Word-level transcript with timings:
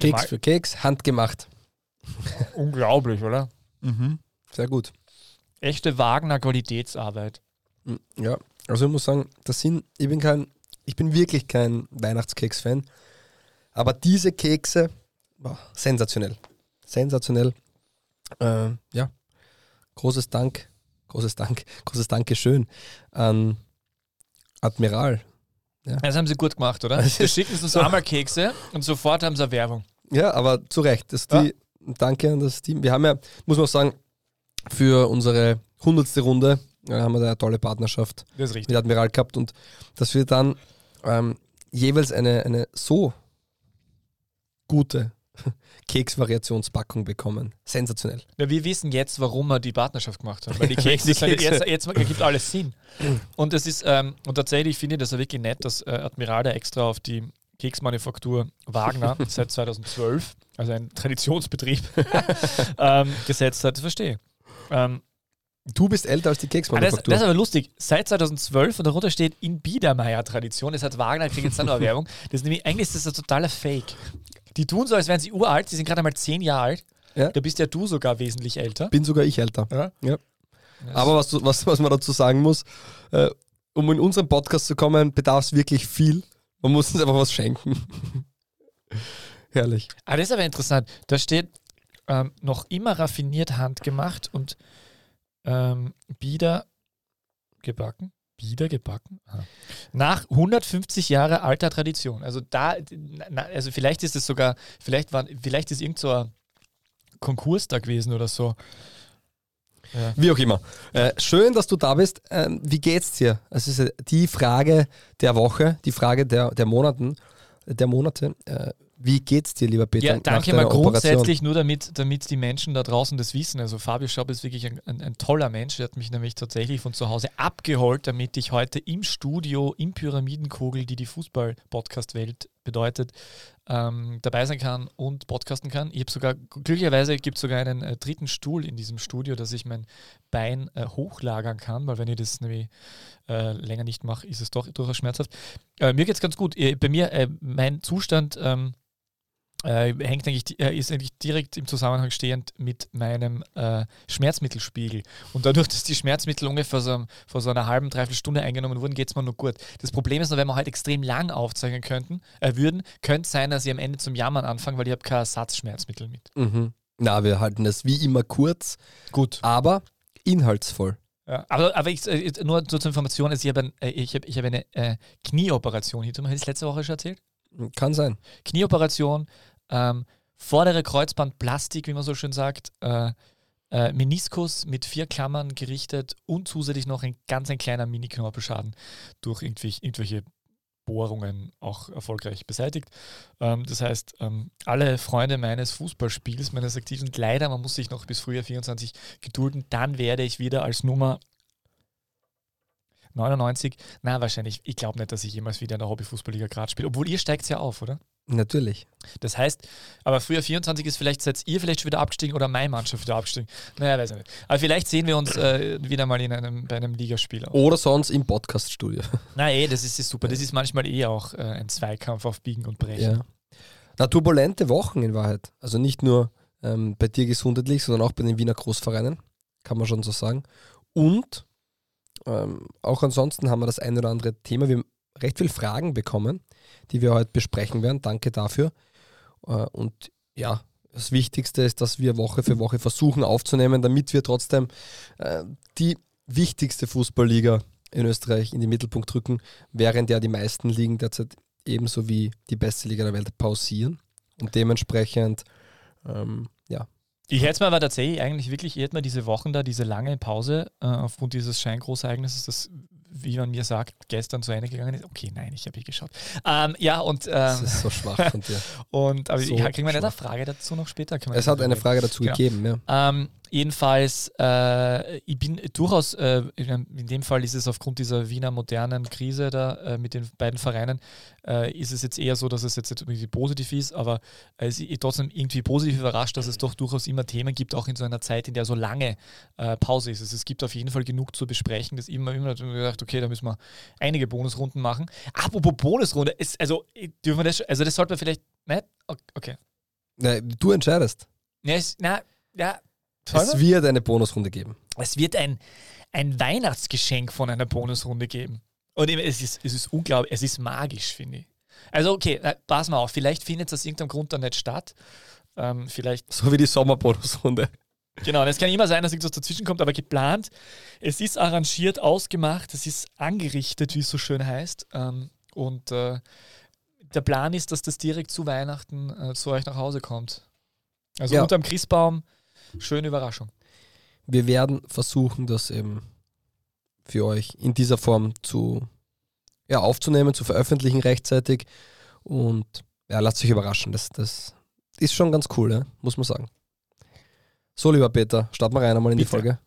Keks 0.00 0.24
für 0.26 0.38
Keks, 0.38 0.82
handgemacht. 0.84 1.48
Unglaublich, 2.54 3.22
oder? 3.22 3.48
Mhm. 3.80 4.18
Sehr 4.50 4.68
gut. 4.68 4.92
Echte 5.60 5.98
Wagner 5.98 6.40
Qualitätsarbeit. 6.40 7.40
Mm, 7.84 7.96
Ja, 8.16 8.38
also 8.68 8.86
ich 8.86 8.92
muss 8.92 9.04
sagen, 9.04 9.28
das 9.44 9.60
sind, 9.60 9.84
ich 9.98 10.08
bin 10.08 10.20
kein, 10.20 10.46
ich 10.84 10.96
bin 10.96 11.12
wirklich 11.12 11.46
kein 11.48 11.86
Weihnachtskeks-Fan. 11.90 12.84
Aber 13.72 13.92
diese 13.92 14.32
Kekse, 14.32 14.90
boah, 15.38 15.58
sensationell. 15.74 16.36
Sensationell. 16.84 17.54
Äh, 18.40 18.70
ja, 18.92 19.10
großes 19.96 20.30
Dank, 20.30 20.68
großes 21.08 21.34
Dank, 21.34 21.64
großes 21.84 22.08
Dankeschön 22.08 22.66
an 23.12 23.56
Admiral. 24.60 25.20
Das 25.84 26.16
haben 26.16 26.26
sie 26.26 26.34
gut 26.34 26.56
gemacht, 26.56 26.84
oder? 26.84 26.98
Ist 27.04 27.16
schicken 27.32 27.52
uns 27.60 27.72
so- 27.72 27.80
einmal 27.80 28.02
Kekse 28.02 28.52
und 28.72 28.82
sofort 28.82 29.22
haben 29.22 29.36
sie 29.36 29.42
eine 29.42 29.52
Werbung. 29.52 29.84
Ja, 30.10 30.32
aber 30.34 30.68
zu 30.68 30.80
Recht. 30.80 31.12
Das 31.12 31.26
die, 31.28 31.54
Danke 31.98 32.32
an 32.32 32.40
das 32.40 32.60
Team. 32.60 32.82
Wir 32.82 32.92
haben 32.92 33.04
ja, 33.04 33.14
muss 33.46 33.56
man 33.56 33.64
auch 33.64 33.68
sagen, 33.68 33.94
für 34.70 35.08
unsere 35.08 35.60
hundertste 35.82 36.20
Runde 36.20 36.58
haben 36.90 37.12
wir 37.12 37.20
da 37.20 37.26
eine 37.28 37.38
tolle 37.38 37.58
Partnerschaft 37.58 38.24
mit 38.36 38.74
Admiral 38.74 39.08
gehabt 39.08 39.36
und 39.36 39.52
dass 39.94 40.14
wir 40.14 40.24
dann 40.26 40.56
ähm, 41.04 41.36
jeweils 41.70 42.12
eine, 42.12 42.44
eine 42.44 42.68
so 42.72 43.12
gute 44.68 45.12
Keksvariationspackung 45.88 47.04
bekommen. 47.04 47.54
Sensationell. 47.64 48.22
Ja, 48.38 48.48
wir 48.48 48.64
wissen 48.64 48.92
jetzt, 48.92 49.20
warum 49.20 49.48
wir 49.48 49.60
die 49.60 49.72
Partnerschaft 49.72 50.20
gemacht 50.20 50.46
haben. 50.46 50.58
Weil 50.58 50.68
die 50.68 50.76
Kekse, 50.76 51.12
Die 51.12 51.14
Kekse. 51.14 51.44
jetzt, 51.44 51.66
jetzt 51.66 51.86
ergibt 51.86 52.22
alles 52.22 52.50
Sinn. 52.50 52.74
Und 53.36 53.52
das 53.52 53.66
ist, 53.66 53.82
ähm, 53.86 54.14
und 54.26 54.34
tatsächlich 54.34 54.78
finde 54.78 54.94
ich 54.96 55.00
das 55.00 55.10
ja 55.12 55.18
wirklich 55.18 55.40
nett, 55.40 55.64
dass 55.64 55.82
äh, 55.82 55.90
Admiral 55.90 56.42
da 56.42 56.50
extra 56.50 56.82
auf 56.82 57.00
die 57.00 57.24
Keksmanufaktur 57.58 58.48
Wagner 58.66 59.16
seit 59.28 59.50
2012, 59.50 60.36
also 60.56 60.72
ein 60.72 60.88
Traditionsbetrieb, 60.94 61.80
ähm, 62.78 63.12
gesetzt 63.26 63.64
hat. 63.64 63.76
Das 63.76 63.80
verstehe. 63.82 64.18
Ähm, 64.70 65.02
Du 65.74 65.88
bist 65.88 66.06
älter 66.06 66.30
als 66.30 66.38
die 66.38 66.46
ah, 66.46 66.48
das, 66.48 66.52
Keksmanufaktur. 66.52 67.12
das 67.12 67.20
ist 67.20 67.24
aber 67.24 67.34
lustig. 67.34 67.70
Seit 67.76 68.08
2012 68.08 68.78
und 68.78 68.86
darunter 68.86 69.10
steht 69.10 69.36
in 69.40 69.60
Biedermeier-Tradition. 69.60 70.72
Das 70.72 70.82
hat 70.82 70.96
Wagner, 70.96 71.28
kriegt 71.28 71.44
jetzt 71.44 71.58
noch 71.58 71.74
eine 71.74 71.80
Werbung. 71.80 72.08
Das 72.30 72.40
ist 72.40 72.44
nämlich, 72.44 72.64
eigentlich 72.64 72.88
ist 72.88 72.94
das 72.94 73.06
ein 73.06 73.12
totaler 73.12 73.48
Fake. 73.48 73.94
Die 74.56 74.66
tun 74.66 74.86
so, 74.86 74.94
als 74.94 75.08
wären 75.08 75.20
sie 75.20 75.32
uralt. 75.32 75.70
Die 75.70 75.76
sind 75.76 75.84
gerade 75.84 76.00
einmal 76.00 76.14
zehn 76.14 76.40
Jahre 76.40 76.62
alt. 76.62 76.84
Ja. 77.14 77.30
Da 77.30 77.40
bist 77.40 77.58
ja 77.58 77.66
du 77.66 77.86
sogar 77.86 78.18
wesentlich 78.18 78.56
älter. 78.56 78.88
Bin 78.88 79.04
sogar 79.04 79.24
ich 79.24 79.38
älter. 79.38 79.68
Ja. 79.70 79.92
Ja. 80.02 80.18
Aber 80.94 81.16
was, 81.16 81.32
was, 81.44 81.66
was 81.66 81.78
man 81.80 81.90
dazu 81.90 82.12
sagen 82.12 82.40
muss, 82.40 82.64
äh, 83.10 83.28
um 83.74 83.90
in 83.90 84.00
unseren 84.00 84.28
Podcast 84.28 84.66
zu 84.66 84.76
kommen, 84.76 85.12
bedarf 85.12 85.46
es 85.46 85.52
wirklich 85.52 85.86
viel. 85.86 86.22
Man 86.60 86.72
muss 86.72 86.92
uns 86.92 87.00
einfach 87.00 87.14
was 87.14 87.32
schenken. 87.32 87.86
Herrlich. 89.50 89.88
Ah, 90.04 90.16
das 90.16 90.28
ist 90.28 90.32
aber 90.32 90.44
interessant. 90.44 90.88
Da 91.06 91.18
steht 91.18 91.48
ähm, 92.06 92.32
noch 92.40 92.66
immer 92.68 92.98
raffiniert 92.98 93.56
handgemacht 93.56 94.32
und 94.32 94.56
ähm, 95.44 95.94
Bieder 96.18 96.66
gebacken. 97.62 98.12
Bieder 98.40 98.68
gebacken? 98.68 99.20
Ah. 99.26 99.40
Nach 99.92 100.28
150 100.30 101.10
Jahre 101.10 101.42
alter 101.42 101.68
Tradition. 101.68 102.22
Also 102.22 102.40
da, 102.40 102.76
na, 103.28 103.42
also 103.42 103.70
vielleicht 103.70 104.02
ist 104.02 104.16
es 104.16 104.26
sogar, 104.26 104.56
vielleicht 104.82 105.12
war, 105.12 105.26
vielleicht 105.42 105.70
ist 105.70 105.82
irgend 105.82 105.98
so 105.98 106.10
ein 106.10 106.32
Konkurs 107.20 107.68
da 107.68 107.78
gewesen 107.78 108.14
oder 108.14 108.28
so. 108.28 108.56
Ja. 109.92 110.14
Wie 110.16 110.30
auch 110.30 110.38
immer. 110.38 110.60
Äh, 110.94 111.12
schön, 111.18 111.52
dass 111.52 111.66
du 111.66 111.76
da 111.76 111.94
bist. 111.94 112.22
Ähm, 112.30 112.60
wie 112.62 112.80
geht's 112.80 113.12
dir? 113.12 113.40
Es 113.50 113.68
ist 113.68 113.80
äh, 113.80 113.92
die 114.08 114.26
Frage 114.26 114.86
der 115.20 115.34
Woche, 115.34 115.78
die 115.84 115.92
Frage 115.92 116.24
der, 116.24 116.50
der 116.52 116.66
Monaten, 116.66 117.16
der 117.66 117.88
Monate. 117.88 118.34
Äh, 118.46 118.72
wie 119.02 119.20
geht's 119.20 119.54
dir, 119.54 119.66
lieber 119.66 119.86
Peter? 119.86 120.06
Ja, 120.06 120.20
danke 120.20 120.52
mal 120.52 120.66
Operation? 120.66 120.92
grundsätzlich, 120.92 121.40
nur 121.40 121.54
damit, 121.54 121.98
damit 121.98 122.28
die 122.28 122.36
Menschen 122.36 122.74
da 122.74 122.82
draußen 122.82 123.16
das 123.16 123.32
wissen. 123.32 123.58
Also 123.58 123.78
Fabio 123.78 124.08
Schaub 124.08 124.30
ist 124.30 124.44
wirklich 124.44 124.66
ein, 124.66 124.78
ein, 124.84 125.00
ein 125.00 125.16
toller 125.16 125.48
Mensch. 125.48 125.80
Er 125.80 125.84
hat 125.84 125.96
mich 125.96 126.10
nämlich 126.10 126.34
tatsächlich 126.34 126.82
von 126.82 126.92
zu 126.92 127.08
Hause 127.08 127.28
abgeholt, 127.38 128.06
damit 128.06 128.36
ich 128.36 128.52
heute 128.52 128.78
im 128.78 129.02
Studio, 129.02 129.74
im 129.78 129.94
Pyramidenkugel, 129.94 130.84
die 130.84 130.96
die 130.96 131.06
Fußball-Podcast-Welt 131.06 132.50
bedeutet, 132.62 133.12
ähm, 133.66 134.18
dabei 134.20 134.44
sein 134.44 134.58
kann 134.58 134.88
und 134.96 135.26
podcasten 135.26 135.70
kann. 135.70 135.88
Ich 135.92 136.00
habe 136.00 136.10
sogar, 136.10 136.34
glücklicherweise 136.34 137.16
gibt 137.16 137.38
es 137.38 137.40
sogar 137.40 137.60
einen 137.60 137.82
äh, 137.82 137.96
dritten 137.96 138.26
Stuhl 138.26 138.66
in 138.66 138.76
diesem 138.76 138.98
Studio, 138.98 139.34
dass 139.34 139.54
ich 139.54 139.64
mein 139.64 139.86
Bein 140.30 140.70
äh, 140.74 140.84
hochlagern 140.84 141.56
kann, 141.56 141.86
weil 141.86 141.96
wenn 141.96 142.08
ich 142.08 142.16
das 142.16 142.42
nämlich 142.42 142.68
äh, 143.30 143.52
länger 143.52 143.84
nicht 143.84 144.04
mache, 144.04 144.26
ist 144.26 144.42
es 144.42 144.50
doch 144.50 144.68
durchaus 144.68 144.98
schmerzhaft. 144.98 145.34
Äh, 145.78 145.94
mir 145.94 146.04
geht 146.04 146.16
es 146.16 146.20
ganz 146.20 146.36
gut. 146.36 146.54
Äh, 146.58 146.74
bei 146.74 146.90
mir, 146.90 147.12
äh, 147.12 147.28
mein 147.40 147.82
Zustand 147.82 148.38
ähm, 148.42 148.74
äh, 149.64 149.94
hängt 149.98 150.26
eigentlich, 150.26 150.58
äh, 150.58 150.76
ist 150.76 150.90
eigentlich 150.90 151.16
direkt 151.18 151.56
im 151.56 151.66
Zusammenhang 151.66 152.10
stehend 152.10 152.52
mit 152.56 152.88
meinem 152.92 153.44
äh, 153.54 153.84
Schmerzmittelspiegel. 154.08 155.02
Und 155.32 155.46
dadurch, 155.46 155.68
dass 155.68 155.84
die 155.84 155.94
Schmerzmittel 155.94 156.48
ungefähr 156.48 156.80
so, 156.80 157.04
vor 157.26 157.40
so 157.40 157.50
einer 157.50 157.66
halben, 157.66 157.90
dreiviertel 157.90 158.16
Stunde 158.16 158.42
eingenommen 158.42 158.80
wurden, 158.80 158.94
geht 158.94 159.10
es 159.10 159.16
mir 159.16 159.22
nur 159.22 159.34
gut. 159.34 159.56
Das 159.80 159.92
Problem 159.92 160.22
ist 160.22 160.30
nur, 160.30 160.38
wenn 160.38 160.48
wir 160.48 160.56
heute 160.56 160.68
extrem 160.68 161.02
lang 161.02 161.30
aufzeichnen 161.30 161.82
könnten, 161.82 162.20
äh, 162.40 162.56
würden, 162.56 162.82
könnte 163.02 163.26
es 163.26 163.32
sein, 163.32 163.50
dass 163.50 163.66
ich 163.66 163.70
am 163.70 163.78
Ende 163.78 163.98
zum 163.98 164.14
Jammern 164.14 164.44
anfange, 164.44 164.78
weil 164.78 164.86
ich 164.86 164.92
habe 164.92 165.02
kein 165.02 165.18
Ersatzschmerzmittel 165.18 166.08
mit. 166.08 166.22
Mhm. 166.34 166.72
Na, 166.98 167.24
wir 167.24 167.40
halten 167.40 167.64
es 167.66 167.84
wie 167.84 168.04
immer 168.04 168.22
kurz, 168.22 168.76
Gut. 169.12 169.38
aber 169.42 169.82
inhaltsvoll. 170.24 170.98
Ja, 171.26 171.46
aber, 171.48 171.76
aber 171.76 171.90
ich, 171.90 172.06
äh, 172.06 172.32
nur 172.42 172.64
zur 172.64 172.84
Information, 172.84 173.30
also 173.30 173.46
ich 173.46 173.48
habe 173.48 173.60
ein, 173.60 173.72
äh, 173.80 173.90
ich 173.90 174.14
hab, 174.14 174.24
ich 174.24 174.36
hab 174.36 174.44
eine 174.44 174.64
äh, 174.72 174.96
Knieoperation 175.22 176.02
hinter 176.02 176.22
mir. 176.22 176.28
Habe 176.28 176.34
ich 176.34 176.40
das 176.40 176.48
letzte 176.48 176.66
Woche 176.66 176.82
schon 176.82 176.94
erzählt? 176.94 177.22
Kann 177.74 177.94
sein. 177.94 178.16
Knieoperation, 178.44 179.26
ähm, 179.70 180.04
vordere 180.36 180.82
Kreuzbandplastik, 180.82 181.86
wie 181.86 181.94
man 181.94 182.02
so 182.02 182.14
schön 182.14 182.32
sagt, 182.32 182.72
äh, 182.80 183.12
äh, 183.70 183.92
Meniskus 183.92 184.66
mit 184.66 184.84
vier 184.84 185.06
Klammern 185.06 185.54
gerichtet 185.54 186.16
und 186.26 186.48
zusätzlich 186.48 186.86
noch 186.86 187.02
ein 187.02 187.16
ganz 187.28 187.50
ein 187.50 187.58
kleiner 187.58 187.86
Mini-Knorpelschaden 187.86 188.74
durch 189.20 189.42
irgendwelche, 189.42 189.80
irgendwelche 189.82 190.24
Bohrungen 190.84 191.52
auch 191.60 191.88
erfolgreich 191.88 192.46
beseitigt. 192.46 192.88
Ähm, 193.38 193.64
das 193.64 193.80
heißt, 193.80 194.14
ähm, 194.20 194.50
alle 194.64 194.98
Freunde 194.98 195.38
meines 195.38 195.70
Fußballspiels, 195.72 196.52
meines 196.52 196.76
aktiven, 196.76 197.10
leider, 197.14 197.48
man 197.48 197.60
muss 197.60 197.76
sich 197.76 197.90
noch 197.90 198.06
bis 198.06 198.18
Frühjahr 198.18 198.44
24 198.44 198.92
gedulden, 199.20 199.66
dann 199.70 199.98
werde 199.98 200.24
ich 200.24 200.40
wieder 200.40 200.64
als 200.64 200.82
Nummer 200.82 201.20
99, 203.14 203.76
na 204.02 204.20
wahrscheinlich, 204.20 204.60
ich 204.64 204.76
glaube 204.76 204.98
nicht, 204.98 205.12
dass 205.12 205.24
ich 205.24 205.34
jemals 205.34 205.60
wieder 205.60 205.76
in 205.76 205.80
der 205.80 205.88
Hobbyfußballliga 205.88 206.46
Graz 206.46 206.72
spiele, 206.72 206.88
obwohl 206.88 207.08
ihr 207.08 207.18
steigt 207.18 207.48
ja 207.48 207.58
auf, 207.58 207.82
oder? 207.82 208.00
Natürlich. 208.32 208.86
Das 209.20 209.36
heißt, 209.36 209.66
aber 210.04 210.20
früher 210.20 210.42
24 210.42 210.86
ist 210.86 210.96
vielleicht, 210.96 211.22
seid 211.22 211.42
ihr 211.46 211.60
vielleicht 211.60 211.80
schon 211.80 211.86
wieder 211.86 212.00
abgestiegen 212.00 212.36
oder 212.36 212.48
meine 212.48 212.68
Mannschaft 212.68 213.02
wieder 213.02 213.16
abgestiegen. 213.16 213.48
Naja, 213.78 213.98
weiß 213.98 214.12
ich 214.12 214.16
nicht. 214.18 214.30
Aber 214.46 214.58
vielleicht 214.58 214.88
sehen 214.88 215.06
wir 215.06 215.16
uns 215.16 215.36
äh, 215.36 215.78
wieder 215.82 216.06
mal 216.06 216.20
in 216.20 216.32
einem, 216.32 216.66
bei 216.66 216.76
einem 216.76 216.94
Ligaspiel. 216.94 217.44
auch. 217.44 217.52
Oder 217.52 217.76
sonst 217.76 218.10
im 218.10 218.24
Podcast-Studio. 218.26 219.02
Na 219.36 219.50
eh, 219.50 219.66
das 219.66 219.84
ist 219.84 219.98
ja 219.98 220.04
super. 220.04 220.28
Das 220.28 220.40
ist 220.40 220.52
manchmal 220.52 220.86
eh 220.86 221.06
auch 221.06 221.34
äh, 221.34 221.38
ein 221.38 221.68
Zweikampf 221.68 222.24
auf 222.24 222.40
Biegen 222.40 222.66
und 222.66 222.78
Brechen. 222.78 223.12
Ja. 223.12 223.24
Na, 223.98 224.06
turbulente 224.06 224.68
Wochen 224.68 225.02
in 225.02 225.14
Wahrheit. 225.14 225.52
Also 225.60 225.78
nicht 225.78 226.02
nur 226.02 226.30
ähm, 226.62 226.96
bei 226.98 227.08
dir 227.08 227.26
gesundheitlich, 227.26 227.82
sondern 227.82 228.06
auch 228.06 228.12
bei 228.12 228.22
den 228.22 228.38
Wiener 228.38 228.54
Großvereinen, 228.54 229.18
kann 229.64 229.78
man 229.78 229.86
schon 229.86 230.02
so 230.02 230.12
sagen. 230.12 230.44
Und 230.92 231.46
ähm, 232.26 232.66
auch 232.82 233.02
ansonsten 233.02 233.50
haben 233.50 233.60
wir 233.60 233.66
das 233.66 233.78
ein 233.78 233.96
oder 233.98 234.10
andere 234.10 234.34
Thema. 234.34 234.68
Wir 234.68 234.76
haben 234.76 234.84
recht 235.18 235.38
viele 235.38 235.50
Fragen 235.50 235.94
bekommen, 235.94 236.40
die 236.90 237.02
wir 237.02 237.12
heute 237.12 237.30
besprechen 237.32 237.82
werden. 237.82 238.02
Danke 238.02 238.30
dafür. 238.30 238.72
Äh, 239.46 239.66
und 239.72 240.10
ja, 240.34 240.62
das 240.92 241.12
Wichtigste 241.12 241.62
ist, 241.62 241.80
dass 241.80 241.98
wir 241.98 242.16
Woche 242.16 242.42
für 242.42 242.58
Woche 242.58 242.78
versuchen 242.78 243.22
aufzunehmen, 243.24 243.82
damit 243.82 244.12
wir 244.12 244.22
trotzdem 244.22 244.68
äh, 245.18 245.44
die 245.78 245.96
wichtigste 246.26 246.86
Fußballliga 246.86 247.60
in 247.92 248.06
Österreich 248.06 248.52
in 248.52 248.60
den 248.60 248.70
Mittelpunkt 248.70 249.14
rücken, 249.14 249.40
während 249.72 250.10
ja 250.10 250.20
die 250.20 250.28
meisten 250.28 250.68
Ligen 250.68 250.98
derzeit 250.98 251.34
ebenso 251.66 252.08
wie 252.08 252.30
die 252.48 252.56
beste 252.56 252.88
Liga 252.88 253.04
der 253.04 253.12
Welt 253.12 253.36
pausieren. 253.38 253.98
Und 254.40 254.54
dementsprechend, 254.54 255.44
ähm, 256.06 256.48
ja, 256.68 256.86
Ich 257.28 257.42
hätte 257.42 257.62
mir 257.62 257.68
aber 257.68 257.80
tatsächlich 257.80 258.20
eigentlich 258.20 258.50
wirklich, 258.50 258.76
ich 258.76 258.82
hätte 258.82 258.96
mir 258.96 259.02
diese 259.02 259.26
Wochen 259.26 259.52
da, 259.52 259.62
diese 259.62 259.84
lange 259.84 260.16
Pause 260.16 260.70
äh, 260.80 260.86
aufgrund 260.86 261.34
dieses 261.34 261.60
Scheingroßereignisses, 261.60 262.46
das, 262.46 262.70
wie 263.10 263.36
man 263.38 263.50
mir 263.50 263.64
sagt, 263.64 264.08
gestern 264.08 264.42
zu 264.42 264.52
Ende 264.52 264.68
gegangen 264.68 264.94
ist. 264.94 265.04
Okay, 265.04 265.30
nein, 265.34 265.52
ich 265.54 265.66
habe 265.66 265.78
eh 265.78 265.82
geschaut. 265.82 266.10
Ähm, 266.44 266.76
ja, 266.78 267.00
und, 267.00 267.26
das 267.26 267.58
ähm, 267.58 267.64
ist 267.66 267.80
so 267.82 267.90
schwach 267.90 268.30
von 268.30 268.40
dir. 268.40 268.60
und 268.90 269.30
aber 269.30 269.40
so 269.42 269.54
ich, 269.54 269.64
kriegen 269.72 269.86
wir 269.86 269.94
eine. 269.94 270.10
Frage 270.10 270.44
dazu 270.44 270.76
noch 270.76 270.88
später? 270.88 271.18
Es 271.32 271.46
hat 271.46 271.60
eine 271.60 271.76
Frage 271.76 272.00
dazu 272.00 272.22
Genau. 272.22 272.36
gegeben, 272.36 272.64
ja. 272.86 273.08
Ähm, 273.08 273.28
jedenfalls, 273.50 274.30
äh, 274.38 275.18
ich 275.18 275.38
bin 275.38 275.60
durchaus, 275.72 276.14
äh, 276.14 276.42
in 276.56 277.06
dem 277.06 277.22
Fall 277.22 277.44
ist 277.44 277.54
es 277.54 277.68
aufgrund 277.68 277.98
dieser 277.98 278.28
Wiener 278.30 278.50
modernen 278.50 279.04
Krise 279.10 279.50
da 279.50 279.74
äh, 279.74 279.98
mit 279.98 280.14
den 280.14 280.28
beiden 280.38 280.58
Vereinen, 280.58 281.00
äh, 281.46 281.70
ist 281.78 281.92
es 281.92 282.02
jetzt 282.02 282.18
eher 282.18 282.36
so, 282.36 282.48
dass 282.48 282.62
es 282.62 282.76
jetzt 282.76 282.90
irgendwie 282.90 283.26
positiv 283.26 283.72
ist, 283.72 283.92
aber 283.92 284.20
äh, 284.56 284.66
es 284.66 284.80
ist 284.80 285.00
trotzdem 285.00 285.30
irgendwie 285.32 285.62
positiv 285.62 285.98
überrascht, 286.00 286.36
dass 286.36 286.46
es 286.46 286.58
doch 286.58 286.74
durchaus 286.74 287.06
immer 287.06 287.26
Themen 287.26 287.54
gibt, 287.54 287.74
auch 287.74 287.88
in 287.88 287.96
so 287.96 288.04
einer 288.04 288.20
Zeit, 288.20 288.48
in 288.48 288.54
der 288.54 288.64
so 288.64 288.74
lange 288.74 289.16
äh, 289.56 289.76
Pause 289.76 290.10
ist. 290.10 290.20
Also 290.20 290.36
es 290.36 290.44
gibt 290.44 290.62
auf 290.64 290.74
jeden 290.74 290.90
Fall 290.90 291.04
genug 291.04 291.34
zu 291.36 291.46
besprechen, 291.46 291.96
dass 291.96 292.08
immer, 292.08 292.32
immer 292.34 292.54
gedacht, 292.54 293.02
okay, 293.02 293.20
da 293.20 293.28
müssen 293.28 293.46
wir 293.46 293.58
einige 293.98 294.26
Bonusrunden 294.26 294.80
machen. 294.80 295.06
Apropos 295.34 295.74
Bonusrunde, 295.76 296.32
ist, 296.32 296.60
also, 296.60 296.84
dürfen 297.24 297.38
wir 297.40 297.44
das, 297.44 297.56
schon- 297.58 297.66
also 297.68 297.84
das 297.84 297.94
sollte 297.94 298.12
man 298.12 298.18
vielleicht, 298.18 298.42
nicht? 298.66 298.84
Okay. 299.34 299.56
Na, 300.16 300.40
du 300.40 300.72
entscheidest. 300.72 301.26
Ja, 301.62 301.74
es, 301.74 301.96
na, 301.98 302.20
ja, 302.54 302.78
Es 303.32 303.58
wird 303.58 303.84
eine 303.84 304.00
Bonusrunde 304.00 304.50
geben. 304.50 304.76
es 304.96 305.16
wird 305.16 305.36
ein, 305.36 305.58
ein 306.12 306.38
Weihnachtsgeschenk 306.40 307.32
von 307.32 307.48
einer 307.50 307.66
Bonusrunde 307.66 308.26
geben. 308.28 308.60
Und 308.94 309.08
es 309.10 309.40
ist, 309.40 309.60
es 309.64 309.72
ist 309.72 309.92
unglaublich, 309.92 310.32
es 310.32 310.42
ist 310.42 310.58
magisch, 310.58 311.14
finde 311.14 311.38
ich. 311.38 311.46
Also, 311.92 312.12
okay, 312.12 312.40
na, 312.42 312.54
pass 312.66 312.88
mal 312.88 312.98
auf, 312.98 313.10
vielleicht 313.12 313.44
findet 313.44 313.68
es 313.68 313.74
aus 313.80 313.84
irgendeinem 313.84 314.08
Grund 314.08 314.32
dann 314.32 314.40
nicht 314.42 314.54
statt. 314.56 314.94
Ähm, 315.56 315.88
vielleicht, 315.88 316.30
So 316.32 316.50
wie 316.52 316.56
die 316.56 316.66
Sommerbonusrunde. 316.66 317.68
genau, 318.24 318.44
es 318.44 318.58
kann 318.58 318.68
immer 318.68 318.86
sein, 318.88 319.02
dass 319.02 319.12
irgendwas 319.12 319.30
dazwischen 319.30 319.64
kommt, 319.64 319.80
aber 319.80 319.92
geplant. 319.92 320.50
Es 321.00 321.20
ist 321.20 321.38
arrangiert, 321.38 321.98
ausgemacht, 322.00 322.74
es 322.74 322.86
ist 322.86 323.06
angerichtet, 323.16 323.94
wie 323.94 324.00
es 324.00 324.10
so 324.10 324.18
schön 324.18 324.44
heißt. 324.44 324.88
Ähm, 324.92 325.30
und 325.54 325.90
äh, 325.92 326.18
der 327.14 327.20
Plan 327.22 327.54
ist, 327.54 327.72
dass 327.72 327.82
das 327.82 327.96
direkt 327.98 328.30
zu 328.30 328.46
Weihnachten 328.46 329.10
äh, 329.10 329.34
zu 329.34 329.50
euch 329.50 329.64
nach 329.66 329.76
Hause 329.76 330.00
kommt. 330.00 330.42
Also 331.18 331.34
Ja. 331.36 331.42
unterm 331.42 331.62
Christbaum, 331.62 332.22
schöne 332.78 333.08
Überraschung. 333.08 333.48
Wir 334.26 334.46
werden 334.46 334.82
versuchen, 334.86 335.46
das 335.46 335.70
eben 335.70 336.02
für 337.04 337.24
euch 337.24 337.56
in 337.58 337.74
dieser 337.74 337.98
Form 337.98 338.32
zu 338.42 338.88
ja, 339.68 339.78
aufzunehmen, 339.78 340.34
zu 340.34 340.44
veröffentlichen 340.44 341.00
rechtzeitig. 341.00 341.66
Und 342.22 342.66
ja, 343.08 343.20
lasst 343.20 343.42
euch 343.44 343.50
überraschen. 343.50 343.92
Das, 343.92 344.08
das 344.10 344.54
ist 344.98 345.14
schon 345.14 345.32
ganz 345.32 345.46
cool, 345.56 345.72
ja? 345.72 345.86
muss 346.02 346.16
man 346.16 346.24
sagen. 346.24 346.46
So, 347.74 347.90
lieber 347.90 348.10
Peter, 348.10 348.48
starten 348.52 348.74
wir 348.74 348.82
rein 348.82 348.96
einmal 348.96 349.12
in 349.12 349.18
die 349.18 349.24
Bitte. 349.24 349.30
Folge. 349.30 349.58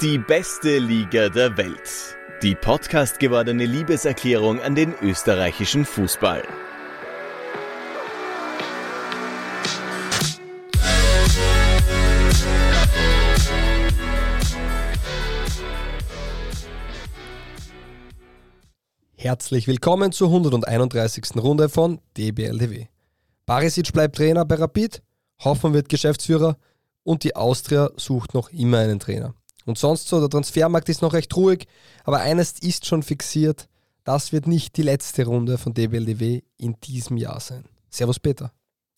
Die 0.00 0.18
beste 0.18 0.78
Liga 0.78 1.28
der 1.28 1.56
Welt. 1.56 2.17
Die 2.40 2.54
Podcast 2.54 3.18
gewordene 3.18 3.66
Liebeserklärung 3.66 4.60
an 4.60 4.76
den 4.76 4.94
österreichischen 5.02 5.84
Fußball. 5.84 6.44
Herzlich 19.16 19.66
willkommen 19.66 20.12
zur 20.12 20.28
131. 20.28 21.24
Runde 21.38 21.68
von 21.68 22.00
DBLDW. 22.16 22.86
Barisic 23.46 23.92
bleibt 23.92 24.14
Trainer 24.14 24.44
bei 24.44 24.54
Rapid, 24.54 25.02
Hoffmann 25.42 25.74
wird 25.74 25.88
Geschäftsführer 25.88 26.56
und 27.02 27.24
die 27.24 27.34
Austria 27.34 27.90
sucht 27.96 28.32
noch 28.32 28.50
immer 28.50 28.78
einen 28.78 29.00
Trainer. 29.00 29.34
Und 29.68 29.76
sonst 29.76 30.08
so, 30.08 30.18
der 30.18 30.30
Transfermarkt 30.30 30.88
ist 30.88 31.02
noch 31.02 31.12
recht 31.12 31.36
ruhig, 31.36 31.66
aber 32.04 32.20
eines 32.20 32.52
ist 32.58 32.86
schon 32.86 33.02
fixiert, 33.02 33.68
das 34.02 34.32
wird 34.32 34.46
nicht 34.46 34.78
die 34.78 34.82
letzte 34.82 35.26
Runde 35.26 35.58
von 35.58 35.74
DBLDW 35.74 36.40
in 36.56 36.80
diesem 36.80 37.18
Jahr 37.18 37.38
sein. 37.38 37.66
Servus 37.90 38.18
Peter. 38.18 38.50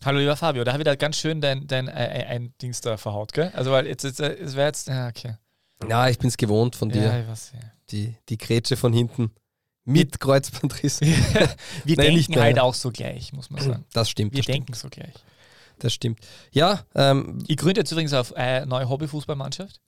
Hallo 0.05 0.20
lieber 0.20 0.37
Fabio, 0.37 0.62
da 0.62 0.72
habe 0.72 0.82
ich 0.82 0.84
da 0.84 0.94
ganz 0.94 1.17
schön 1.17 1.40
dein, 1.40 1.67
dein 1.67 1.88
äh, 1.88 2.20
äh, 2.20 2.25
ein 2.26 2.55
Dings 2.62 2.81
da 2.82 2.96
verhaut, 2.99 3.32
gell? 3.32 3.50
Also 3.52 3.72
weil 3.72 3.88
jetzt, 3.88 4.05
jetzt 4.05 4.20
äh, 4.20 4.32
es 4.34 4.55
wäre 4.55 4.69
jetzt, 4.69 4.87
ja, 4.87 5.08
okay. 5.08 5.38
Ja, 5.88 6.08
ich 6.08 6.20
bin 6.20 6.28
es 6.28 6.37
gewohnt 6.37 6.76
von 6.76 6.88
dir, 6.88 7.02
Ja, 7.02 7.20
ich 7.20 7.26
weiß, 7.26 7.50
ja. 7.55 7.61
die, 7.90 8.14
die 8.28 8.38
Grätsche 8.38 8.76
von 8.76 8.93
hinten 8.93 9.32
mit 9.84 10.20
Kreuzbandriss. 10.20 11.00
Wir 11.00 11.08
Nein, 11.96 12.14
nicht 12.14 12.28
denken 12.28 12.40
halt 12.40 12.61
auch 12.61 12.75
so 12.75 12.93
gleich, 12.93 13.32
muss 13.32 13.50
man 13.50 13.61
sagen. 13.61 13.84
Das 13.93 14.08
stimmt, 14.08 14.34
Wir 14.34 14.38
das 14.38 14.44
stimmt. 14.44 14.69
denken 14.69 14.75
so 14.75 14.88
gleich. 14.88 15.14
Das 15.81 15.93
stimmt. 15.93 16.20
Ja, 16.52 16.84
ähm, 16.94 17.38
Ich 17.49 17.56
gründe 17.56 17.81
jetzt 17.81 17.90
übrigens 17.90 18.12
auf 18.12 18.37
eine 18.37 18.67
neue 18.67 18.88
Hobbyfußballmannschaft 18.88 19.81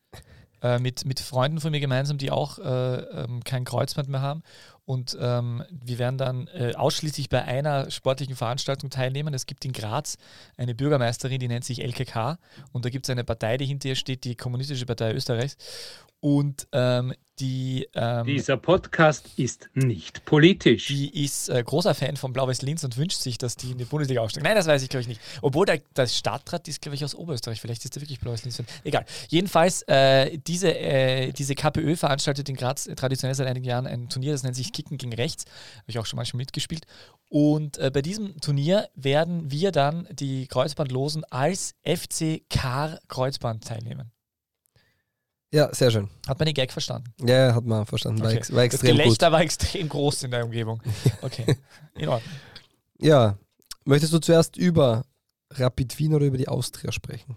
äh, 0.63 0.79
mit, 0.79 1.05
mit 1.05 1.21
Freunden 1.21 1.61
von 1.61 1.71
mir 1.71 1.81
gemeinsam, 1.81 2.19
die 2.19 2.31
auch 2.31 2.59
äh, 2.59 2.63
ähm, 2.65 3.43
kein 3.45 3.65
Kreuzband 3.65 4.09
mehr 4.09 4.23
haben. 4.23 4.43
Und 4.85 5.17
ähm, 5.21 5.63
wir 5.71 5.99
werden 5.99 6.19
dann 6.19 6.49
äh, 6.49 6.75
ausschließlich 6.75 7.29
bei 7.29 7.45
einer 7.45 7.91
sportlichen 7.91 8.35
Veranstaltung 8.35 8.91
teilnehmen. 8.91 9.33
Es 9.33 9.47
gibt 9.47 9.65
in 9.65 9.73
Graz 9.73 10.19
eine 10.57 10.75
Bürgermeisterin, 10.75 11.39
die 11.39 11.49
nennt 11.49 11.65
sich 11.65 11.83
LKK. 11.83 12.39
Und 12.73 12.85
da 12.85 12.91
gibt 12.91 13.07
es 13.07 13.11
eine 13.11 13.25
Partei, 13.25 13.57
die 13.59 13.67
hinter 13.67 13.91
ihr 13.91 13.95
steht, 13.95 14.25
die 14.25 14.35
Kommunistische 14.35 14.87
Partei 14.87 15.13
Österreichs. 15.13 15.57
Und 16.23 16.69
ähm, 16.71 17.15
die, 17.41 17.89
ähm, 17.95 18.27
Dieser 18.27 18.57
Podcast 18.57 19.27
ist 19.37 19.69
nicht 19.75 20.25
politisch. 20.25 20.87
die 20.87 21.25
ist 21.25 21.49
äh, 21.49 21.61
großer 21.61 21.97
Fan 21.97 22.17
von 22.17 22.33
Blau-Weiß 22.33 22.63
Linz 22.63 22.85
und 22.85 22.97
wünscht 22.97 23.19
sich, 23.19 23.39
dass 23.39 23.57
die 23.57 23.73
in 23.73 23.79
die 23.79 23.85
Bundesliga 23.85 24.21
aufsteigen. 24.21 24.45
Nein, 24.45 24.55
das 24.55 24.69
weiß 24.69 24.85
ich, 24.85 24.89
glaube 24.89 25.01
ich, 25.01 25.09
nicht. 25.09 25.21
Obwohl 25.41 25.67
der, 25.67 25.81
der 25.97 26.07
Stadtrat 26.07 26.69
ist, 26.69 26.81
glaube 26.81 26.95
ich, 26.95 27.05
aus 27.05 27.17
Oberösterreich. 27.17 27.61
Vielleicht 27.61 27.85
ist 27.85 27.97
der 27.97 28.03
wirklich 28.03 28.21
Blau-Weiß 28.21 28.45
Linz-Fan. 28.45 28.67
Egal. 28.85 29.05
Jedenfalls, 29.31 29.83
äh, 29.89 30.39
diese, 30.39 30.73
äh, 30.73 31.33
diese 31.33 31.57
KPÖ 31.57 31.97
veranstaltet 31.97 32.49
in 32.49 32.55
Graz 32.55 32.85
traditionell 32.95 33.35
seit 33.35 33.49
einigen 33.49 33.67
Jahren 33.67 33.89
ein 33.89 34.09
Turnier, 34.09 34.31
das 34.31 34.45
nennt 34.45 34.55
sich 34.55 34.73
Kicken 34.73 34.97
gegen 34.97 35.13
Rechts. 35.13 35.45
Habe 35.79 35.87
ich 35.89 35.99
auch 35.99 36.07
schon 36.07 36.19
manchmal 36.19 36.39
mitgespielt. 36.39 36.87
Und 37.29 37.79
äh, 37.79 37.91
bei 37.93 38.03
diesem 38.03 38.41
Turnier 38.41 38.89
werden 38.95 39.51
wir 39.51 39.73
dann, 39.73 40.07
die 40.13 40.47
Kreuzbandlosen, 40.47 41.25
als 41.25 41.75
FC 41.85 42.43
Kar 42.49 43.01
Kreuzband 43.09 43.65
teilnehmen. 43.67 44.13
Ja, 45.53 45.73
sehr 45.75 45.91
schön. 45.91 46.09
Hat 46.27 46.39
man 46.39 46.47
den 46.47 46.55
Gag 46.55 46.73
verstanden? 46.73 47.13
Ja, 47.27 47.55
hat 47.55 47.65
man 47.65 47.85
verstanden. 47.87 48.21
War, 48.21 48.29
Okay. 48.29 48.39
ex 48.39 48.51
war 48.51 48.57
Das 48.57 48.65
extrem 48.75 48.97
gut. 48.97 49.05
Gelächter 49.05 49.33
war 49.33 49.41
extrem 49.41 49.89
groß 49.89 50.23
in 50.25 50.31
der 50.31 50.45
Umgebung. 50.45 50.83
Okay, 51.23 51.57
in 51.95 52.09
Ordnung. 52.09 52.33
Ja, 52.99 53.37
möchtest 53.85 54.13
du 54.13 54.19
zuerst 54.19 54.57
über 54.57 55.05
Rapid 55.51 55.99
Wien 55.99 56.15
oder 56.15 56.25
über 56.27 56.39
die 56.39 56.49
Austria 56.49 56.91
sprechen? 56.93 57.37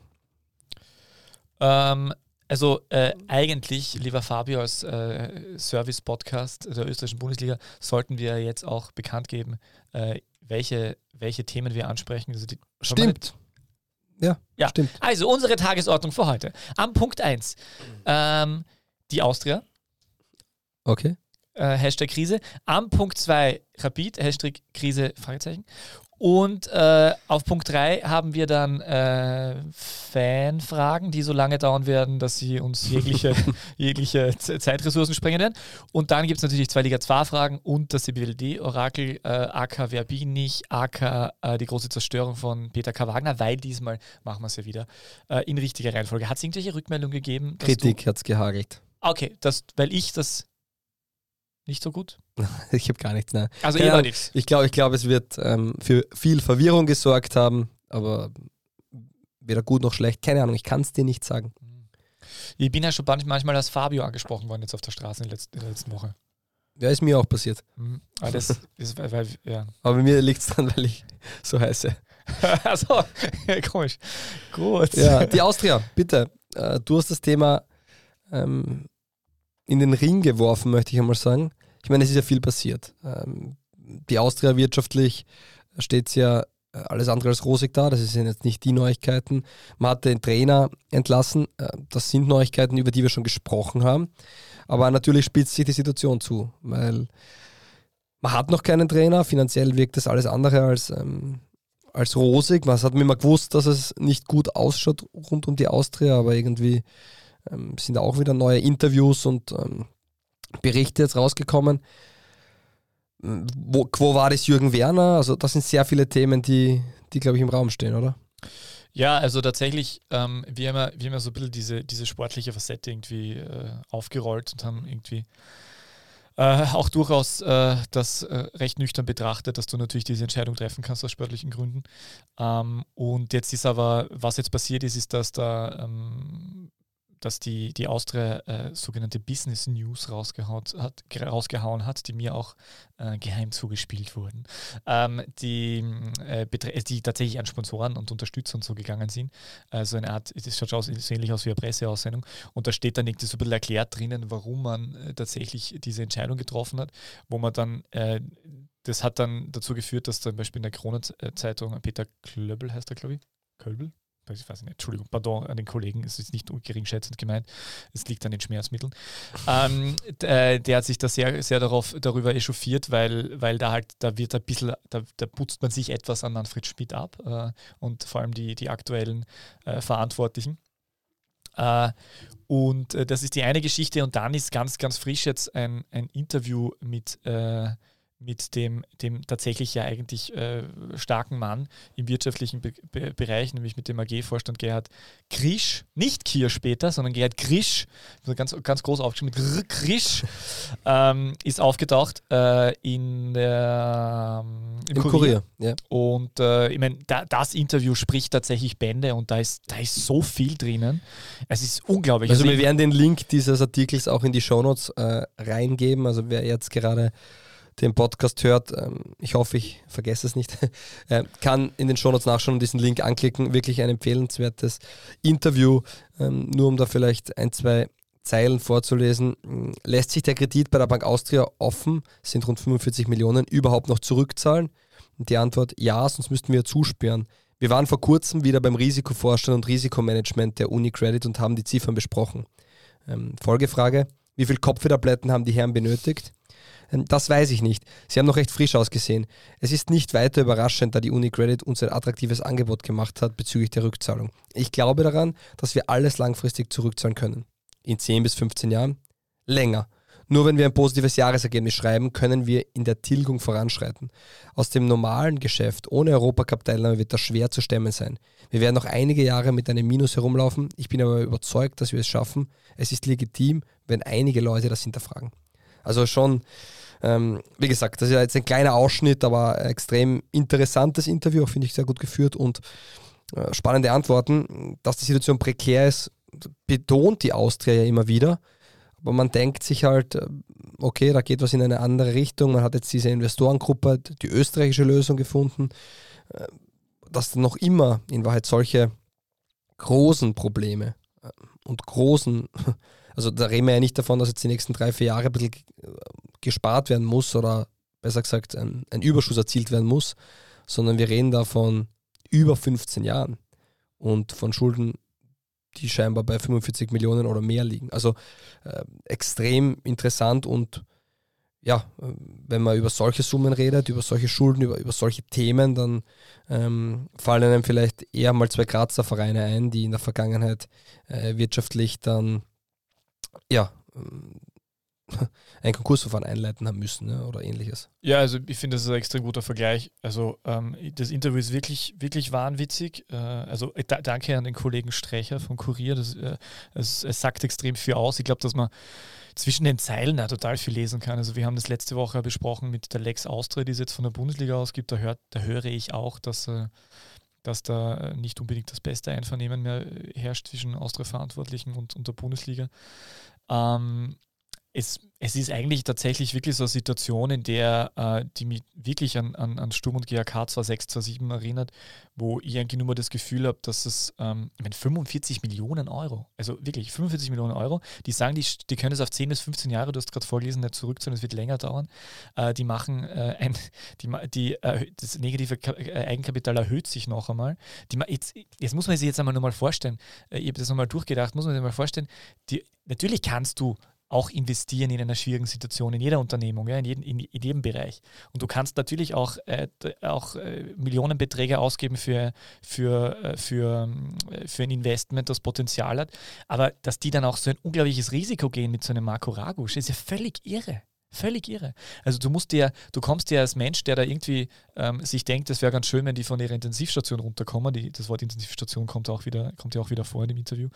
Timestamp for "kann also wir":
351.00-351.46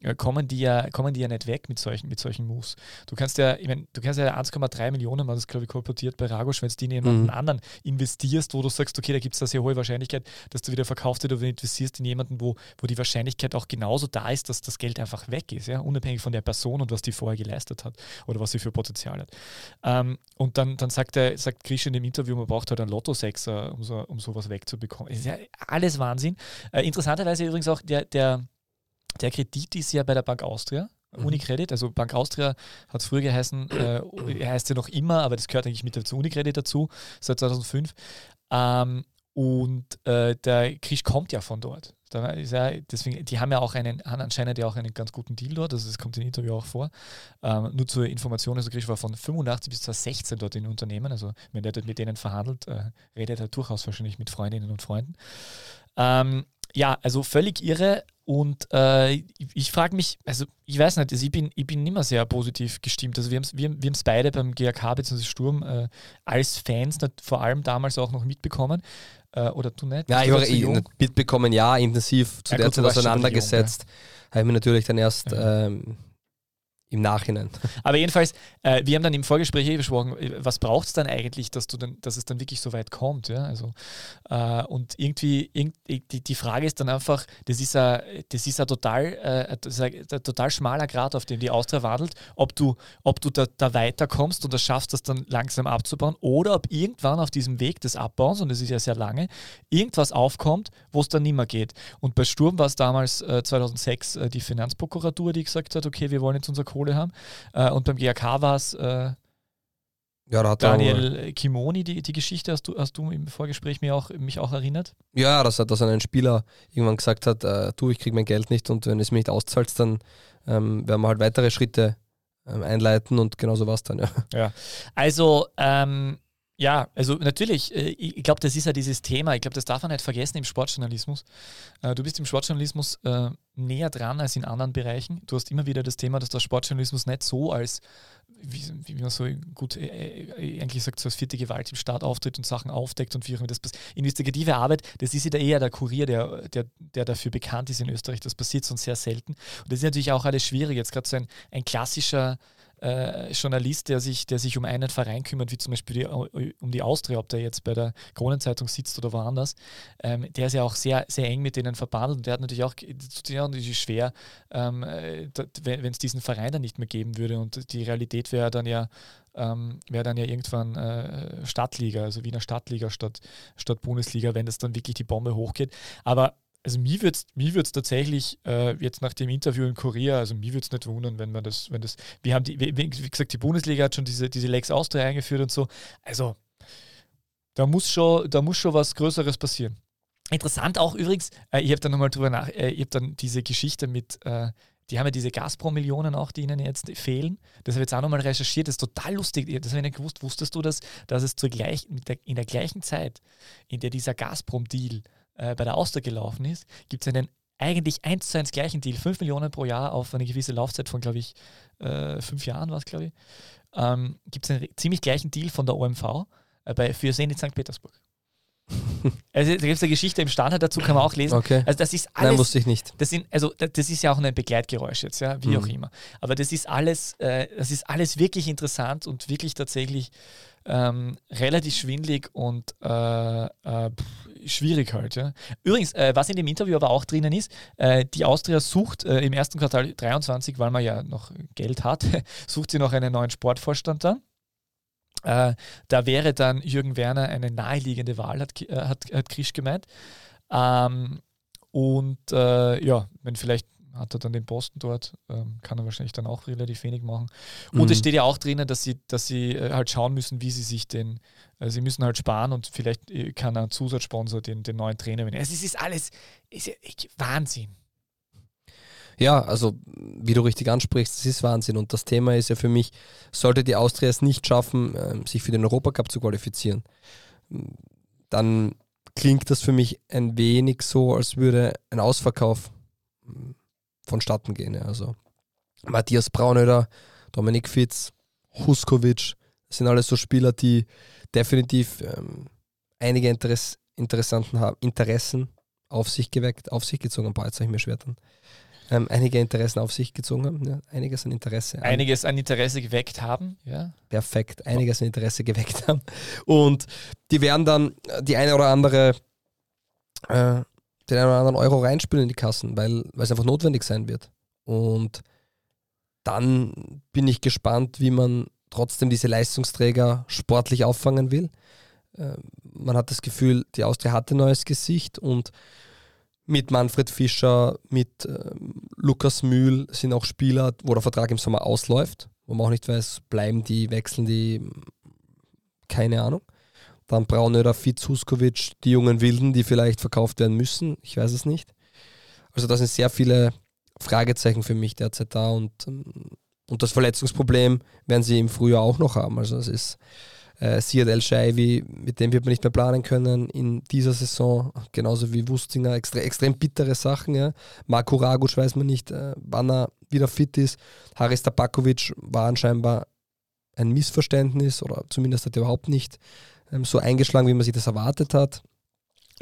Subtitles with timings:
[0.00, 2.76] Äh, kommen, die ja, kommen die ja nicht weg mit solchen, mit solchen Moves.
[3.06, 6.16] Du kannst ja, ich mein, du kannst ja 1,3 Millionen, man das glaube ich kolportiert
[6.16, 7.30] bei Ragosch, wenn du die in jemanden mhm.
[7.30, 10.72] anderen investierst, wo du sagst, okay, da gibt es eine sehr hohe Wahrscheinlichkeit, dass du
[10.72, 14.30] wieder verkauft wird, oder du investierst in jemanden, wo, wo die Wahrscheinlichkeit auch genauso da
[14.30, 17.12] ist, dass das Geld einfach weg ist, ja, unabhängig von der Person und was die
[17.12, 17.96] vorher geleistet hat
[18.26, 19.30] oder was sie für Potenzial hat.
[19.82, 22.90] Ähm, und dann, dann sagt, der, sagt Grisch in dem Interview, man braucht halt einen
[23.34, 25.12] Lotto-Sechser, um, so, um sowas wegzubekommen.
[25.12, 25.36] ist ja
[25.66, 26.36] alles Wahnsinn.
[26.72, 28.44] Äh, interessanterweise übrigens auch der, der,
[29.20, 30.88] der Kredit ist ja bei der Bank Austria.
[31.16, 31.26] Mhm.
[31.26, 32.54] Unicredit, also Bank Austria
[32.88, 34.02] hat es früher geheißen, äh,
[34.46, 36.88] heißt ja noch immer, aber das gehört eigentlich mit dazu, Unicredit dazu,
[37.20, 37.92] seit 2005.
[38.50, 41.94] Ähm, und äh, der Krisch kommt ja von dort.
[42.14, 45.10] Da ist ja, deswegen, die haben ja auch einen, haben anscheinend ja auch einen ganz
[45.10, 46.90] guten Deal dort, also das kommt im Interview auch vor.
[47.42, 51.32] Ähm, nur zur Information, also Grisch war von 85 bis 2016 dort in Unternehmen, also
[51.52, 55.14] wenn der dort mit denen verhandelt, äh, redet er durchaus wahrscheinlich mit Freundinnen und Freunden.
[55.96, 59.22] Ähm, ja, also völlig irre und äh,
[59.54, 62.80] ich frage mich, also ich weiß nicht, also ich bin, ich bin mehr sehr positiv
[62.80, 63.18] gestimmt.
[63.18, 65.22] Also wir haben es wir, wir beide beim GAK bzw.
[65.22, 65.88] Sturm äh,
[66.24, 68.82] als Fans vor allem damals auch noch mitbekommen.
[69.34, 70.08] Äh, oder du nicht?
[70.08, 73.84] Ja, ich habe mitbekommen, ja, intensiv zu ja, der Zeit auseinandergesetzt.
[73.86, 74.30] Ja.
[74.30, 75.96] Habe ich mir natürlich dann erst ähm,
[76.94, 77.50] im Nachhinein.
[77.82, 78.32] Aber jedenfalls,
[78.62, 81.66] äh, wir haben dann im Vorgespräch eh besprochen, äh, was braucht es dann eigentlich, dass
[81.66, 83.44] du dann, dass es dann wirklich so weit kommt, ja?
[83.44, 83.74] Also
[84.30, 88.00] äh, und irgendwie, irgendwie die, Frage ist dann einfach, das ist ein,
[88.66, 93.46] total, äh, total schmaler Grad, auf dem die Austria wandelt, ob du, ob du da,
[93.56, 97.80] da weiterkommst und das schaffst, das dann langsam abzubauen, oder ob irgendwann auf diesem Weg
[97.80, 99.28] des Abbauens, und das ist ja sehr lange,
[99.70, 101.72] irgendwas aufkommt, wo es dann nicht mehr geht.
[102.00, 106.10] Und bei Sturm war es damals äh, 2006 äh, die Finanzprokuratur, die gesagt hat, okay,
[106.10, 107.12] wir wollen jetzt unser Kohle haben.
[107.52, 109.12] Äh, und beim GAK war es äh,
[110.26, 114.38] ja, Daniel Kimoni, die, die Geschichte hast du, hast du im Vorgespräch mir auch, mich
[114.38, 114.94] auch erinnert?
[115.12, 118.70] Ja, dass, dass ein Spieler irgendwann gesagt hat, äh, du, ich kriege mein Geld nicht
[118.70, 119.98] und wenn es mir nicht auszahlt, dann
[120.46, 121.96] ähm, werden wir halt weitere Schritte
[122.46, 124.08] ähm, einleiten und genauso war es dann, ja.
[124.32, 124.52] Ja,
[124.94, 126.18] also ähm,
[126.56, 129.82] ja, also natürlich, äh, ich glaube, das ist ja dieses Thema, ich glaube, das darf
[129.82, 131.24] man nicht vergessen im Sportjournalismus.
[131.82, 135.22] Äh, du bist im Sportjournalismus äh, näher dran als in anderen Bereichen.
[135.26, 137.80] Du hast immer wieder das Thema, dass der Sportjournalismus nicht so als,
[138.40, 142.70] wie, man so gut eigentlich sagt, so als vierte Gewalt im Staat auftritt und Sachen
[142.70, 143.80] aufdeckt und wie auch immer das passiert.
[143.96, 147.88] Investigative Arbeit, das ist ja eher der Kurier, der, der, der dafür bekannt ist in
[147.88, 148.20] Österreich.
[148.20, 149.32] Das passiert sonst sehr selten.
[149.32, 150.76] Und das ist natürlich auch alles schwierig.
[150.76, 152.38] Jetzt gerade so ein, ein klassischer
[152.84, 156.70] äh, Journalist, der sich, der sich um einen Verein kümmert, wie zum Beispiel die, um
[156.70, 159.54] die Austria, ob der jetzt bei der Kronenzeitung sitzt oder woanders,
[160.02, 162.64] ähm, der ist ja auch sehr, sehr eng mit denen verbandelt und der hat natürlich
[162.64, 162.74] auch,
[163.30, 164.12] natürlich schwer,
[164.50, 165.28] ähm, äh,
[165.62, 168.88] wenn es diesen Verein dann nicht mehr geben würde und die Realität wäre dann ja,
[169.34, 173.20] ähm, wäre dann ja irgendwann äh, Stadtliga, also Wiener Stadtliga statt,
[173.56, 175.74] statt Bundesliga, wenn das dann wirklich die Bombe hochgeht.
[176.04, 176.34] Aber
[176.64, 180.54] also mir würde es mir tatsächlich äh, jetzt nach dem Interview in Korea, also mir
[180.54, 183.32] würde es nicht wundern, wenn man das, wenn das, wir haben die, wie, wie, gesagt,
[183.34, 185.68] die Bundesliga hat schon diese, diese Lex Austria eingeführt und so.
[186.02, 186.36] Also
[187.54, 189.76] da muss schon, da muss schon was Größeres passieren.
[190.30, 193.42] Interessant auch übrigens, äh, ich habe dann nochmal drüber nach, äh, ich habe dann diese
[193.42, 194.50] Geschichte mit, äh,
[194.90, 197.38] die haben ja diese Gazprom-Millionen auch, die ihnen jetzt fehlen.
[197.64, 198.68] Das habe ich jetzt auch nochmal recherchiert.
[198.68, 199.46] Das ist total lustig.
[199.62, 200.22] Das habe ich nicht gewusst.
[200.22, 203.22] Wusstest du das, dass es zur gleich, der, in der gleichen Zeit,
[203.68, 205.02] in der dieser Gazprom-Deal
[205.34, 208.96] äh, bei der Auster gelaufen ist, gibt es einen eigentlich eins zu eins gleichen Deal,
[208.96, 211.34] 5 Millionen pro Jahr auf eine gewisse Laufzeit von, glaube ich,
[211.78, 213.12] äh, fünf Jahren war es, glaube ich,
[213.74, 216.26] ähm, gibt es einen ziemlich gleichen Deal von der OMV
[216.64, 217.54] äh, bei, für Zenit St.
[217.54, 217.92] Petersburg.
[219.32, 221.36] also da gibt es eine Geschichte im Standard dazu, kann man auch lesen.
[221.36, 221.62] Okay.
[221.66, 222.30] Also das ist alles.
[222.30, 222.94] Nein, wusste ich nicht.
[222.98, 225.58] Das, sind, also, das ist ja auch ein Begleitgeräusch jetzt, ja, wie mhm.
[225.58, 225.90] auch immer.
[226.20, 230.10] Aber das ist alles, äh, das ist alles wirklich interessant und wirklich tatsächlich
[230.64, 233.90] ähm, relativ schwindlig und äh, äh,
[234.46, 235.14] schwierig halt.
[235.16, 235.32] Ja.
[235.62, 239.20] Übrigens, äh, was in dem Interview aber auch drinnen ist, äh, die Austria sucht äh,
[239.20, 242.04] im ersten Quartal 23, weil man ja noch Geld hat,
[242.46, 244.22] sucht sie noch einen neuen Sportvorstand dann.
[245.22, 245.54] Äh,
[245.88, 249.86] da wäre dann Jürgen Werner eine naheliegende Wahl, hat, hat, hat Krisch gemeint.
[250.50, 251.20] Ähm,
[251.70, 256.26] und ja, wenn vielleicht hat er dann den Posten dort, ähm, kann er wahrscheinlich dann
[256.26, 257.26] auch relativ wenig machen.
[257.72, 257.90] Und mhm.
[257.90, 260.62] es steht ja auch drinnen, dass sie, dass sie äh, halt schauen müssen, wie sie
[260.62, 261.20] sich den,
[261.58, 265.26] äh, sie müssen halt sparen und vielleicht äh, kann ein Zusatzsponsor den, den neuen Trainer
[265.26, 265.38] wählen.
[265.38, 266.10] Also es ist alles
[266.50, 266.74] ist ja,
[267.18, 267.68] Wahnsinn.
[269.18, 271.76] Ja, also wie du richtig ansprichst, es ist Wahnsinn.
[271.76, 272.90] Und das Thema ist ja für mich,
[273.30, 276.82] sollte die Austria es nicht schaffen, ähm, sich für den Europacup zu qualifizieren,
[278.28, 278.74] dann
[279.14, 282.70] klingt das für mich ein wenig so, als würde ein Ausverkauf
[284.06, 284.76] vonstatten gehen.
[284.76, 285.14] Also
[285.84, 286.88] Matthias Braunöder,
[287.32, 288.12] Dominik Fitz,
[288.66, 289.34] Huskovic,
[289.68, 290.86] das sind alles so Spieler, die
[291.34, 292.46] definitiv ähm,
[292.98, 295.48] einige Interess interessanten haben, Interessen
[295.88, 297.34] auf sich geweckt, auf sich gezogen haben.
[297.34, 298.16] Boah, jetzt habe ich mir schwer dran.
[298.90, 300.62] Ähm, einige Interessen auf sich gezogen haben.
[300.66, 301.78] Ja, einiges an Interesse.
[301.78, 303.56] An, Einiges an Interesse geweckt haben.
[303.64, 303.92] Ja.
[304.08, 306.02] perfekt, einiges an Interesse geweckt haben.
[306.44, 306.86] Und
[307.30, 309.16] die werden dann äh, die eine oder andere,
[310.28, 310.62] äh,
[311.08, 314.08] den einen oder anderen Euro reinspülen in die Kassen, weil weil es einfach notwendig sein
[314.08, 314.30] wird.
[314.64, 315.22] Und
[316.24, 321.50] dann bin ich gespannt, wie man trotzdem diese Leistungsträger sportlich auffangen will.
[322.16, 322.34] Äh,
[322.72, 325.50] man hat das Gefühl, die Austria hatte ein neues Gesicht und
[326.46, 331.66] mit Manfred Fischer, mit ähm, Lukas Mühl sind auch Spieler, wo der Vertrag im Sommer
[331.66, 334.60] ausläuft, wo man auch nicht weiß, bleiben die, wechseln die,
[335.88, 336.42] keine Ahnung.
[337.06, 341.46] Dann Braunöder, Fitz, Huskovic, die jungen Wilden, die vielleicht verkauft werden müssen, ich weiß es
[341.46, 341.74] nicht.
[342.52, 343.52] Also da sind sehr viele
[344.00, 346.04] Fragezeichen für mich derzeit da und, ähm,
[346.68, 349.38] und das Verletzungsproblem werden sie im Frühjahr auch noch haben.
[349.38, 349.98] Also es ist
[350.60, 354.72] äh, Siad El Shaivi, mit dem wird man nicht mehr planen können in dieser Saison,
[354.92, 357.34] genauso wie Wustinger, extre extrem bittere Sachen.
[357.34, 357.52] Ja.
[357.86, 360.78] Marco Raguc weiß man nicht, äh, wann er wieder fit ist.
[361.16, 362.86] Haris Tabakovic war anscheinend
[363.76, 366.18] ein Missverständnis oder zumindest hat er überhaupt nicht
[366.72, 368.62] ähm, so eingeschlagen, wie man sich das erwartet hat.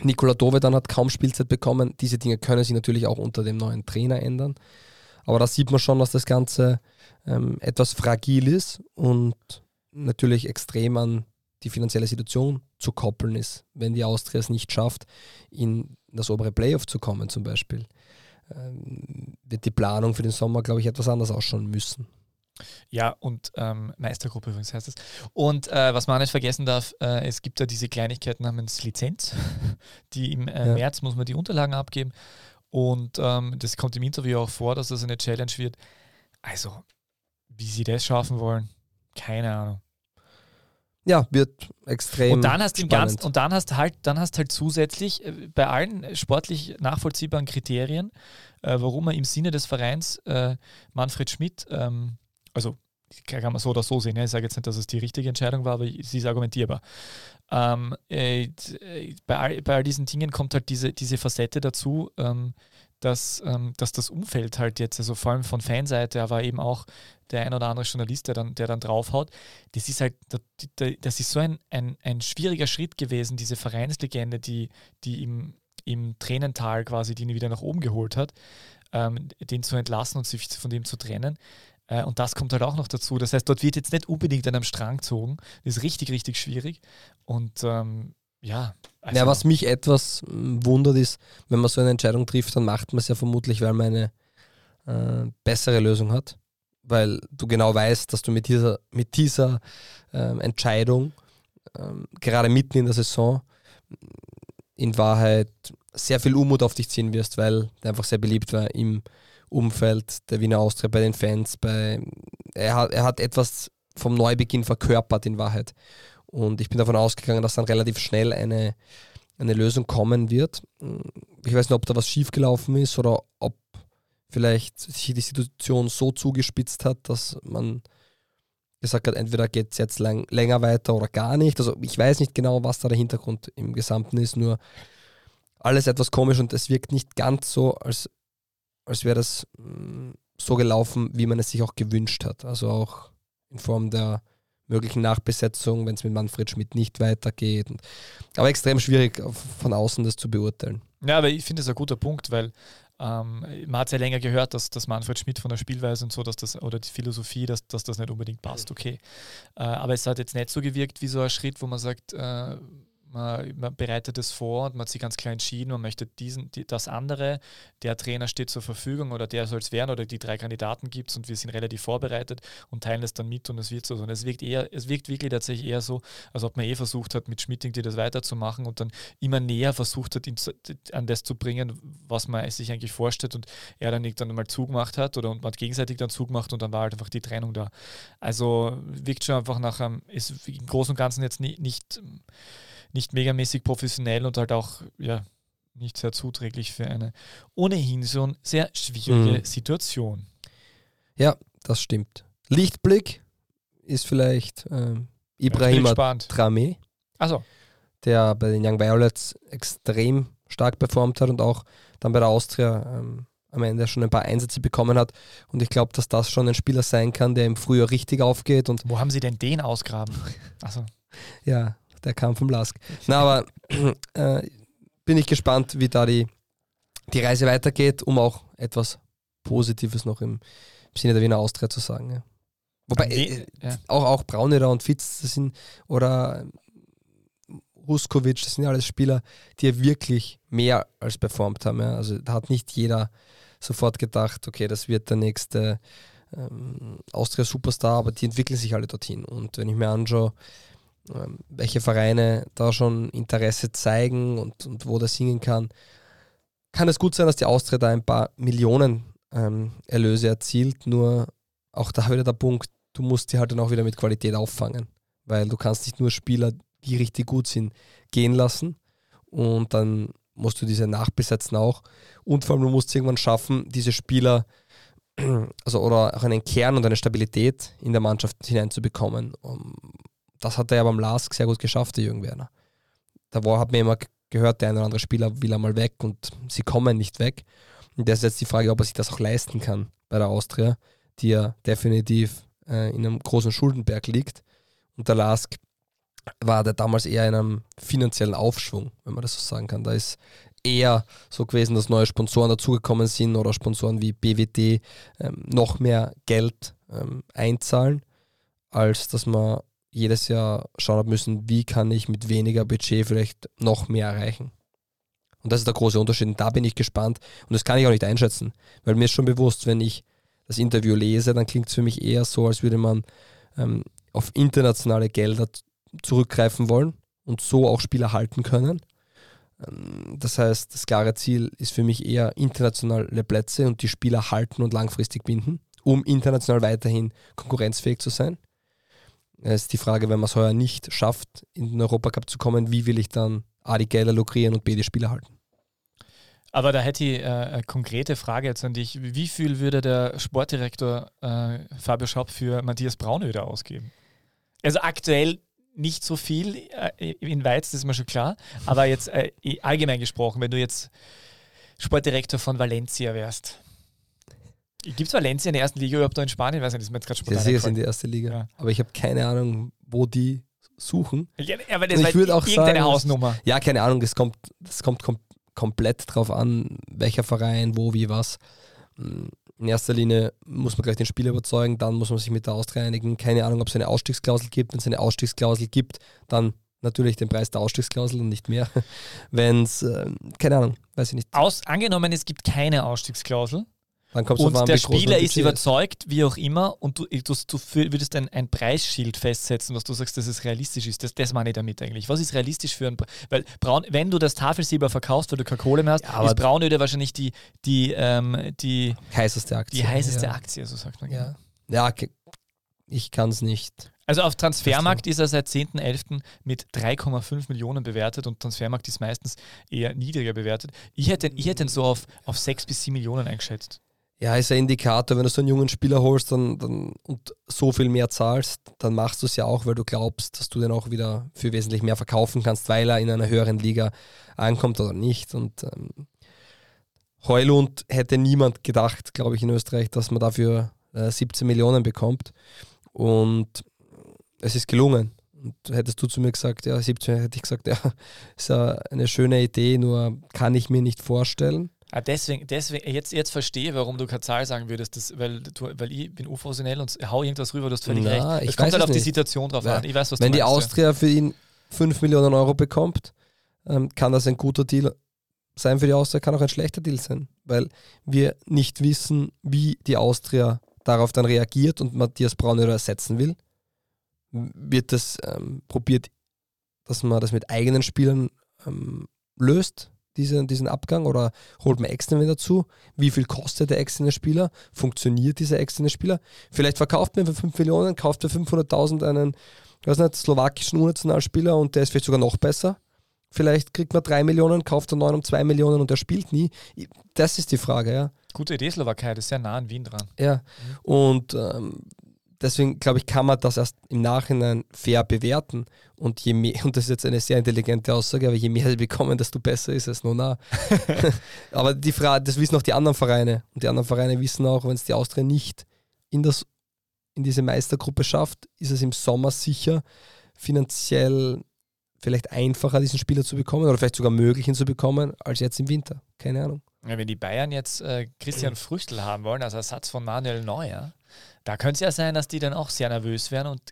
[0.02, 1.94] Nikola Dovedan hat kaum Spielzeit bekommen.
[2.00, 4.54] Diese Dinge können sich natürlich auch unter dem neuen Trainer ändern.
[5.24, 6.80] Aber da sieht man schon, dass das Ganze
[7.26, 9.34] ähm, etwas fragil ist und
[9.92, 11.24] natürlich extrem an
[11.62, 15.06] die finanzielle Situation zu koppeln ist, wenn die Austria es nicht schafft,
[15.50, 17.86] in das obere Playoff zu kommen zum Beispiel.
[18.54, 22.06] Ähm, wird die Planung für den Sommer, glaube ich, etwas anders ausschauen müssen.
[22.90, 24.94] Ja, und ähm, Meistergruppe übrigens heißt es.
[25.32, 29.34] Und äh, was man nicht vergessen darf, äh, es gibt ja diese Kleinigkeit namens Lizenz.
[30.12, 30.74] Die im äh, Ja.
[30.74, 32.12] März muss man die Unterlagen abgeben.
[32.70, 35.76] Und ähm, das kommt im Interview auch vor, dass das eine Challenge wird.
[36.42, 36.84] Also,
[37.56, 38.68] wie sie das schaffen wollen,
[39.14, 39.80] keine Ahnung.
[41.04, 42.86] Ja, wird extrem Und dann hast du.
[42.86, 48.12] Ganzen, und dann hast halt, dann hast halt zusätzlich äh, bei allen sportlich nachvollziehbaren Kriterien,
[48.62, 50.56] äh, warum man im Sinne des Vereins äh,
[50.92, 52.18] Manfred Schmidt, ähm,
[52.54, 52.78] also
[53.26, 55.28] kann man so oder so sehen, ja, ich sage jetzt nicht, dass es die richtige
[55.28, 56.80] Entscheidung war, aber sie ist argumentierbar.
[57.50, 62.10] Ähm, äh, äh, bei, all, bei all diesen Dingen kommt halt diese, diese Facette dazu,
[62.16, 62.54] ähm,
[63.02, 66.86] dass, ähm, dass das Umfeld halt jetzt, also vor allem von Fanseite, aber eben auch
[67.30, 69.30] der ein oder andere Journalist, der dann, der dann draufhaut,
[69.72, 70.14] das ist halt,
[71.00, 74.68] das- ist so ein, ein, ein schwieriger Schritt gewesen, diese Vereinslegende, die,
[75.04, 78.32] die im, im Tränental quasi, die ihn wieder nach oben geholt hat,
[78.92, 81.38] ähm, den zu entlassen und sich von dem zu trennen.
[81.88, 83.18] Äh, und das kommt halt auch noch dazu.
[83.18, 85.38] Das heißt, dort wird jetzt nicht unbedingt an einem Strang gezogen.
[85.64, 86.80] Das ist richtig, richtig schwierig.
[87.24, 88.74] Und ähm, ja.
[89.00, 92.64] also- Ja, was mich etwas mm, wundert ist, wenn man so eine Entscheidung trifft, dann
[92.64, 94.12] macht man es ja vermutlich, weil man eine
[94.86, 96.36] äh, bessere Lösung hat.
[96.82, 99.60] Weil du genau weißt, dass du mit dieser, mit dieser
[100.12, 101.12] ähm, Entscheidung
[101.78, 103.40] ähm, gerade mitten in der Saison
[104.74, 105.52] in Wahrheit
[105.94, 109.02] sehr viel Unmut auf dich ziehen wirst, weil der einfach sehr beliebt war im
[109.48, 111.56] Umfeld der Wiener Austria, bei den Fans.
[111.56, 112.00] Bei,
[112.54, 115.74] er, hat, er hat etwas vom Neubeginn verkörpert in Wahrheit.
[116.32, 118.74] Und ich bin davon ausgegangen, dass dann relativ schnell eine,
[119.36, 120.62] eine Lösung kommen wird.
[121.44, 123.54] Ich weiß nicht, ob da was schiefgelaufen ist oder ob
[124.30, 127.82] vielleicht sich die Situation so zugespitzt hat, dass man
[128.80, 131.60] gesagt hat, entweder geht es jetzt lang, länger weiter oder gar nicht.
[131.60, 134.58] Also ich weiß nicht genau, was da der Hintergrund im Gesamten ist, nur
[135.60, 138.08] alles etwas komisch und es wirkt nicht ganz so, als,
[138.86, 142.46] als wäre das mh, so gelaufen, wie man es sich auch gewünscht hat.
[142.46, 143.10] Also auch
[143.50, 144.22] in Form der
[144.68, 147.70] möglichen Nachbesetzung, wenn es mit Manfred Schmidt nicht weitergeht.
[147.70, 147.80] Und,
[148.36, 149.22] aber extrem schwierig
[149.60, 150.82] von außen das zu beurteilen.
[151.04, 152.52] Ja, aber ich finde es ein guter Punkt, weil
[152.98, 156.22] ähm, man hat ja länger gehört, dass, dass Manfred Schmidt von der Spielweise und so,
[156.22, 158.98] dass das, oder die Philosophie, dass, dass das nicht unbedingt passt, okay.
[159.56, 162.12] Äh, aber es hat jetzt nicht so gewirkt wie so ein Schritt, wo man sagt,
[162.12, 162.56] äh,
[163.12, 166.50] man, man bereitet es vor und man hat sich ganz klar entschieden, man möchte diesen,
[166.50, 167.40] die, das andere,
[167.82, 171.10] der Trainer steht zur Verfügung oder der soll es werden oder die drei Kandidaten gibt
[171.10, 173.94] es und wir sind relativ vorbereitet und teilen es dann mit und es wird so.
[173.94, 176.00] Und es wirkt eher, es wirkt wirklich tatsächlich eher so,
[176.32, 179.72] als ob man eh versucht hat, mit Schmidt irgendwie das weiterzumachen und dann immer näher
[179.72, 180.52] versucht hat, ihn zu,
[180.92, 183.46] an das zu bringen, was man sich eigentlich vorstellt und
[183.78, 186.72] er dann irgendwann mal zugemacht hat oder und man hat gegenseitig dann zugemacht und dann
[186.72, 187.70] war halt einfach die Trennung da.
[188.20, 192.00] Also wirkt schon einfach nach einem, ist im Großen und Ganzen jetzt nie, nicht,
[192.94, 195.22] nicht megamäßig professionell und halt auch, ja,
[195.74, 197.12] nicht sehr zuträglich für eine
[197.54, 199.44] ohnehin schon sehr schwierige Mhm.
[199.44, 200.26] Situation.
[201.16, 202.24] Ja, das stimmt.
[202.48, 203.22] Lichtblick
[203.84, 206.28] ist vielleicht ähm, gespannt.
[206.28, 206.76] Trame,
[207.18, 207.42] Also,
[208.04, 211.64] der bei den Young Violets extrem stark performt hat und auch
[212.00, 215.12] dann bei der Austria ähm, am Ende schon ein paar Einsätze bekommen hat.
[215.48, 218.68] Und ich glaube, dass das schon ein Spieler sein kann, der im Frühjahr richtig aufgeht.
[218.68, 220.14] Und wo haben sie denn den ausgraben?
[220.62, 220.84] Also,
[221.44, 222.76] ja, der kam vom Lask.
[223.06, 223.46] Na, aber
[224.14, 224.42] äh,
[225.04, 226.26] bin ich gespannt, wie da die,
[227.12, 228.98] die Reise weitergeht, um auch etwas
[229.42, 232.10] Positives noch im, im Sinne der Wiener Austria zu sagen.
[232.10, 232.24] Ja.
[232.88, 233.78] Wobei äh, ja.
[233.88, 235.56] auch, auch Brauneder und Fitz das sind,
[235.88, 236.44] oder
[237.88, 239.22] Ruskovic, das sind ja alles Spieler,
[239.58, 241.80] die ja wirklich mehr als performt haben.
[241.80, 241.96] Ja.
[241.96, 243.10] Also da hat nicht jeder
[243.60, 245.80] sofort gedacht, okay, das wird der nächste
[246.36, 249.24] ähm, Austria-Superstar, aber die entwickeln sich alle dorthin.
[249.24, 250.40] Und wenn ich mir anschaue, ähm,
[251.48, 255.68] welche Vereine da schon Interesse zeigen und, und wo das hingehen kann,
[256.72, 260.86] kann es gut sein, dass die Austria da ein paar Millionen ähm, Erlöse erzielt.
[260.86, 261.26] Nur
[261.72, 264.86] auch da wieder der Punkt, du musst die halt dann auch wieder mit Qualität auffangen.
[265.24, 266.52] Weil du kannst nicht nur Spieler,
[266.84, 267.72] die richtig gut sind,
[268.10, 268.76] gehen lassen
[269.26, 271.82] und dann musst du diese nachbesetzen auch.
[272.24, 274.46] Und vor allem, du musst irgendwann schaffen, diese Spieler,
[275.64, 279.34] also oder auch einen Kern und eine Stabilität in der Mannschaft hineinzubekommen.
[280.42, 282.50] Das hat er ja beim LASK sehr gut geschafft, der Jürgen Werner.
[283.30, 283.96] Da war, hat mir immer
[284.30, 287.44] gehört, der eine oder andere Spieler will einmal weg und sie kommen nicht weg.
[287.96, 290.28] Und das ist jetzt die Frage, ob er sich das auch leisten kann bei der
[290.28, 290.76] Austria,
[291.20, 294.42] die ja definitiv äh, in einem großen Schuldenberg liegt.
[294.96, 295.56] Und der LASK
[296.40, 299.84] war der damals eher in einem finanziellen Aufschwung, wenn man das so sagen kann.
[299.84, 300.18] Da ist
[300.64, 304.80] eher so gewesen, dass neue Sponsoren dazugekommen sind oder Sponsoren wie BWD
[305.20, 308.02] ähm, noch mehr Geld ähm, einzahlen,
[308.70, 309.60] als dass man
[309.92, 314.50] jedes Jahr schauen hat müssen, wie kann ich mit weniger Budget vielleicht noch mehr erreichen.
[315.42, 316.28] Und das ist der große Unterschied.
[316.28, 317.18] Und da bin ich gespannt.
[317.48, 318.52] Und das kann ich auch nicht einschätzen,
[318.84, 320.04] weil mir ist schon bewusst, wenn ich
[320.46, 323.04] das Interview lese, dann klingt es für mich eher so, als würde man
[323.56, 325.48] ähm, auf internationale Gelder
[326.02, 328.80] zurückgreifen wollen und so auch Spieler halten können.
[329.66, 334.30] Ähm, das heißt, das klare Ziel ist für mich eher internationale Plätze und die Spieler
[334.30, 338.38] halten und langfristig binden, um international weiterhin konkurrenzfähig zu sein.
[339.42, 342.70] Es ist die Frage, wenn man es heuer nicht schafft, in den Europacup zu kommen,
[342.70, 345.38] wie will ich dann A, die Gelder lukrieren und B, die Spieler halten?
[346.52, 348.98] Aber da hätte ich äh, eine konkrete Frage jetzt an dich.
[349.00, 353.90] Wie viel würde der Sportdirektor äh, Fabio Schaub für Matthias Braunöder ausgeben?
[354.62, 355.40] Also aktuell
[355.74, 358.36] nicht so viel äh, in Weiz, das ist mir schon klar.
[358.66, 360.90] Aber jetzt äh, allgemein gesprochen, wenn du jetzt
[361.78, 363.58] Sportdirektor von Valencia wärst.
[364.82, 366.60] Gibt es Valencia in der ersten Liga überhaupt noch in Spanien?
[366.60, 368.30] Ich weiß nicht, das ist mir jetzt gerade spontan Sie ist in die erste Liga.
[368.30, 368.48] Ja.
[368.56, 370.42] Aber ich habe keine Ahnung, wo die
[370.76, 371.28] suchen.
[371.38, 373.36] Ja, aber das ich würde auch sagen, Hausnummer.
[373.44, 375.18] Ja, keine Ahnung, das kommt, das kommt kom
[375.54, 378.38] komplett drauf an, welcher Verein, wo, wie, was.
[378.96, 382.46] Hm, in erster Linie muss man gleich den Spieler überzeugen, dann muss man sich mit
[382.46, 383.16] der Austria einigen.
[383.16, 384.72] Keine Ahnung, ob es eine Ausstiegsklausel gibt.
[384.72, 388.68] Wenn es eine Ausstiegsklausel gibt, dann natürlich den Preis der Ausstiegsklausel und nicht mehr.
[389.30, 390.06] Wenn es, äh,
[390.38, 391.28] keine Ahnung, weiß ich nicht.
[391.32, 393.64] Aus, angenommen, es gibt keine Ausstiegsklausel,
[394.12, 398.14] dann kommst und der Spieler ist überzeugt, wie auch immer, und du, du, du würdest
[398.14, 401.02] ein, ein Preisschild festsetzen, was du sagst, dass es realistisch ist.
[401.02, 402.08] Das, das meine ich damit eigentlich.
[402.08, 402.96] Was ist realistisch für ein.
[403.30, 406.36] Weil Braun, wenn du das Tafelsilber verkaufst, weil du keine Kohle mehr hast, ja, ist
[406.36, 407.32] Braunöde wahrscheinlich die,
[407.64, 409.80] die, ähm, die heißeste Aktie.
[409.80, 410.32] Die heißeste ja.
[410.32, 411.10] Aktie, so sagt man.
[411.10, 411.34] Ja,
[411.68, 411.92] ja
[412.86, 413.92] ich kann es nicht.
[414.06, 416.20] Also auf Transfermarkt ist er seit 10.11.
[416.44, 419.36] mit 3,5 Millionen bewertet und Transfermarkt ist meistens
[419.70, 420.72] eher niedriger bewertet.
[420.94, 423.80] Ich hätte, ich hätte ihn so auf, auf 6 bis 7 Millionen eingeschätzt
[424.22, 427.72] ja, ist ein Indikator, wenn du so einen jungen Spieler holst dann, dann, und so
[427.72, 430.70] viel mehr zahlst, dann machst du es ja auch, weil du glaubst, dass du den
[430.70, 433.90] auch wieder für wesentlich mehr verkaufen kannst, weil er in einer höheren Liga
[434.36, 435.34] ankommt oder nicht.
[435.34, 436.06] Und ähm,
[437.26, 442.32] Heulund hätte niemand gedacht, glaube ich, in Österreich, dass man dafür äh, 17 Millionen bekommt.
[442.92, 443.64] Und
[444.40, 445.16] es ist gelungen.
[445.42, 447.76] Und hättest du zu mir gesagt, ja, 17, hätte ich gesagt, ja,
[448.36, 451.70] ist eine schöne Idee, nur kann ich mir nicht vorstellen.
[451.94, 455.68] Ah, deswegen, deswegen, jetzt, jetzt verstehe, warum du keine Zahl sagen würdest, das, weil, du,
[455.76, 458.48] weil ich bin unprofessionell und hau irgendwas rüber, du hast völlig Na, recht.
[458.48, 458.98] Es kommt halt auf nicht.
[458.98, 459.76] die Situation drauf ja.
[459.76, 459.84] an.
[459.84, 460.92] Ich weiß, was Wenn die meinst, Austria ja.
[460.94, 461.34] für ihn
[461.68, 463.12] 5 Millionen Euro bekommt,
[463.66, 464.96] ähm, kann das ein guter Deal
[465.54, 467.68] sein für die Austria, kann auch ein schlechter Deal sein, weil
[468.06, 473.36] wir nicht wissen, wie die Austria darauf dann reagiert und Matthias Braunöder ersetzen will.
[474.30, 476.06] Wird das ähm, probiert,
[476.84, 478.30] dass man das mit eigenen Spielern
[478.66, 481.32] ähm, löst, diesen, diesen Abgang oder
[481.64, 482.66] holt man externe dazu?
[482.96, 484.50] Wie viel kostet der externe Spieler?
[484.72, 486.20] Funktioniert dieser externe Spieler?
[486.50, 489.36] Vielleicht verkauft man für 5 Millionen, kauft für 500.000 einen,
[489.84, 492.78] weiß nicht, slowakischen Unnationalspieler und der ist vielleicht sogar noch besser.
[493.30, 496.50] Vielleicht kriegt man 3 Millionen, kauft er 9 um 2 Millionen und der spielt nie.
[497.14, 498.10] Das ist die Frage, ja.
[498.34, 500.06] Gute Idee, Slowakei, das ist sehr nah an Wien dran.
[500.18, 500.78] Ja, mhm.
[500.82, 501.82] und ähm,
[502.42, 505.64] deswegen glaube ich, kann man das erst im Nachhinein fair bewerten.
[505.96, 508.76] Und je mehr, und das ist jetzt eine sehr intelligente Aussage, aber je mehr sie
[508.76, 510.04] bekommen, desto besser ist es.
[510.04, 510.38] Nur nah.
[511.52, 513.44] aber die Frage, das wissen auch die anderen Vereine.
[513.54, 515.66] Und die anderen Vereine wissen auch, wenn es die Austria nicht
[516.10, 516.44] in, das,
[517.14, 519.82] in diese Meistergruppe schafft, ist es im Sommer sicher
[520.34, 521.40] finanziell
[522.02, 525.60] vielleicht einfacher, diesen Spieler zu bekommen oder vielleicht sogar möglich, ihn zu bekommen, als jetzt
[525.60, 526.02] im Winter.
[526.18, 526.62] Keine Ahnung.
[526.86, 530.92] Ja, wenn die Bayern jetzt äh, Christian Früchtel haben wollen, als Ersatz von Manuel Neuer,
[531.44, 533.62] da könnte es ja sein, dass die dann auch sehr nervös werden und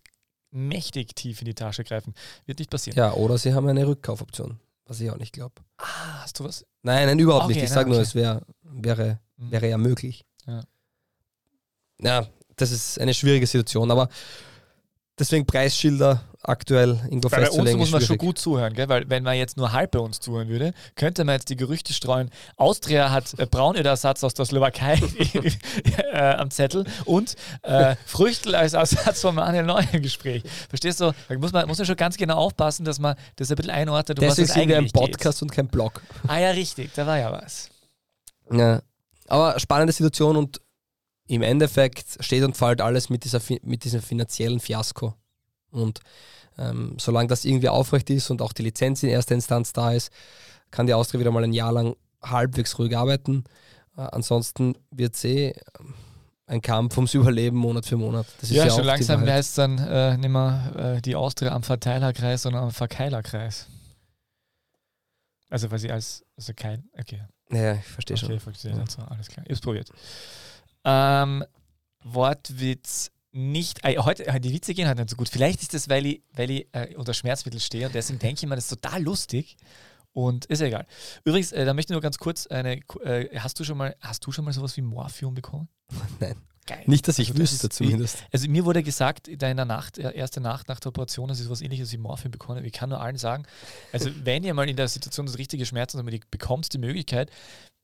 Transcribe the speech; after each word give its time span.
mächtig 0.50 1.14
tief 1.14 1.40
in 1.40 1.44
die 1.46 1.54
Tasche 1.54 1.85
greifen. 1.85 2.14
Wird 2.46 2.59
nicht 2.59 2.70
passieren. 2.70 2.96
Ja, 2.98 3.12
oder 3.12 3.38
sie 3.38 3.54
haben 3.54 3.68
eine 3.68 3.87
Rückkaufoption, 3.87 4.59
was 4.87 5.00
ich 5.00 5.11
auch 5.11 5.16
nicht 5.18 5.33
glaube. 5.33 5.54
Ah, 5.78 6.22
hast 6.22 6.38
du 6.40 6.44
was? 6.44 6.64
Nein, 6.83 7.06
nein, 7.06 7.18
überhaupt 7.18 7.44
Okay, 7.44 7.54
nicht. 7.54 7.64
Ich 7.64 7.70
sage 7.70 7.88
nur, 7.88 7.98
okay. 7.98 8.06
es 8.06 8.14
wär, 8.14 8.42
wäre, 8.62 9.20
Mhm. 9.37 9.50
wäre 9.52 9.68
ja 9.68 9.78
möglich. 9.78 10.24
Ja. 10.46 10.64
ja, 12.00 12.26
das 12.56 12.72
ist 12.72 12.98
eine 12.98 13.14
schwierige 13.14 13.46
Situation, 13.46 13.90
aber 13.90 14.09
deswegen 15.18 15.46
Preisschilder 15.46 16.22
aktuell 16.42 17.00
irgendwo 17.05 17.31
Weil 17.31 17.40
bei 17.40 17.46
uns 17.46 17.48
festzulegen. 17.48 17.79
muss 17.79 17.88
ist 17.88 17.92
man 17.92 18.03
schon 18.03 18.18
gut 18.18 18.38
zuhören, 18.38 18.72
gell? 18.74 18.88
weil 18.88 19.09
wenn 19.11 19.22
man 19.22 19.37
jetzt 19.37 19.57
nur 19.57 19.72
halb 19.72 19.90
bei 19.90 19.98
uns 19.98 20.20
zuhören 20.20 20.48
würde, 20.48 20.72
könnte 20.94 21.24
man 21.24 21.35
jetzt 21.35 21.50
die 21.50 21.57
Gerüchte 21.57 21.92
streuen, 21.92 22.31
Austria 22.57 23.11
hat 23.11 23.38
äh, 23.38 23.46
Braunödersatz 23.46 24.24
aus 24.24 24.35
der 24.35 24.46
Slowakei 24.46 24.94
äh, 26.12 26.18
am 26.18 26.50
Zettel 26.50 26.85
und 27.05 27.37
äh, 27.62 27.96
Früchtel 28.07 28.55
als 28.55 28.72
Ersatz 28.72 29.20
von 29.20 29.35
Manuel 29.35 29.64
Neuer 29.64 29.87
im 29.92 30.03
Gespräch. 30.03 30.42
Verstehst 30.68 31.00
du? 31.00 31.12
Da 31.29 31.38
muss 31.38 31.53
man, 31.53 31.68
muss 31.68 31.79
man 31.79 31.87
schon 31.87 31.96
ganz 31.96 32.16
genau 32.16 32.37
aufpassen, 32.37 32.85
dass 32.85 32.98
man 32.98 33.16
das 33.37 33.50
ein 33.50 33.57
bisschen 33.57 33.72
einordnet, 33.72 34.18
um 34.18 34.22
Deswegen 34.22 34.31
was 34.31 34.48
es 34.48 34.55
sind 34.55 34.68
wir 34.68 34.76
ein 34.76 34.81
eigentlich 34.81 34.92
geht. 34.92 35.03
Podcast 35.03 35.42
und 35.42 35.53
kein 35.53 35.68
Blog. 35.68 36.03
Ah 36.26 36.38
ja, 36.38 36.50
richtig, 36.50 36.90
da 36.94 37.07
war 37.07 37.18
ja 37.18 37.33
was. 37.33 37.68
Ja. 38.50 38.83
Aber 39.29 39.61
spannende 39.61 39.92
Situation 39.92 40.37
und 40.37 40.61
im 41.29 41.42
Endeffekt 41.42 42.16
steht 42.24 42.42
und 42.42 42.57
fällt 42.57 42.81
alles 42.81 43.09
mit, 43.09 43.24
dieser, 43.24 43.40
mit 43.62 43.85
diesem 43.85 44.03
finanziellen 44.03 44.59
Fiasko. 44.59 45.14
Und 45.70 46.00
ähm, 46.59 46.96
solange 46.98 47.28
das 47.28 47.44
irgendwie 47.44 47.68
aufrecht 47.68 48.11
ist 48.11 48.30
und 48.30 48.42
auch 48.42 48.52
die 48.52 48.62
Lizenz 48.62 49.02
in 49.02 49.09
erster 49.09 49.35
Instanz 49.35 49.72
da 49.72 49.92
ist, 49.92 50.12
kann 50.70 50.87
die 50.87 50.94
Austria 50.94 51.20
wieder 51.20 51.30
mal 51.30 51.44
ein 51.44 51.52
Jahr 51.52 51.72
lang 51.72 51.96
halbwegs 52.22 52.78
ruhig 52.78 52.96
arbeiten. 52.96 53.44
Äh, 53.96 54.02
ansonsten 54.02 54.76
wird 54.90 55.14
es 55.14 55.24
eh 55.24 55.54
ein 56.46 56.61
Kampf 56.61 56.96
ums 56.96 57.14
Überleben 57.14 57.56
Monat 57.56 57.87
für 57.87 57.96
Monat. 57.96 58.26
Ja, 58.42 58.64
ja, 58.64 58.70
schon 58.70 58.85
langsam 58.85 59.20
heißt 59.20 59.50
es 59.50 59.54
dann 59.54 59.78
äh, 59.78 60.16
nicht 60.16 60.30
mehr 60.30 60.96
äh, 60.96 61.00
die 61.00 61.14
Austria 61.14 61.52
am 61.52 61.62
Verteilerkreis, 61.62 62.42
sondern 62.42 62.64
am 62.64 62.70
Verkeilerkreis. 62.72 63.68
Also, 65.48 65.70
weil 65.70 65.78
sie 65.78 65.90
als, 65.90 66.24
also 66.37 66.52
kein, 66.54 66.88
okay. 66.98 67.22
Ja, 67.50 67.74
ich 67.74 67.85
verstehe 67.85 68.16
Okay, 68.16 68.26
schon. 68.26 68.40
verstehe. 68.40 68.72
Ja. 68.72 68.78
Also, 68.80 69.02
alles 69.02 69.28
klar. 69.28 69.44
Ich 69.46 69.52
hab's 69.52 69.61
probiert. 69.61 69.90
Ähm, 70.85 71.44
Wortwitz 72.04 73.11
nicht. 73.33 73.85
Äh, 73.85 73.99
heute, 73.99 74.27
äh, 74.27 74.40
die 74.40 74.53
Witze 74.53 74.75
gehen 74.75 74.87
halt 74.88 74.99
nicht 74.99 75.11
so 75.11 75.16
gut. 75.16 75.29
Vielleicht 75.29 75.62
ist 75.62 75.75
das, 75.75 75.88
weil 75.88 76.07
ich, 76.07 76.23
weil 76.35 76.51
ich 76.51 76.66
äh, 76.73 76.95
unter 76.97 77.14
Schmerzmittel 77.14 77.61
stehe 77.61 77.87
und 77.87 77.95
deswegen 77.95 78.19
denke 78.19 78.40
ich 78.43 78.49
mir, 78.49 78.55
das 78.57 78.64
ist 78.71 78.81
total 78.83 79.03
lustig. 79.03 79.57
Und 80.12 80.47
ist 80.47 80.59
ja 80.61 80.66
egal. 80.66 80.87
Übrigens, 81.25 81.53
äh, 81.53 81.64
da 81.64 81.73
möchte 81.73 81.93
ich 81.93 81.95
nur 81.95 82.01
ganz 82.03 82.19
kurz 82.19 82.49
eine. 82.49 82.81
Äh, 83.05 83.38
hast 83.38 83.61
du 83.61 83.64
schon 83.64 83.79
mal, 83.79 83.95
hast 84.01 84.27
du 84.27 84.33
schon 84.33 84.45
mal 84.45 84.53
sowas 84.53 84.77
wie 84.77 84.83
Morphium 84.83 85.35
bekommen? 85.35 85.69
Nein. 86.21 86.35
Geil. 86.66 86.83
Nicht, 86.87 87.07
dass 87.09 87.19
ich 87.19 87.29
Also 87.31 87.40
das 87.40 87.53
wüsste 87.53 87.66
ist- 87.69 87.73
zumindest. 87.75 88.19
Also 88.33 88.49
mir 88.49 88.64
wurde 88.64 88.83
gesagt, 88.83 89.29
in 89.29 89.38
der 89.38 89.55
Nacht, 89.55 89.99
äh, 89.99 90.12
erste 90.12 90.40
Nacht 90.40 90.69
nach 90.69 90.79
der 90.81 90.88
Operation, 90.88 91.29
dass 91.29 91.38
ich 91.38 91.45
sowas 91.47 91.61
ähnliches 91.62 91.93
wie 91.93 91.97
Morphium 91.97 92.33
bekommen 92.33 92.59
habe. 92.59 92.66
Ich 92.66 92.73
kann 92.73 92.90
nur 92.90 93.01
allen 93.01 93.16
sagen, 93.19 93.45
also 93.93 94.11
wenn 94.25 94.43
ihr 94.45 94.53
mal 94.53 94.69
in 94.69 94.77
der 94.77 94.88
Situation 94.88 95.27
das 95.27 95.38
richtige 95.38 95.64
Schmerzen 95.64 96.05
bekommt 96.31 96.73
die 96.73 96.79
Möglichkeit, 96.79 97.31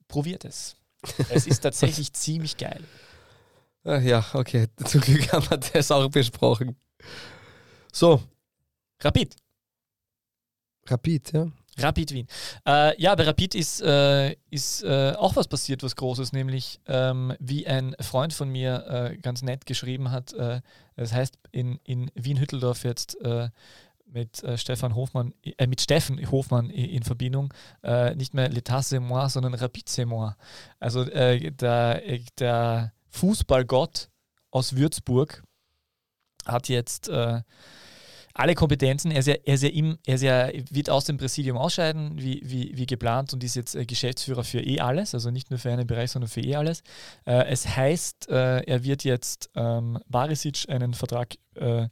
probiert 0.09 0.45
es. 0.45 0.77
Es 1.31 1.47
ist 1.47 1.61
tatsächlich 1.61 2.13
ziemlich 2.13 2.57
geil. 2.57 2.83
Ach 3.87 4.03
ja, 4.03 4.25
okay. 4.33 4.67
Zum 4.85 5.01
Glück 5.01 5.33
haben 5.33 5.49
wir 5.49 5.59
das 5.59 5.91
auch 5.93 6.09
besprochen. 6.09 6.77
So, 7.93 8.21
Rapid. 9.01 9.37
Rapid, 10.89 11.33
ja. 11.33 11.47
Rapid 11.79 12.13
Wien. 12.13 12.27
Äh, 12.67 13.01
ja, 13.01 13.15
bei 13.15 13.25
Rapid 13.25 13.55
ist, 13.55 13.83
äh, 13.83 14.35
ist 14.51 14.83
äh, 14.83 15.13
auch 15.17 15.37
was 15.37 15.47
passiert, 15.47 15.83
was 15.83 15.95
Großes, 15.95 16.33
nämlich 16.33 16.81
ähm, 16.87 17.35
wie 17.39 17.67
ein 17.67 17.95
Freund 18.01 18.33
von 18.33 18.49
mir 18.49 18.87
äh, 18.89 19.17
ganz 19.19 19.43
nett 19.43 19.67
geschrieben 19.67 20.11
hat, 20.11 20.33
äh, 20.33 20.63
das 20.97 21.13
heißt 21.13 21.39
in, 21.53 21.79
in 21.85 22.11
Wien-Hütteldorf 22.15 22.85
jetzt 22.85 23.21
äh, 23.21 23.51
mit 24.07 24.43
Stefan 24.55 24.95
Hofmann, 24.95 25.35
mit 25.67 25.81
Steffen 25.81 26.31
Hofmann 26.31 26.71
in 26.71 27.03
Verbindung, 27.03 27.53
nicht 28.15 28.35
mehr 28.35 28.49
L'État 28.51 28.81
c'est 28.81 29.01
moi, 29.01 29.29
sondern 29.29 29.53
Rapid 29.53 29.89
c'est 29.89 30.07
moi. 30.07 30.37
Also 30.79 31.05
der, 31.05 31.51
der 32.39 32.93
Fußballgott 33.11 34.09
aus 34.51 34.77
Würzburg 34.77 35.43
hat 36.47 36.69
jetzt 36.69 37.09
äh, 37.09 37.43
alle 38.37 38.55
Kompetenzen. 38.55 39.11
Er, 39.11 39.19
ist 39.21 39.27
ja, 39.27 39.35
er, 39.35 39.55
ist 39.55 39.63
ja 39.63 39.69
im, 39.71 39.99
er 40.07 40.15
ist 40.15 40.23
ja, 40.23 40.49
wird 40.71 40.91
aus 40.91 41.05
dem 41.05 41.17
Präsidium 41.17 41.57
ausscheiden, 41.57 42.19
wie, 42.19 42.41
wie, 42.45 42.73
wie 42.77 42.87
geplant, 42.87 43.33
und 43.33 43.43
ist 43.43 43.57
jetzt 43.57 43.75
äh, 43.75 43.87
Geschäftsführer 43.87 44.45
für 44.45 44.61
eh 44.61 44.81
alles, 44.81 45.15
also 45.15 45.31
nicht 45.31 45.51
nur 45.51 45.59
für 45.59 45.73
einen 45.73 45.87
Bereich, 45.87 46.11
sondern 46.11 46.29
für 46.29 46.43
eh 46.43 46.57
alles. 46.57 46.83
Äh, 47.25 47.47
es 47.47 47.77
heißt, 47.77 48.29
äh, 48.29 48.61
er 48.61 48.85
wird 48.85 49.05
jetzt 49.05 49.51
ähm, 49.55 49.99
Barisic 50.09 50.69
einen 50.69 50.95
Vertrag 50.95 51.35
äh, 51.55 51.89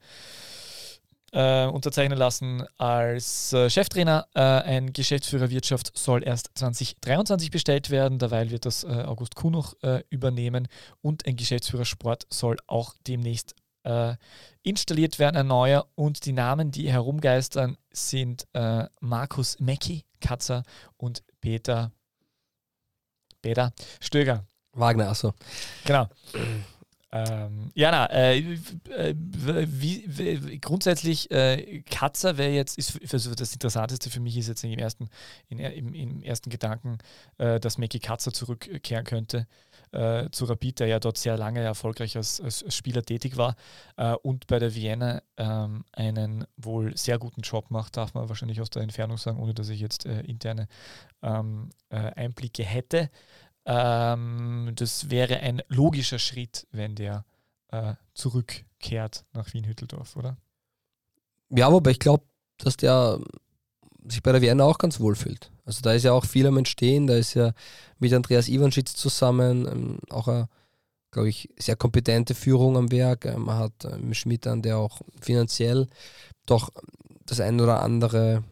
äh, 1.35 1.67
unterzeichnen 1.67 2.17
lassen 2.17 2.65
als 2.79 3.53
äh, 3.53 3.69
Cheftrainer. 3.69 4.29
Äh, 4.35 4.41
ein 4.41 4.93
Geschäftsführer 4.93 5.51
Wirtschaft 5.51 5.91
soll 5.97 6.23
erst 6.25 6.51
2023 6.55 7.51
bestellt 7.51 7.91
werden, 7.91 8.19
derweil 8.19 8.51
wird 8.51 8.65
das 8.65 8.85
äh, 8.85 9.05
August 9.05 9.35
Kuh 9.35 9.51
noch 9.51 9.75
äh, 9.83 10.05
übernehmen 10.11 10.69
und 11.03 11.27
ein 11.27 11.37
Geschäftsführer 11.37 11.85
Sport 11.85 12.27
soll 12.31 12.57
auch 12.69 12.95
demnächst 13.07 13.57
äh, 13.83 14.15
installiert 14.63 15.19
werden, 15.19 15.37
ein 15.37 15.49
neuer. 15.49 15.87
Und 15.97 16.25
die 16.25 16.33
Namen, 16.33 16.71
die 16.71 16.91
herumgeistern, 16.91 17.77
sind 17.91 18.47
Markus 19.01 19.61
Mecki, 19.61 20.05
Katzer 20.21 20.65
und 20.97 21.23
Peter, 21.41 21.93
Peter 23.43 23.73
Stöger. 24.01 24.47
Wagner, 24.73 25.11
achso. 25.11 25.35
Genau. 25.85 26.09
Ähm, 27.15 27.71
ja, 27.75 27.93
na, 27.93 28.07
äh, 28.07 28.39
äh, 28.39 29.15
wie, 29.15 30.05
wie, 30.05 30.59
grundsätzlich, 30.59 31.31
äh, 31.31 31.83
Katzer 31.83 32.39
wäre 32.39 32.51
jetzt, 32.51 32.77
ist 32.77 32.99
also 33.15 33.37
das 33.37 33.53
Interessanteste 33.53 34.11
für 34.11 34.19
mich 34.19 34.37
ist 34.37 34.49
jetzt 34.49 34.65
im 34.65 34.77
ersten, 34.77 35.09
in, 35.49 35.61
im, 35.61 35.95
im 35.95 36.23
ersten 36.23 36.51
Gedanken, 36.51 36.99
äh, 37.39 37.61
dass 37.61 37.79
Mackie 37.79 38.01
Katzer 38.01 38.33
zurückkehren 38.33 39.05
könnte 39.05 39.47
äh, 39.93 40.29
zu 40.31 40.45
Rapid, 40.47 40.81
der 40.81 40.89
ja 40.89 40.99
dort 40.99 41.17
sehr 41.17 41.37
lange 41.39 41.61
erfolgreich 41.61 42.17
als, 42.17 42.41
als 42.41 42.65
Spieler 42.75 43.03
tätig 43.03 43.37
war 43.37 43.55
äh, 43.97 44.15
und 44.15 44.49
bei 44.49 44.59
der 44.59 44.75
Vienna 44.75 45.23
ähm, 45.37 45.85
einen 45.93 46.47
wohl 46.57 46.97
sehr 46.97 47.19
guten 47.19 47.43
Job 47.43 47.71
macht, 47.71 47.97
darf 47.97 48.15
man 48.15 48.29
wahrscheinlich 48.29 48.61
aus 48.61 48.71
der 48.71 48.83
Entfernung 48.83 49.19
sagen, 49.19 49.39
ohne 49.39 49.55
dass 49.55 49.69
ich 49.69 49.79
jetzt 49.79 50.05
äh, 50.05 50.23
interne 50.23 50.67
ähm, 51.23 51.71
äh, 51.91 51.97
Einblicke 51.97 52.65
hätte. 52.65 53.09
Ähm, 53.67 54.73
das 54.75 55.11
wäre 55.11 55.39
ein 55.41 55.63
logischer 55.69 56.19
Schritt, 56.19 56.67
wenn 56.71 56.95
der 56.95 57.25
äh, 57.69 57.95
zurückkehrt 58.15 59.25
nach 59.33 59.53
Wien-Hütteldorf, 59.53 60.17
oder? 60.17 60.37
Ja, 61.51 61.73
wobei 61.73 61.93
ich 61.93 61.99
glaube, 61.99 62.25
dass 62.59 62.77
der 62.77 63.21
sich 64.07 64.23
bei 64.23 64.33
der 64.33 64.43
Vienna 64.43 64.65
auch 64.65 64.79
ganz 64.79 65.01
wohl 65.01 65.15
fühlt. 65.15 65.51
Also 65.65 65.81
da 65.81 65.93
ist 65.93 66.05
ja 66.05 66.13
auch 66.13 66.25
viel 66.25 66.47
am 66.47 66.59
Entstehen, 66.59 67.07
da 67.07 67.15
ist 67.15 67.35
ja 67.35 67.53
mit 67.99 68.13
Andreas 68.13 68.49
Ivanschitz 68.49 68.95
zusammen 68.95 69.67
ähm, 69.67 69.99
auch 70.11 70.29
eine, 70.29 70.49
glaube 71.11 71.29
ich, 71.29 71.49
sehr 71.59 71.77
kompetente 71.77 72.35
Führung 72.35 72.77
am 72.77 72.93
Werk. 72.93 73.25
Ähm, 73.25 73.45
man 73.45 73.59
hat 73.59 73.85
ähm, 73.85 74.13
Schmidt 74.13 74.47
an, 74.47 74.63
der 74.63 74.79
auch 74.79 75.01
finanziell 75.21 75.87
doch 76.45 76.71
das 77.25 77.41
ein 77.41 77.61
oder 77.61 77.83
andere 77.83 78.45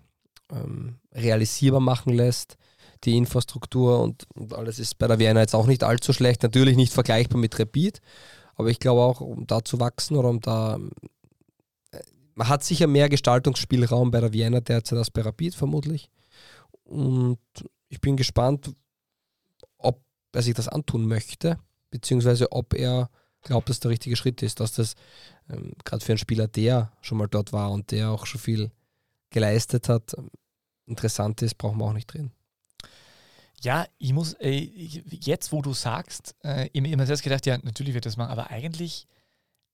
ähm, 0.50 0.98
realisierbar 1.12 1.80
machen 1.80 2.14
lässt. 2.14 2.56
Die 3.04 3.16
Infrastruktur 3.16 4.00
und, 4.00 4.24
und 4.34 4.54
alles 4.54 4.78
ist 4.78 4.98
bei 4.98 5.08
der 5.08 5.18
Vienna 5.18 5.40
jetzt 5.40 5.54
auch 5.54 5.66
nicht 5.66 5.82
allzu 5.82 6.12
schlecht. 6.12 6.42
Natürlich 6.42 6.76
nicht 6.76 6.92
vergleichbar 6.92 7.40
mit 7.40 7.58
Rapid, 7.58 8.00
aber 8.54 8.68
ich 8.68 8.78
glaube 8.78 9.00
auch, 9.00 9.20
um 9.20 9.46
da 9.46 9.64
zu 9.64 9.80
wachsen 9.80 10.16
oder 10.16 10.28
um 10.28 10.40
da 10.40 10.78
man 12.34 12.48
hat 12.48 12.64
sicher 12.64 12.86
mehr 12.86 13.08
Gestaltungsspielraum 13.08 14.10
bei 14.10 14.20
der 14.20 14.32
Vienna 14.32 14.60
derzeit 14.60 14.98
als 14.98 15.10
bei 15.10 15.22
Rapid 15.22 15.54
vermutlich. 15.54 16.10
Und 16.84 17.38
ich 17.88 18.00
bin 18.00 18.16
gespannt, 18.16 18.74
ob 19.78 20.02
er 20.32 20.42
sich 20.42 20.54
das 20.54 20.68
antun 20.68 21.06
möchte, 21.06 21.58
beziehungsweise 21.90 22.50
ob 22.52 22.74
er 22.74 23.10
glaubt, 23.42 23.68
dass 23.68 23.80
der 23.80 23.90
richtige 23.90 24.16
Schritt 24.16 24.42
ist, 24.42 24.60
dass 24.60 24.72
das 24.72 24.94
ähm, 25.50 25.72
gerade 25.84 26.04
für 26.04 26.12
einen 26.12 26.18
Spieler, 26.18 26.48
der 26.48 26.92
schon 27.00 27.18
mal 27.18 27.26
dort 27.26 27.52
war 27.52 27.70
und 27.72 27.90
der 27.90 28.10
auch 28.10 28.26
schon 28.26 28.40
viel 28.40 28.70
geleistet 29.30 29.88
hat, 29.88 30.14
ähm, 30.16 30.30
interessant 30.86 31.42
ist, 31.42 31.58
brauchen 31.58 31.78
wir 31.78 31.86
auch 31.86 31.92
nicht 31.92 32.12
drin. 32.12 32.30
Ja, 33.62 33.86
ich 33.98 34.12
muss, 34.12 34.34
äh, 34.34 34.58
jetzt 34.58 35.52
wo 35.52 35.62
du 35.62 35.72
sagst, 35.72 36.34
äh, 36.44 36.68
ich, 36.72 36.82
ich 36.82 36.92
habe 36.92 37.06
selbst 37.06 37.22
gedacht, 37.22 37.46
ja, 37.46 37.58
natürlich 37.58 37.94
wird 37.94 38.06
das 38.06 38.16
machen, 38.16 38.30
aber 38.30 38.50
eigentlich, 38.50 39.06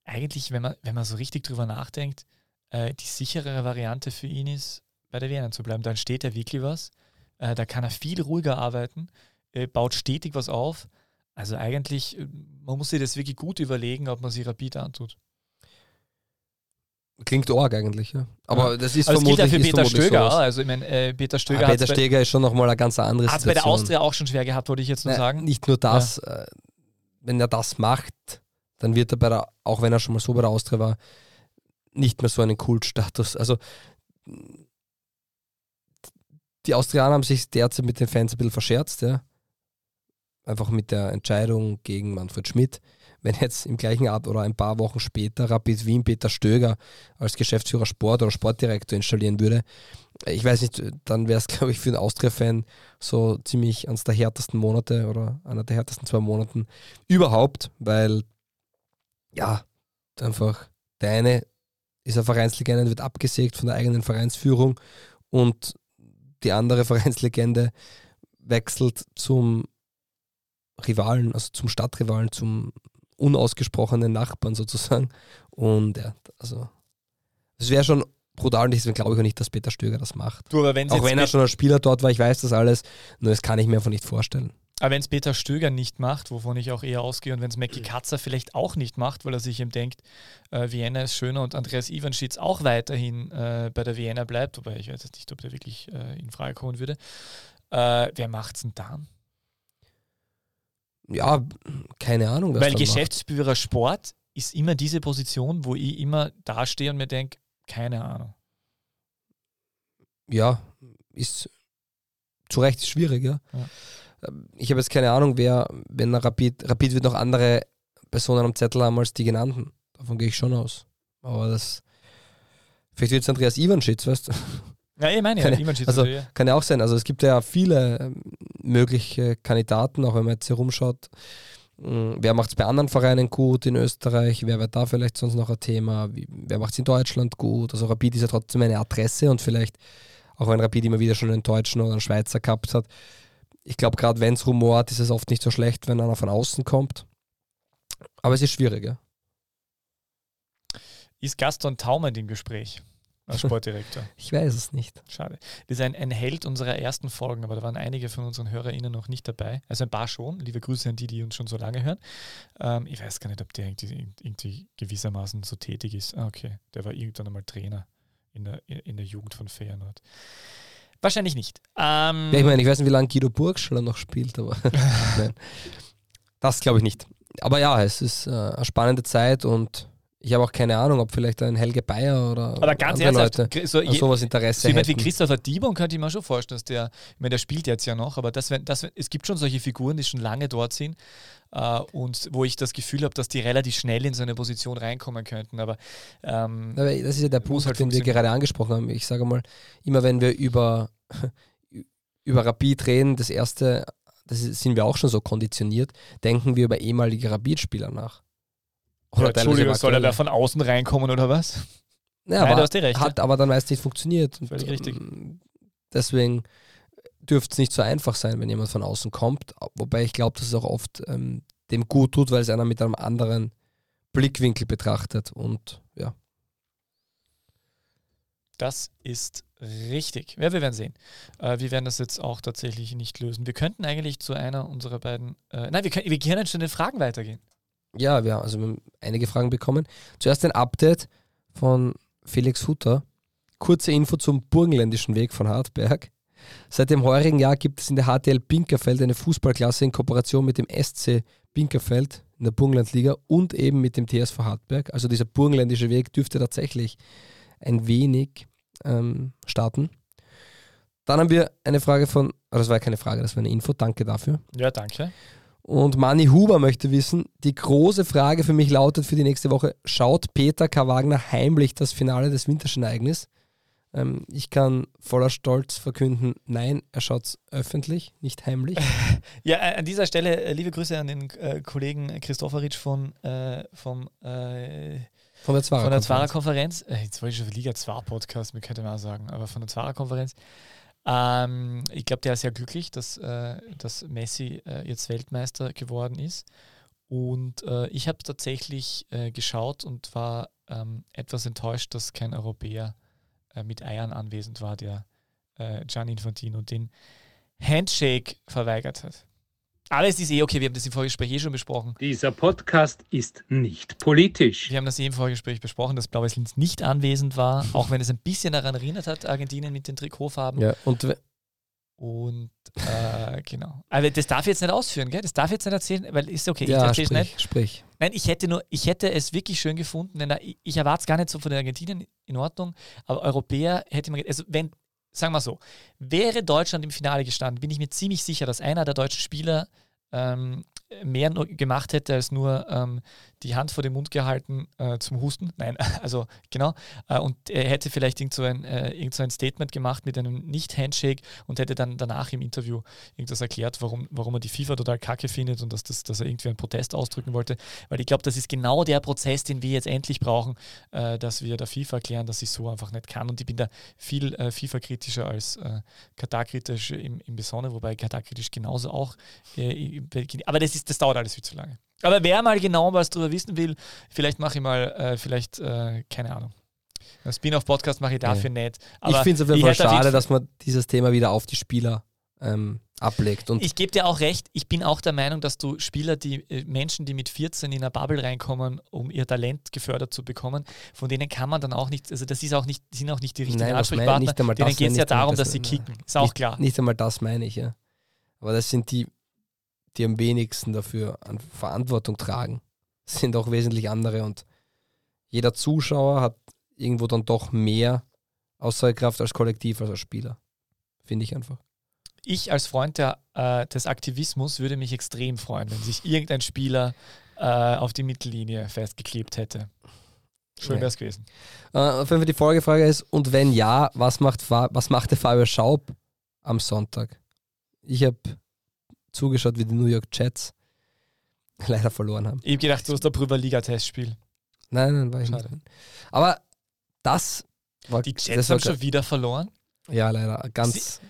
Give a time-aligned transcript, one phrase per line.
[0.05, 2.27] eigentlich, wenn man, wenn man so richtig drüber nachdenkt,
[2.71, 5.83] äh, die sicherere Variante für ihn ist, bei der Vienna zu bleiben.
[5.83, 6.91] Dann steht er wirklich was,
[7.39, 9.09] äh, da kann er viel ruhiger arbeiten,
[9.53, 10.89] äh, baut stetig was auf.
[11.35, 12.27] Also eigentlich, äh,
[12.65, 15.17] man muss sich das wirklich gut überlegen, ob man sich Rapid antut.
[17.25, 18.27] Klingt arg eigentlich, ja.
[18.47, 20.35] Aber das ist es gilt ja vermutlich, für ist Peter Stöger sowas.
[20.35, 22.99] Also, ich meine, äh, Peter Stöger Ah, hat Peter Steger ist schon nochmal eine ganz
[22.99, 23.67] andere es bei der.
[23.67, 25.45] Austria auch schon schwer gehabt, wollte ich jetzt nur Nein, sagen.
[25.45, 26.47] Nicht nur das, äh,
[27.21, 28.15] wenn er das macht,
[28.79, 30.97] dann wird er bei der, auch wenn er schon mal so bei der Austria war,
[31.93, 33.37] nicht mehr so einen Kultstatus.
[33.37, 33.59] Also
[36.67, 39.23] die Austrianer haben sich derzeit mit den Fans ein bisschen verscherzt, ja.
[40.45, 42.81] Einfach mit der Entscheidung gegen Manfred Schmidt.
[43.23, 46.77] Wenn jetzt im gleichen Abend oder ein paar Wochen später Rapid Wien Peter Stöger
[47.19, 49.63] als Geschäftsführer Sport oder Sportdirektor installieren würde,
[50.27, 52.65] ich weiß nicht, dann wäre es, glaube ich, für einen Austria-Fan
[53.01, 56.67] so ziemlich eines der härtesten Monate oder einer der härtesten zwei Monaten
[57.09, 58.23] überhaupt, weil
[59.33, 59.65] ja,
[60.21, 60.69] einfach
[61.01, 61.47] der eine
[62.05, 64.81] ist ein Vereinslegende wird abgesägt von der eigenen Vereinsführung
[65.31, 65.75] und
[66.43, 67.71] die andere Vereinslegende
[68.39, 69.65] wechselt zum
[70.87, 72.73] Rivalen, also zum Stadtrivalen, zum
[73.19, 75.11] unausgesprochenen Nachbarn sozusagen.
[75.51, 76.69] Und ja, also
[77.59, 78.05] es wäre schon
[78.37, 80.51] brutal und deswegen glaube ich auch nicht, dass Peter Stöger das macht.
[80.53, 82.83] Du, Auch wenn er schon als Spieler dort war, ich weiß das alles,
[83.19, 84.53] nur das kann ich mir einfach nicht vorstellen.
[84.81, 87.57] Aber wenn es Peter Stöger nicht macht, wovon ich auch eher ausgehe, und wenn es
[87.57, 90.03] Mackie Katzer vielleicht auch nicht macht, weil er sich eben denkt,
[90.53, 94.77] äh, Vienna ist schöner und Andreas Ivanschitz auch weiterhin äh, bei der Vienna bleibt, wobei
[94.77, 96.97] ich weiß jetzt nicht, ob der wirklich äh, in Frage kommen würde,
[97.71, 99.09] äh, wer macht's denn dann?
[101.09, 101.45] Ja,
[101.99, 102.53] keine Ahnung.
[102.55, 102.79] weil der macht.
[102.79, 108.35] Geschäftsführer Sport ist immer diese Position, wo ich immer dastehe und mir denke, keine Ahnung.
[110.31, 110.61] ja,
[111.13, 111.51] ist
[112.49, 113.41] zu Recht schwierig, ja.
[113.53, 113.69] Ja.
[114.29, 117.63] Ähm, Ich habe jetzt keine Ahnung, wer, wenn er Rapid, Rapid wird noch andere
[118.11, 119.73] Personen am Zettel haben als die genannten.
[119.95, 120.87] Davon gehe ich schon aus.
[121.23, 121.83] Aber das,
[122.95, 124.33] vielleicht wird es Andreas Ivanschitz, weißt du?
[125.01, 126.27] Ja, ich meine, ja, Ivanschitz also- ja.
[126.35, 126.81] Kann ja auch sein.
[126.81, 128.23] Also es gibt ja viele ähm,
[128.63, 131.09] mögliche Kandidaten, auch wenn man jetzt hier rumschaut.
[131.77, 134.45] Mm, Wer macht es bei anderen Vereinen gut in Österreich?
[134.45, 136.09] Wer wird da vielleicht sonst noch ein Thema?
[136.13, 137.73] Wer macht es in Deutschland gut?
[137.73, 139.77] Also Rapid ist ja trotzdem eine Adresse und vielleicht,
[140.37, 142.87] auch wenn Rapid immer wieder schon einen Deutschen oder einen Schweizer gehabt hat,
[143.63, 146.29] ich glaube, gerade wenn es rumort, ist es oft nicht so schlecht, wenn einer von
[146.31, 147.07] außen kommt.
[148.23, 148.99] Aber es ist schwierig, ja.
[151.21, 152.83] Ist Gaston Taumann im Gespräch
[153.29, 154.03] als Sportdirektor?
[154.17, 155.03] Ich weiß es nicht.
[155.09, 155.39] Schade.
[155.67, 158.91] Das ist ein, ein Held unserer ersten Folgen, aber da waren einige von unseren HörerInnen
[158.91, 159.63] noch nicht dabei.
[159.69, 160.41] Also ein paar schon.
[160.41, 161.99] Liebe Grüße an die, die uns schon so lange hören.
[162.61, 166.17] Ähm, ich weiß gar nicht, ob der irgendwie, irgendwie gewissermaßen so tätig ist.
[166.17, 166.59] Ah, okay.
[166.75, 167.87] Der war irgendwann einmal Trainer
[168.33, 170.03] in der, in der Jugend von Feyenoord.
[171.01, 171.61] Wahrscheinlich nicht.
[171.77, 174.57] Ähm, Ja, ich meine, ich weiß nicht, wie lange Guido Burgstaller noch spielt, aber.
[176.41, 177.07] Das glaube ich nicht.
[177.41, 179.89] Aber ja, es ist äh, eine spannende Zeit und
[180.21, 183.55] ich habe auch keine Ahnung, ob vielleicht ein Helge Bayer oder aber ganz andere ernsthaft,
[183.55, 185.03] Leute so, an sowas so Interesse jemand wie hätten.
[185.03, 187.95] Christopher Dibon könnte ich mir schon vorstellen, dass der, ich meine, der spielt jetzt ja
[187.95, 190.97] noch, aber das, das, es gibt schon solche Figuren, die schon lange dort sind
[191.53, 194.77] äh, und wo ich das Gefühl habe, dass die relativ schnell in so eine Position
[194.77, 195.61] reinkommen könnten.
[195.61, 195.77] Aber
[196.25, 198.91] ähm, Aber das ist ja der Punkt, halt den wir gerade angesprochen haben.
[198.91, 199.43] Ich sage mal,
[199.85, 200.91] immer wenn wir über,
[202.25, 203.87] über Rapid reden, das erste,
[204.27, 205.93] das sind wir auch schon so konditioniert,
[206.25, 208.23] denken wir über ehemalige Rapid-Spieler nach.
[209.13, 211.67] Teilweise Entschuldigung, soll er da von außen reinkommen oder was?
[212.27, 213.01] Ja, Nein, aber du hast dir recht.
[213.01, 214.41] hat aber dann meist nicht funktioniert.
[214.41, 214.97] Und, richtig.
[214.97, 215.41] ähm,
[215.93, 216.43] Deswegen
[217.21, 219.55] dürfte es nicht so einfach sein, wenn jemand von außen kommt.
[219.75, 222.81] Wobei ich glaube, dass es auch oft ähm, dem gut tut, weil es einer mit
[222.83, 223.53] einem anderen
[224.13, 225.33] Blickwinkel betrachtet.
[225.33, 226.15] Und ja,
[228.59, 230.37] Das ist richtig.
[230.39, 230.95] Ja, wir werden sehen.
[231.39, 233.47] Äh, wir werden das jetzt auch tatsächlich nicht lösen.
[233.47, 235.37] Wir könnten eigentlich zu einer unserer beiden.
[235.51, 237.41] Äh, nein, wir können, wir können schon den Fragen weitergehen.
[237.97, 239.87] Ja, wir, also wir haben einige Fragen bekommen.
[240.19, 241.09] Zuerst ein Update
[241.55, 243.03] von Felix Hutter.
[243.59, 246.11] Kurze Info zum burgenländischen Weg von Hartberg.
[246.69, 250.59] Seit dem heurigen Jahr gibt es in der HTL Binkerfeld eine Fußballklasse in Kooperation mit
[250.59, 251.25] dem SC
[251.55, 254.95] Binkerfeld in der Burgenlandliga und eben mit dem TSV Hartberg.
[254.95, 256.97] Also dieser burgenländische Weg dürfte tatsächlich
[257.61, 258.47] ein wenig
[258.85, 259.91] ähm, starten.
[261.05, 263.73] Dann haben wir eine Frage von, oh, das war keine Frage, das war eine Info,
[263.73, 264.41] danke dafür.
[264.55, 265.11] Ja, danke.
[265.69, 269.77] Und Manni Huber möchte wissen, die große Frage für mich lautet für die nächste Woche,
[269.85, 270.89] schaut Peter K.
[270.89, 273.29] Wagner heimlich das Finale des Winterschen Ereignis?
[273.93, 278.79] Ähm, ich kann voller Stolz verkünden, nein, er schaut es öffentlich, nicht heimlich.
[279.45, 283.65] Ja, äh, an dieser Stelle äh, liebe Grüße an den äh, Kollegen Christopheritsch von, äh,
[283.75, 285.01] vom, äh,
[285.43, 286.81] Von der Zwarer-Konferenz.
[286.89, 289.61] Äh, jetzt wollte ich schon Liga 2 Podcast, mir könnte man auch sagen, aber von
[289.61, 290.35] der Zwarer-Konferenz.
[291.07, 296.19] Ähm, ich glaube, der ist ja glücklich, dass, äh, dass Messi äh, jetzt Weltmeister geworden
[296.19, 296.47] ist.
[297.09, 302.95] Und äh, ich habe tatsächlich äh, geschaut und war ähm, etwas enttäuscht, dass kein Europäer
[303.55, 305.07] äh, mit Eiern anwesend war, der
[305.57, 306.91] äh, Gian Infantino den
[307.61, 309.28] Handshake verweigert hat.
[309.91, 311.95] Alles ist eh okay, wir haben das im Vorgespräch eh schon besprochen.
[311.99, 314.71] Dieser Podcast ist nicht politisch.
[314.71, 318.01] Wir haben das eh im Vorgespräch besprochen, dass Blaues Linz nicht anwesend war, auch wenn
[318.01, 320.61] es ein bisschen daran erinnert hat, Argentinien mit den Trikotfarben.
[320.61, 321.07] Ja, und
[321.97, 323.83] Und äh, genau.
[323.89, 325.21] Aber das darf ich jetzt nicht ausführen, gell?
[325.21, 327.41] Das darf ich jetzt nicht erzählen, weil ist okay, ich ja, erzähle es nicht.
[327.41, 327.85] sprich.
[327.99, 331.01] Nein, ich hätte nur, ich hätte es wirklich schön gefunden, denn da, ich, ich erwarte
[331.01, 332.75] es gar nicht so von den Argentinien in Ordnung,
[333.07, 334.71] aber Europäer hätte man, also wenn,
[335.13, 335.59] sagen wir so,
[335.99, 339.69] wäre Deutschland im Finale gestanden, bin ich mir ziemlich sicher, dass einer der deutschen Spieler
[340.13, 340.65] ähm,
[341.05, 343.01] mehr gemacht hätte, als nur ähm,
[343.43, 345.53] die Hand vor den Mund gehalten äh, zum Husten.
[345.57, 346.75] Nein, also genau.
[347.09, 350.19] Äh, und er hätte vielleicht irgend so, ein, äh, irgend so ein Statement gemacht mit
[350.19, 352.83] einem Nicht-Handshake und hätte dann danach im Interview
[353.17, 356.27] irgendwas erklärt, warum, warum er die FIFA total kacke findet und dass, das, dass er
[356.27, 357.57] irgendwie einen Protest ausdrücken wollte.
[357.89, 360.55] Weil ich glaube, das ist genau der Prozess, den wir jetzt endlich brauchen,
[360.91, 363.29] äh, dass wir der FIFA erklären, dass sie so einfach nicht kann.
[363.31, 365.81] Und ich bin da viel äh, FIFA-kritischer als äh,
[366.17, 369.17] Katar-kritisch im, im Besonderen, wobei Katar-kritisch genauso auch.
[370.47, 371.79] Aber das, ist, das dauert alles viel zu lange.
[372.03, 373.75] Aber wer mal genau was darüber wissen will,
[374.11, 376.53] vielleicht mache ich mal, äh, vielleicht, äh, keine Ahnung.
[377.25, 378.63] Ein Spin-off-Podcast mache ich dafür Ja.
[378.65, 378.79] nicht.
[379.09, 382.05] Ich finde es auf jeden Fall schade, dass man dieses Thema wieder auf die Spieler
[382.41, 383.51] ähm, ablegt.
[383.51, 386.49] Und Ich gebe dir auch recht, ich bin auch der Meinung, dass du Spieler, die
[386.51, 390.65] äh, Menschen, die mit 14 in eine Bubble reinkommen, um ihr Talent gefördert zu bekommen,
[390.95, 393.39] von denen kann man dann auch nicht, also das ist auch nicht, sind auch nicht
[393.39, 395.97] die richtigen Nein, Ansprechpartner, nicht einmal denen geht es ja darum, das, dass sie kicken.
[396.07, 396.59] Ist auch nicht, klar.
[396.61, 397.75] Nicht einmal das meine ich, ja.
[398.41, 399.07] Aber das sind die,
[399.97, 402.61] die am wenigsten dafür an Verantwortung tragen.
[403.07, 404.45] Sind auch wesentlich andere und
[405.31, 406.37] jeder Zuschauer hat
[406.77, 408.03] irgendwo dann doch mehr
[408.59, 410.39] Aussagekraft als Kollektiv, als als Spieler.
[411.05, 411.59] Finde ich einfach.
[412.25, 416.95] Ich als Freund der, äh, des Aktivismus würde mich extrem freuen, wenn sich irgendein Spieler
[417.37, 419.69] äh, auf die Mittellinie festgeklebt hätte.
[420.61, 421.25] Schön wäre es gewesen.
[421.73, 425.47] Äh, auf jeden Fall die Folgefrage ist, und wenn ja, was, macht, was machte Fabio
[425.47, 425.93] Schaub
[426.43, 427.21] am Sonntag?
[427.83, 428.19] Ich habe
[429.19, 430.55] zugeschaut, wie die New York Jets
[431.67, 432.41] leider verloren haben.
[432.43, 434.17] Ich habe gedacht, du hast ein Prüfer-Liga-Testspiel.
[434.71, 435.49] Nein, nein, war ich Schade.
[435.51, 435.63] nicht.
[436.11, 436.39] Aber
[437.03, 437.45] das
[437.89, 439.51] war, Die das Jets haben schon wieder verloren.
[439.91, 440.37] Ja, leider.
[440.53, 441.01] Ganz,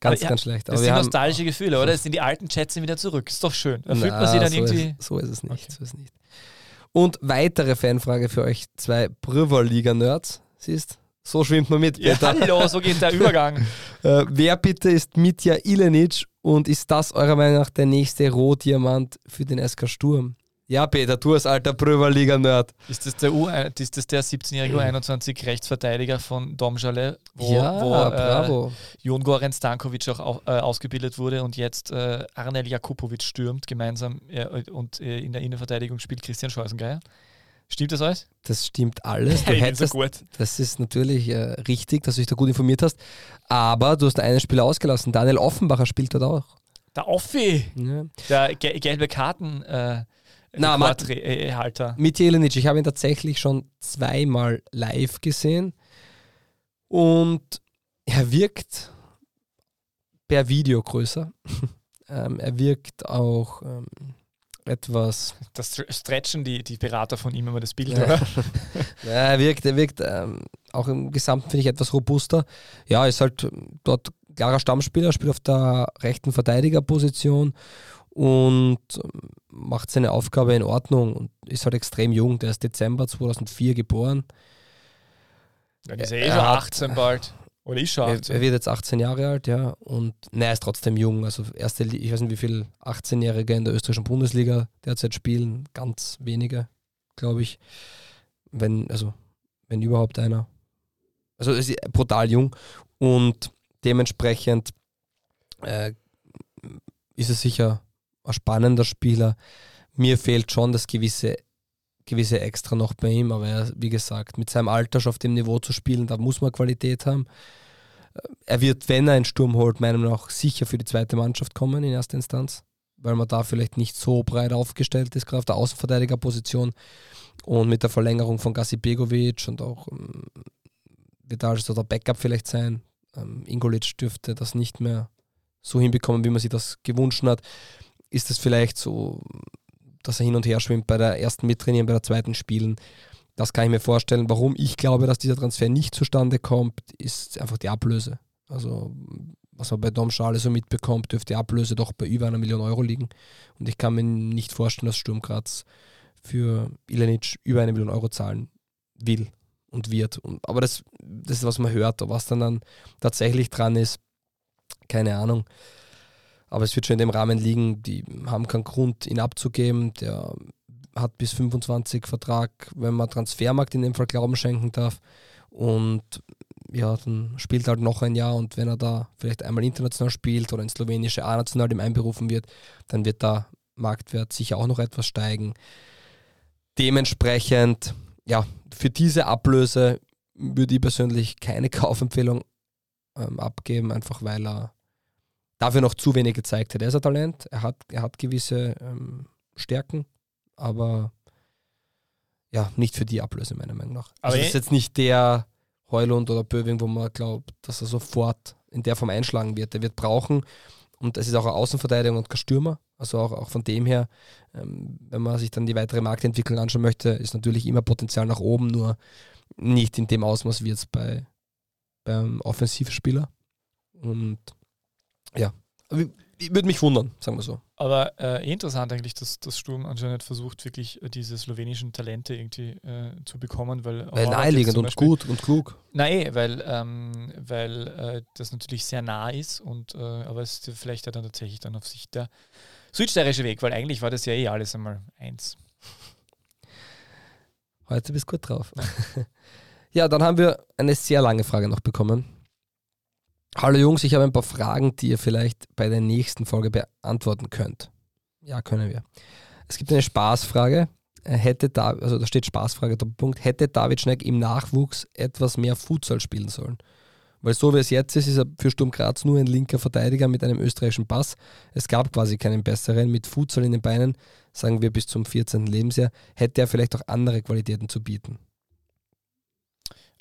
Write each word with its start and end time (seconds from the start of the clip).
ganz, 0.00 0.12
Aber 0.12 0.16
ja, 0.16 0.28
ganz 0.28 0.42
schlecht. 0.42 0.68
Das 0.68 0.74
Aber 0.74 0.78
sind 0.78 0.86
wir 0.86 0.92
haben, 0.94 1.04
nostalgische 1.04 1.44
Gefühle, 1.44 1.80
oder? 1.80 1.92
Es 1.94 2.02
sind 2.02 2.12
die 2.12 2.20
alten 2.20 2.46
Jets 2.50 2.76
wieder 2.76 2.96
zurück. 2.96 3.28
Ist 3.30 3.42
doch 3.42 3.54
schön. 3.54 3.82
Da 3.82 3.94
fühlt 3.94 4.12
man 4.12 4.26
sich 4.26 4.36
Na, 4.36 4.40
dann 4.42 4.52
so 4.52 4.58
irgendwie. 4.58 4.94
Ist, 4.98 5.02
so 5.02 5.18
ist 5.18 5.28
es 5.30 5.42
nicht. 5.42 5.52
Okay. 5.52 5.64
So 5.68 5.82
ist 5.82 5.94
es 5.94 5.94
nicht. 5.94 6.12
Und 6.92 7.18
weitere 7.22 7.74
Fanfrage 7.74 8.28
für 8.28 8.42
euch 8.42 8.66
zwei 8.76 9.08
Prüver-Liga-Nerds. 9.08 10.42
Siehst, 10.58 10.98
so 11.26 11.42
schwimmt 11.44 11.70
man 11.70 11.80
mit, 11.80 11.98
Ja, 11.98 12.14
Peter. 12.14 12.34
hallo, 12.40 12.66
so 12.68 12.80
geht 12.80 13.00
der 13.00 13.12
Übergang. 13.12 13.64
Äh, 14.04 14.26
wer 14.28 14.58
bitte 14.58 14.90
ist 14.90 15.16
Mitja 15.16 15.56
Ilenic 15.64 16.24
und 16.42 16.68
ist 16.68 16.90
das 16.90 17.12
eurer 17.12 17.36
Meinung 17.36 17.60
nach 17.60 17.70
der 17.70 17.86
nächste 17.86 18.30
Rohdiamant 18.30 19.18
für 19.26 19.46
den 19.46 19.66
SK 19.66 19.88
Sturm? 19.88 20.36
Ja, 20.66 20.86
Peter, 20.86 21.16
du 21.16 21.32
als 21.32 21.46
alter 21.46 21.72
Prüver-Liga-Nerd. 21.72 22.74
Ist 22.90 23.06
das 23.06 23.16
der, 23.16 23.32
U 23.32 23.48
ist 23.48 23.96
das 23.96 24.06
der 24.06 24.22
17-jährige 24.22 24.76
U21 24.78 25.46
Rechtsverteidiger 25.46 26.18
von 26.18 26.54
Domschale, 26.58 27.18
wo, 27.34 27.54
ja, 27.54 27.80
wo 27.80 27.94
äh, 27.94 28.10
bravo. 28.10 28.72
Jon 29.00 29.24
Goran 29.24 29.54
Stankovic 29.54 30.06
auch 30.10 30.20
au- 30.20 30.42
äh, 30.44 30.50
ausgebildet 30.58 31.16
wurde 31.18 31.42
und 31.42 31.56
jetzt 31.56 31.90
äh, 31.90 32.26
Arnel 32.34 32.66
Jakupovic 32.68 33.22
stürmt 33.22 33.66
gemeinsam 33.66 34.20
äh, 34.28 34.44
und 34.70 35.00
äh, 35.00 35.18
in 35.20 35.32
der 35.32 35.40
Innenverteidigung 35.40 35.98
spielt 35.98 36.20
Christian 36.22 36.50
Scheusengeier. 36.50 37.00
Stimmt 37.68 37.92
das 37.92 38.02
alles? 38.02 38.28
Das 38.42 38.66
stimmt 38.66 39.04
alles. 39.04 39.44
Du 39.44 39.50
bin 39.52 39.60
hättest, 39.60 39.92
so. 39.92 40.04
Das 40.38 40.60
ist 40.60 40.78
natürlich 40.78 41.28
äh, 41.28 41.52
richtig, 41.66 42.02
dass 42.04 42.14
du 42.16 42.20
dich 42.20 42.26
da 42.26 42.34
gut 42.36 42.48
informiert 42.48 42.82
hast. 42.82 42.98
Aber 43.48 43.96
du 43.96 44.06
hast 44.06 44.20
einen 44.20 44.40
Spieler 44.40 44.64
ausgelassen. 44.64 45.12
Daniel 45.12 45.38
Offenbacher 45.38 45.86
spielt 45.86 46.14
dort 46.14 46.22
auch. 46.24 46.56
Der 46.94 47.08
Offi, 47.08 47.64
Ja. 47.74 48.04
der 48.28 48.54
ge 48.54 48.78
gelbe 48.78 49.08
Karten 49.08 49.62
äh, 49.62 50.04
Na, 50.56 50.76
äh, 51.08 51.52
Halter. 51.52 51.94
Mit 51.98 52.18
Jelenic, 52.20 52.54
ich 52.54 52.66
habe 52.66 52.78
ihn 52.78 52.84
tatsächlich 52.84 53.40
schon 53.40 53.68
zweimal 53.80 54.62
live 54.70 55.20
gesehen. 55.20 55.72
Und 56.88 57.60
er 58.04 58.30
wirkt 58.30 58.92
per 60.28 60.48
Video 60.48 60.82
größer. 60.82 61.32
ähm, 62.08 62.38
er 62.38 62.58
wirkt 62.58 63.06
auch 63.08 63.62
ähm, 63.62 63.86
etwas. 64.66 65.34
Das 65.52 65.76
stre- 65.76 65.92
stretchen 65.92 66.44
die, 66.44 66.62
die 66.64 66.76
Berater 66.78 67.16
von 67.16 67.34
ihm 67.34 67.48
immer 67.48 67.60
das 67.60 67.74
Bild, 67.74 67.90
Ja. 67.90 68.04
oder? 68.04 68.20
Ja, 69.04 69.10
er 69.10 69.38
wirkt, 69.38 69.64
er 69.66 69.76
wirkt 69.76 70.00
ähm, 70.00 70.40
auch 70.72 70.88
im 70.88 71.10
Gesamten, 71.10 71.50
finde 71.50 71.60
ich, 71.62 71.66
etwas 71.66 71.92
robuster. 71.92 72.44
Ja, 72.86 73.06
ist 73.06 73.20
halt 73.20 73.46
dort 73.84 74.08
klarer 74.34 74.58
Stammspieler, 74.58 75.12
spielt 75.12 75.30
auf 75.30 75.40
der 75.40 75.88
rechten 76.00 76.32
Verteidigerposition 76.32 77.52
und 78.10 78.78
ähm, 78.96 79.20
macht 79.50 79.90
seine 79.90 80.10
Aufgabe 80.12 80.54
in 80.54 80.62
Ordnung 80.62 81.14
und 81.14 81.30
ist 81.46 81.64
halt 81.66 81.74
extrem 81.74 82.12
jung. 82.12 82.38
Der 82.38 82.50
ist 82.50 82.62
Dezember 82.62 83.06
2004 83.06 83.74
geboren. 83.74 84.24
Dann 85.86 85.98
ist 85.98 86.12
eh 86.12 86.28
schon 86.28 86.34
hat- 86.36 86.58
18 86.64 86.94
bald. 86.94 87.34
Oder 87.64 87.80
ist 87.80 87.92
schon 87.92 88.08
Er, 88.08 88.16
18. 88.16 88.34
er 88.34 88.40
wird 88.42 88.52
jetzt 88.52 88.68
18 88.68 89.00
Jahre 89.00 89.26
alt, 89.28 89.46
ja. 89.46 89.70
Und 89.80 90.14
ne, 90.32 90.46
er 90.46 90.52
ist 90.52 90.62
trotzdem 90.62 90.96
jung. 90.96 91.24
Also 91.24 91.44
erste, 91.54 91.84
ich 91.84 92.12
weiß 92.12 92.20
nicht, 92.20 92.30
wie 92.30 92.36
viele 92.36 92.66
18-Jährige 92.82 93.54
in 93.54 93.64
der 93.64 93.74
österreichischen 93.74 94.04
Bundesliga 94.04 94.68
derzeit 94.84 95.14
spielen. 95.14 95.66
Ganz 95.72 96.18
wenige, 96.20 96.68
glaube 97.16 97.42
ich. 97.42 97.58
Wenn, 98.52 98.90
also, 98.90 99.14
wenn 99.68 99.82
überhaupt 99.82 100.18
einer. 100.18 100.46
Also 101.38 101.52
er 101.52 101.58
ist 101.58 101.74
brutal 101.90 102.30
jung 102.30 102.54
und 102.98 103.50
dementsprechend 103.82 104.70
äh, 105.62 105.92
ist 107.16 107.30
es 107.30 107.40
sicher 107.40 107.82
ein 108.24 108.32
spannender 108.32 108.84
Spieler. 108.84 109.36
Mir 109.96 110.18
fehlt 110.18 110.52
schon 110.52 110.72
das 110.72 110.86
gewisse, 110.86 111.36
gewisse 112.06 112.40
Extra 112.40 112.76
noch 112.76 112.94
bei 112.94 113.08
ihm, 113.08 113.32
aber 113.32 113.48
er, 113.48 113.72
wie 113.76 113.90
gesagt, 113.90 114.38
mit 114.38 114.50
seinem 114.50 114.68
Alter 114.68 115.00
schon 115.00 115.10
auf 115.10 115.18
dem 115.18 115.34
Niveau 115.34 115.58
zu 115.58 115.72
spielen, 115.72 116.06
da 116.06 116.16
muss 116.16 116.40
man 116.40 116.52
Qualität 116.52 117.06
haben. 117.06 117.26
Äh, 118.14 118.20
Er 118.46 118.60
wird, 118.60 118.88
wenn 118.88 119.08
er 119.08 119.14
einen 119.14 119.24
Sturm 119.24 119.54
holt, 119.54 119.80
meiner 119.80 119.98
Meinung 119.98 120.12
nach 120.12 120.30
sicher 120.30 120.66
für 120.66 120.78
die 120.78 120.84
zweite 120.84 121.16
Mannschaft 121.16 121.54
kommen 121.54 121.82
in 121.84 121.92
erster 121.92 122.16
Instanz, 122.16 122.62
weil 122.96 123.14
man 123.16 123.28
da 123.28 123.42
vielleicht 123.42 123.76
nicht 123.76 123.96
so 123.96 124.22
breit 124.22 124.52
aufgestellt 124.52 125.14
ist, 125.16 125.26
gerade 125.26 125.38
auf 125.38 125.44
der 125.44 125.56
Außenverteidigerposition. 125.56 126.72
Und 127.44 127.68
mit 127.68 127.82
der 127.82 127.90
Verlängerung 127.90 128.38
von 128.38 128.54
Gasi 128.54 128.76
Begovic 128.76 129.46
und 129.48 129.60
auch 129.60 129.88
ähm, 129.92 130.24
wird 131.24 131.42
da 131.42 131.50
also 131.50 131.74
der 131.74 131.82
Backup 131.84 132.16
vielleicht 132.16 132.46
sein. 132.46 132.80
Ähm, 133.16 133.42
Ingolic 133.46 133.96
dürfte 133.98 134.34
das 134.34 134.54
nicht 134.54 134.80
mehr 134.80 135.10
so 135.60 135.80
hinbekommen, 135.80 136.24
wie 136.24 136.30
man 136.30 136.40
sich 136.40 136.50
das 136.50 136.78
gewünscht 136.82 137.22
hat. 137.24 137.40
Ist 138.10 138.30
es 138.30 138.38
vielleicht 138.38 138.78
so, 138.78 139.20
dass 140.04 140.20
er 140.20 140.26
hin 140.26 140.36
und 140.36 140.46
her 140.46 140.60
schwimmt 140.60 140.86
bei 140.86 140.96
der 140.96 141.20
ersten 141.20 141.46
Mittrainieren, 141.46 141.86
bei 141.86 141.92
der 141.92 142.02
zweiten 142.02 142.34
Spielen? 142.34 142.76
Das 143.36 143.52
kann 143.52 143.64
ich 143.64 143.70
mir 143.70 143.80
vorstellen. 143.80 144.30
Warum 144.30 144.54
ich 144.56 144.76
glaube, 144.76 145.06
dass 145.06 145.18
dieser 145.18 145.36
Transfer 145.36 145.68
nicht 145.68 145.94
zustande 145.94 146.38
kommt, 146.38 146.80
ist 146.98 147.40
einfach 147.40 147.58
die 147.58 147.68
Ablöse. 147.68 148.20
Also, 148.48 148.94
was 149.50 149.70
man 149.70 149.80
bei 149.80 149.90
Dom 149.90 150.10
Schale 150.10 150.38
so 150.38 150.50
mitbekommt, 150.50 151.10
dürfte 151.10 151.32
die 151.32 151.36
Ablöse 151.36 151.74
doch 151.74 151.92
bei 151.92 152.06
über 152.06 152.28
einer 152.28 152.38
Million 152.38 152.60
Euro 152.60 152.82
liegen. 152.82 153.08
Und 153.58 153.68
ich 153.68 153.78
kann 153.78 153.94
mir 153.94 154.04
nicht 154.04 154.52
vorstellen, 154.52 154.86
dass 154.86 154.96
Sturm 154.96 155.20
Graz 155.20 155.64
für 156.22 156.70
Ilenic 156.88 157.38
über 157.42 157.62
eine 157.62 157.72
Million 157.72 157.90
Euro 157.90 158.08
zahlen 158.08 158.48
will 158.94 159.28
und 159.70 159.90
wird. 159.90 160.18
Und, 160.18 160.48
aber 160.48 160.60
das, 160.60 160.84
das 161.00 161.38
ist, 161.38 161.44
was 161.44 161.58
man 161.58 161.72
hört. 161.72 162.00
Was 162.08 162.26
dann, 162.26 162.40
dann 162.40 162.60
tatsächlich 163.00 163.50
dran 163.50 163.76
ist, 163.76 163.98
keine 164.88 165.16
Ahnung. 165.16 165.44
Aber 166.54 166.62
es 166.62 166.76
wird 166.76 166.86
schon 166.86 166.94
in 166.94 166.98
dem 167.00 167.10
Rahmen 167.10 167.36
liegen, 167.36 167.82
die 167.82 168.04
haben 168.26 168.46
keinen 168.46 168.62
Grund, 168.62 169.08
ihn 169.08 169.18
abzugeben. 169.18 169.92
Der 169.94 170.32
hat 170.94 171.18
bis 171.18 171.32
25 171.32 172.06
Vertrag, 172.06 172.70
wenn 172.76 172.94
man 172.94 173.10
Transfermarkt 173.10 173.74
in 173.74 173.82
dem 173.82 173.92
Fall 173.92 174.06
Glauben 174.06 174.36
schenken 174.36 174.70
darf. 174.70 175.00
Und 175.50 176.22
ja, 176.70 176.96
dann 176.96 177.34
spielt 177.38 177.66
halt 177.66 177.80
noch 177.80 178.02
ein 178.02 178.14
Jahr 178.14 178.36
und 178.36 178.56
wenn 178.56 178.68
er 178.68 178.76
da 178.76 179.08
vielleicht 179.18 179.42
einmal 179.42 179.64
international 179.64 180.12
spielt 180.12 180.52
oder 180.52 180.62
ins 180.62 180.74
slowenische 180.74 181.24
A-National 181.24 181.72
ihm 181.72 181.80
einberufen 181.80 182.30
wird, 182.30 182.46
dann 182.86 183.04
wird 183.04 183.24
da 183.24 183.48
Marktwert 183.74 184.32
sicher 184.32 184.56
auch 184.56 184.68
noch 184.68 184.78
etwas 184.78 185.06
steigen. 185.06 185.54
Dementsprechend, 186.78 187.96
ja, 188.26 188.46
für 188.72 188.90
diese 188.90 189.26
Ablöse 189.26 189.98
würde 190.34 190.76
ich 190.76 190.80
persönlich 190.80 191.40
keine 191.40 191.68
Kaufempfehlung 191.80 192.44
ähm, 193.18 193.40
abgeben, 193.40 193.90
einfach 193.90 194.22
weil 194.22 194.46
er 194.46 194.73
dafür 195.58 195.80
noch 195.80 195.94
zu 195.94 196.14
wenig 196.14 196.34
gezeigt 196.34 196.74
hat. 196.74 196.82
Er 196.82 196.88
ist 196.88 196.94
ein 196.94 197.02
Talent, 197.02 197.46
er 197.50 197.62
hat, 197.62 197.76
er 197.90 198.02
hat 198.02 198.18
gewisse 198.18 198.74
ähm, 198.80 199.26
Stärken, 199.56 200.06
aber 200.56 201.12
ja, 202.52 202.72
nicht 202.76 202.96
für 202.96 203.04
die 203.04 203.20
Ablöse, 203.20 203.54
meiner 203.54 203.74
Meinung 203.74 203.94
nach. 203.94 204.12
Aber 204.20 204.34
also 204.34 204.38
das 204.38 204.48
ist 204.48 204.54
jetzt 204.54 204.72
nicht 204.72 204.96
der 204.96 205.46
Heulund 205.90 206.30
oder 206.30 206.44
Böwing, 206.44 206.80
wo 206.80 206.86
man 206.86 207.12
glaubt, 207.12 207.50
dass 207.62 207.80
er 207.80 207.86
sofort 207.86 208.56
in 208.70 208.82
der 208.82 208.96
Form 208.96 209.10
einschlagen 209.10 209.56
wird. 209.56 209.74
Er 209.74 209.82
wird 209.82 209.96
brauchen, 209.96 210.44
und 210.98 211.18
es 211.18 211.28
ist 211.28 211.34
auch 211.34 211.44
eine 211.44 211.54
Außenverteidigung 211.54 212.16
und 212.16 212.28
kein 212.28 212.38
Stürmer. 212.38 212.80
Also 212.96 213.18
auch, 213.18 213.32
auch 213.32 213.50
von 213.50 213.62
dem 213.64 213.84
her, 213.84 214.08
ähm, 214.54 214.98
wenn 215.10 215.22
man 215.22 215.38
sich 215.38 215.50
dann 215.50 215.66
die 215.66 215.74
weitere 215.74 216.00
Marktentwicklung 216.00 216.58
anschauen 216.58 216.82
möchte, 216.82 217.10
ist 217.10 217.34
natürlich 217.34 217.66
immer 217.66 217.82
Potenzial 217.82 218.26
nach 218.26 218.40
oben, 218.40 218.68
nur 218.68 218.96
nicht 219.56 219.98
in 219.98 220.06
dem 220.06 220.24
Ausmaß 220.24 220.64
wie 220.64 220.70
jetzt 220.70 220.90
bei 220.92 221.26
beim 222.04 222.40
Offensivspieler. 222.42 223.28
Und 224.00 224.38
ja, 225.36 225.52
würde 225.90 226.66
mich 226.66 226.82
wundern, 226.82 227.12
sagen 227.20 227.36
wir 227.36 227.42
so. 227.42 227.60
Aber 227.76 228.18
äh, 228.20 228.50
interessant 228.50 228.92
eigentlich, 228.92 229.14
dass 229.14 229.40
das 229.40 229.58
Sturm 229.58 229.86
anscheinend 229.86 230.22
versucht, 230.22 230.64
wirklich 230.64 231.02
äh, 231.02 231.08
diese 231.08 231.36
slowenischen 231.38 231.92
Talente 231.92 232.34
irgendwie 232.34 232.70
äh, 232.82 233.12
zu 233.24 233.38
bekommen, 233.38 233.84
weil 233.84 234.10
Weil 234.12 234.26
naheliegend 234.28 234.76
und 234.76 234.84
Beispiel- 234.84 235.08
gut 235.08 235.28
und 235.28 235.40
klug. 235.42 235.78
Nein, 235.92 236.34
weil, 236.34 236.62
ähm, 236.66 237.32
weil 237.38 237.88
äh, 237.88 238.22
das 238.36 238.52
natürlich 238.52 238.84
sehr 238.84 239.02
nah 239.02 239.30
ist 239.30 239.60
und 239.60 239.94
äh, 239.94 239.98
aber 239.98 240.42
es 240.42 240.66
ist 240.66 240.78
vielleicht 240.78 241.06
dann 241.06 241.22
tatsächlich 241.22 241.60
dann 241.60 241.76
auf 241.76 241.86
sich 241.86 242.10
der 242.10 242.28
südsteirische 242.92 243.44
Weg, 243.44 243.62
weil 243.62 243.72
eigentlich 243.72 244.02
war 244.02 244.10
das 244.10 244.24
ja 244.24 244.32
eh 244.32 244.48
alles 244.48 244.74
einmal 244.74 245.02
eins. 245.18 245.56
Heute 247.88 248.12
bist 248.12 248.26
du 248.26 248.32
gut 248.32 248.48
drauf. 248.48 248.72
ja, 249.92 250.08
dann 250.08 250.22
haben 250.22 250.38
wir 250.38 250.64
eine 250.76 250.94
sehr 250.94 251.20
lange 251.20 251.44
Frage 251.44 251.68
noch 251.68 251.80
bekommen. 251.80 252.24
Hallo 253.56 253.78
Jungs, 253.78 254.02
ich 254.02 254.14
habe 254.14 254.24
ein 254.24 254.32
paar 254.32 254.42
Fragen, 254.42 254.96
die 254.96 255.10
ihr 255.10 255.18
vielleicht 255.18 255.66
bei 255.76 255.88
der 255.88 256.00
nächsten 256.00 256.44
Folge 256.44 256.72
beantworten 256.72 257.50
könnt. 257.50 257.88
Ja, 258.40 258.62
können 258.62 258.90
wir. 258.90 259.04
Es 259.68 259.78
gibt 259.78 259.92
eine 259.92 260.02
Spaßfrage. 260.02 260.88
Äh, 261.22 261.36
Hätte 261.36 261.70
da, 261.70 261.90
also 261.90 262.18
da 262.18 262.26
steht 262.26 262.46
Spaßfrage, 262.46 262.96
Doppelpunkt. 262.96 263.44
Hätte 263.44 263.68
David 263.68 264.00
Schneck 264.00 264.24
im 264.24 264.40
Nachwuchs 264.40 265.06
etwas 265.14 265.56
mehr 265.56 265.76
Futsal 265.76 266.18
spielen 266.18 266.48
sollen? 266.48 266.78
Weil 267.42 267.54
so 267.54 267.72
wie 267.72 267.78
es 267.78 267.90
jetzt 267.90 268.16
ist, 268.16 268.26
ist 268.26 268.38
er 268.38 268.46
für 268.58 268.72
Sturm 268.72 268.90
Graz 268.90 269.24
nur 269.24 269.38
ein 269.38 269.46
linker 269.46 269.78
Verteidiger 269.78 270.26
mit 270.26 270.42
einem 270.42 270.58
österreichischen 270.58 271.06
Pass. 271.06 271.36
Es 271.74 271.86
gab 271.86 272.12
quasi 272.12 272.38
keinen 272.38 272.64
besseren. 272.64 273.10
Mit 273.10 273.28
Futsal 273.28 273.64
in 273.64 273.72
den 273.72 273.82
Beinen, 273.82 274.16
sagen 274.52 274.82
wir 274.82 274.90
bis 274.90 275.06
zum 275.06 275.24
14. 275.24 275.66
Lebensjahr, 275.66 276.10
hätte 276.34 276.62
er 276.62 276.66
vielleicht 276.66 276.96
auch 276.96 277.02
andere 277.06 277.40
Qualitäten 277.42 277.88
zu 277.88 278.02
bieten. 278.02 278.38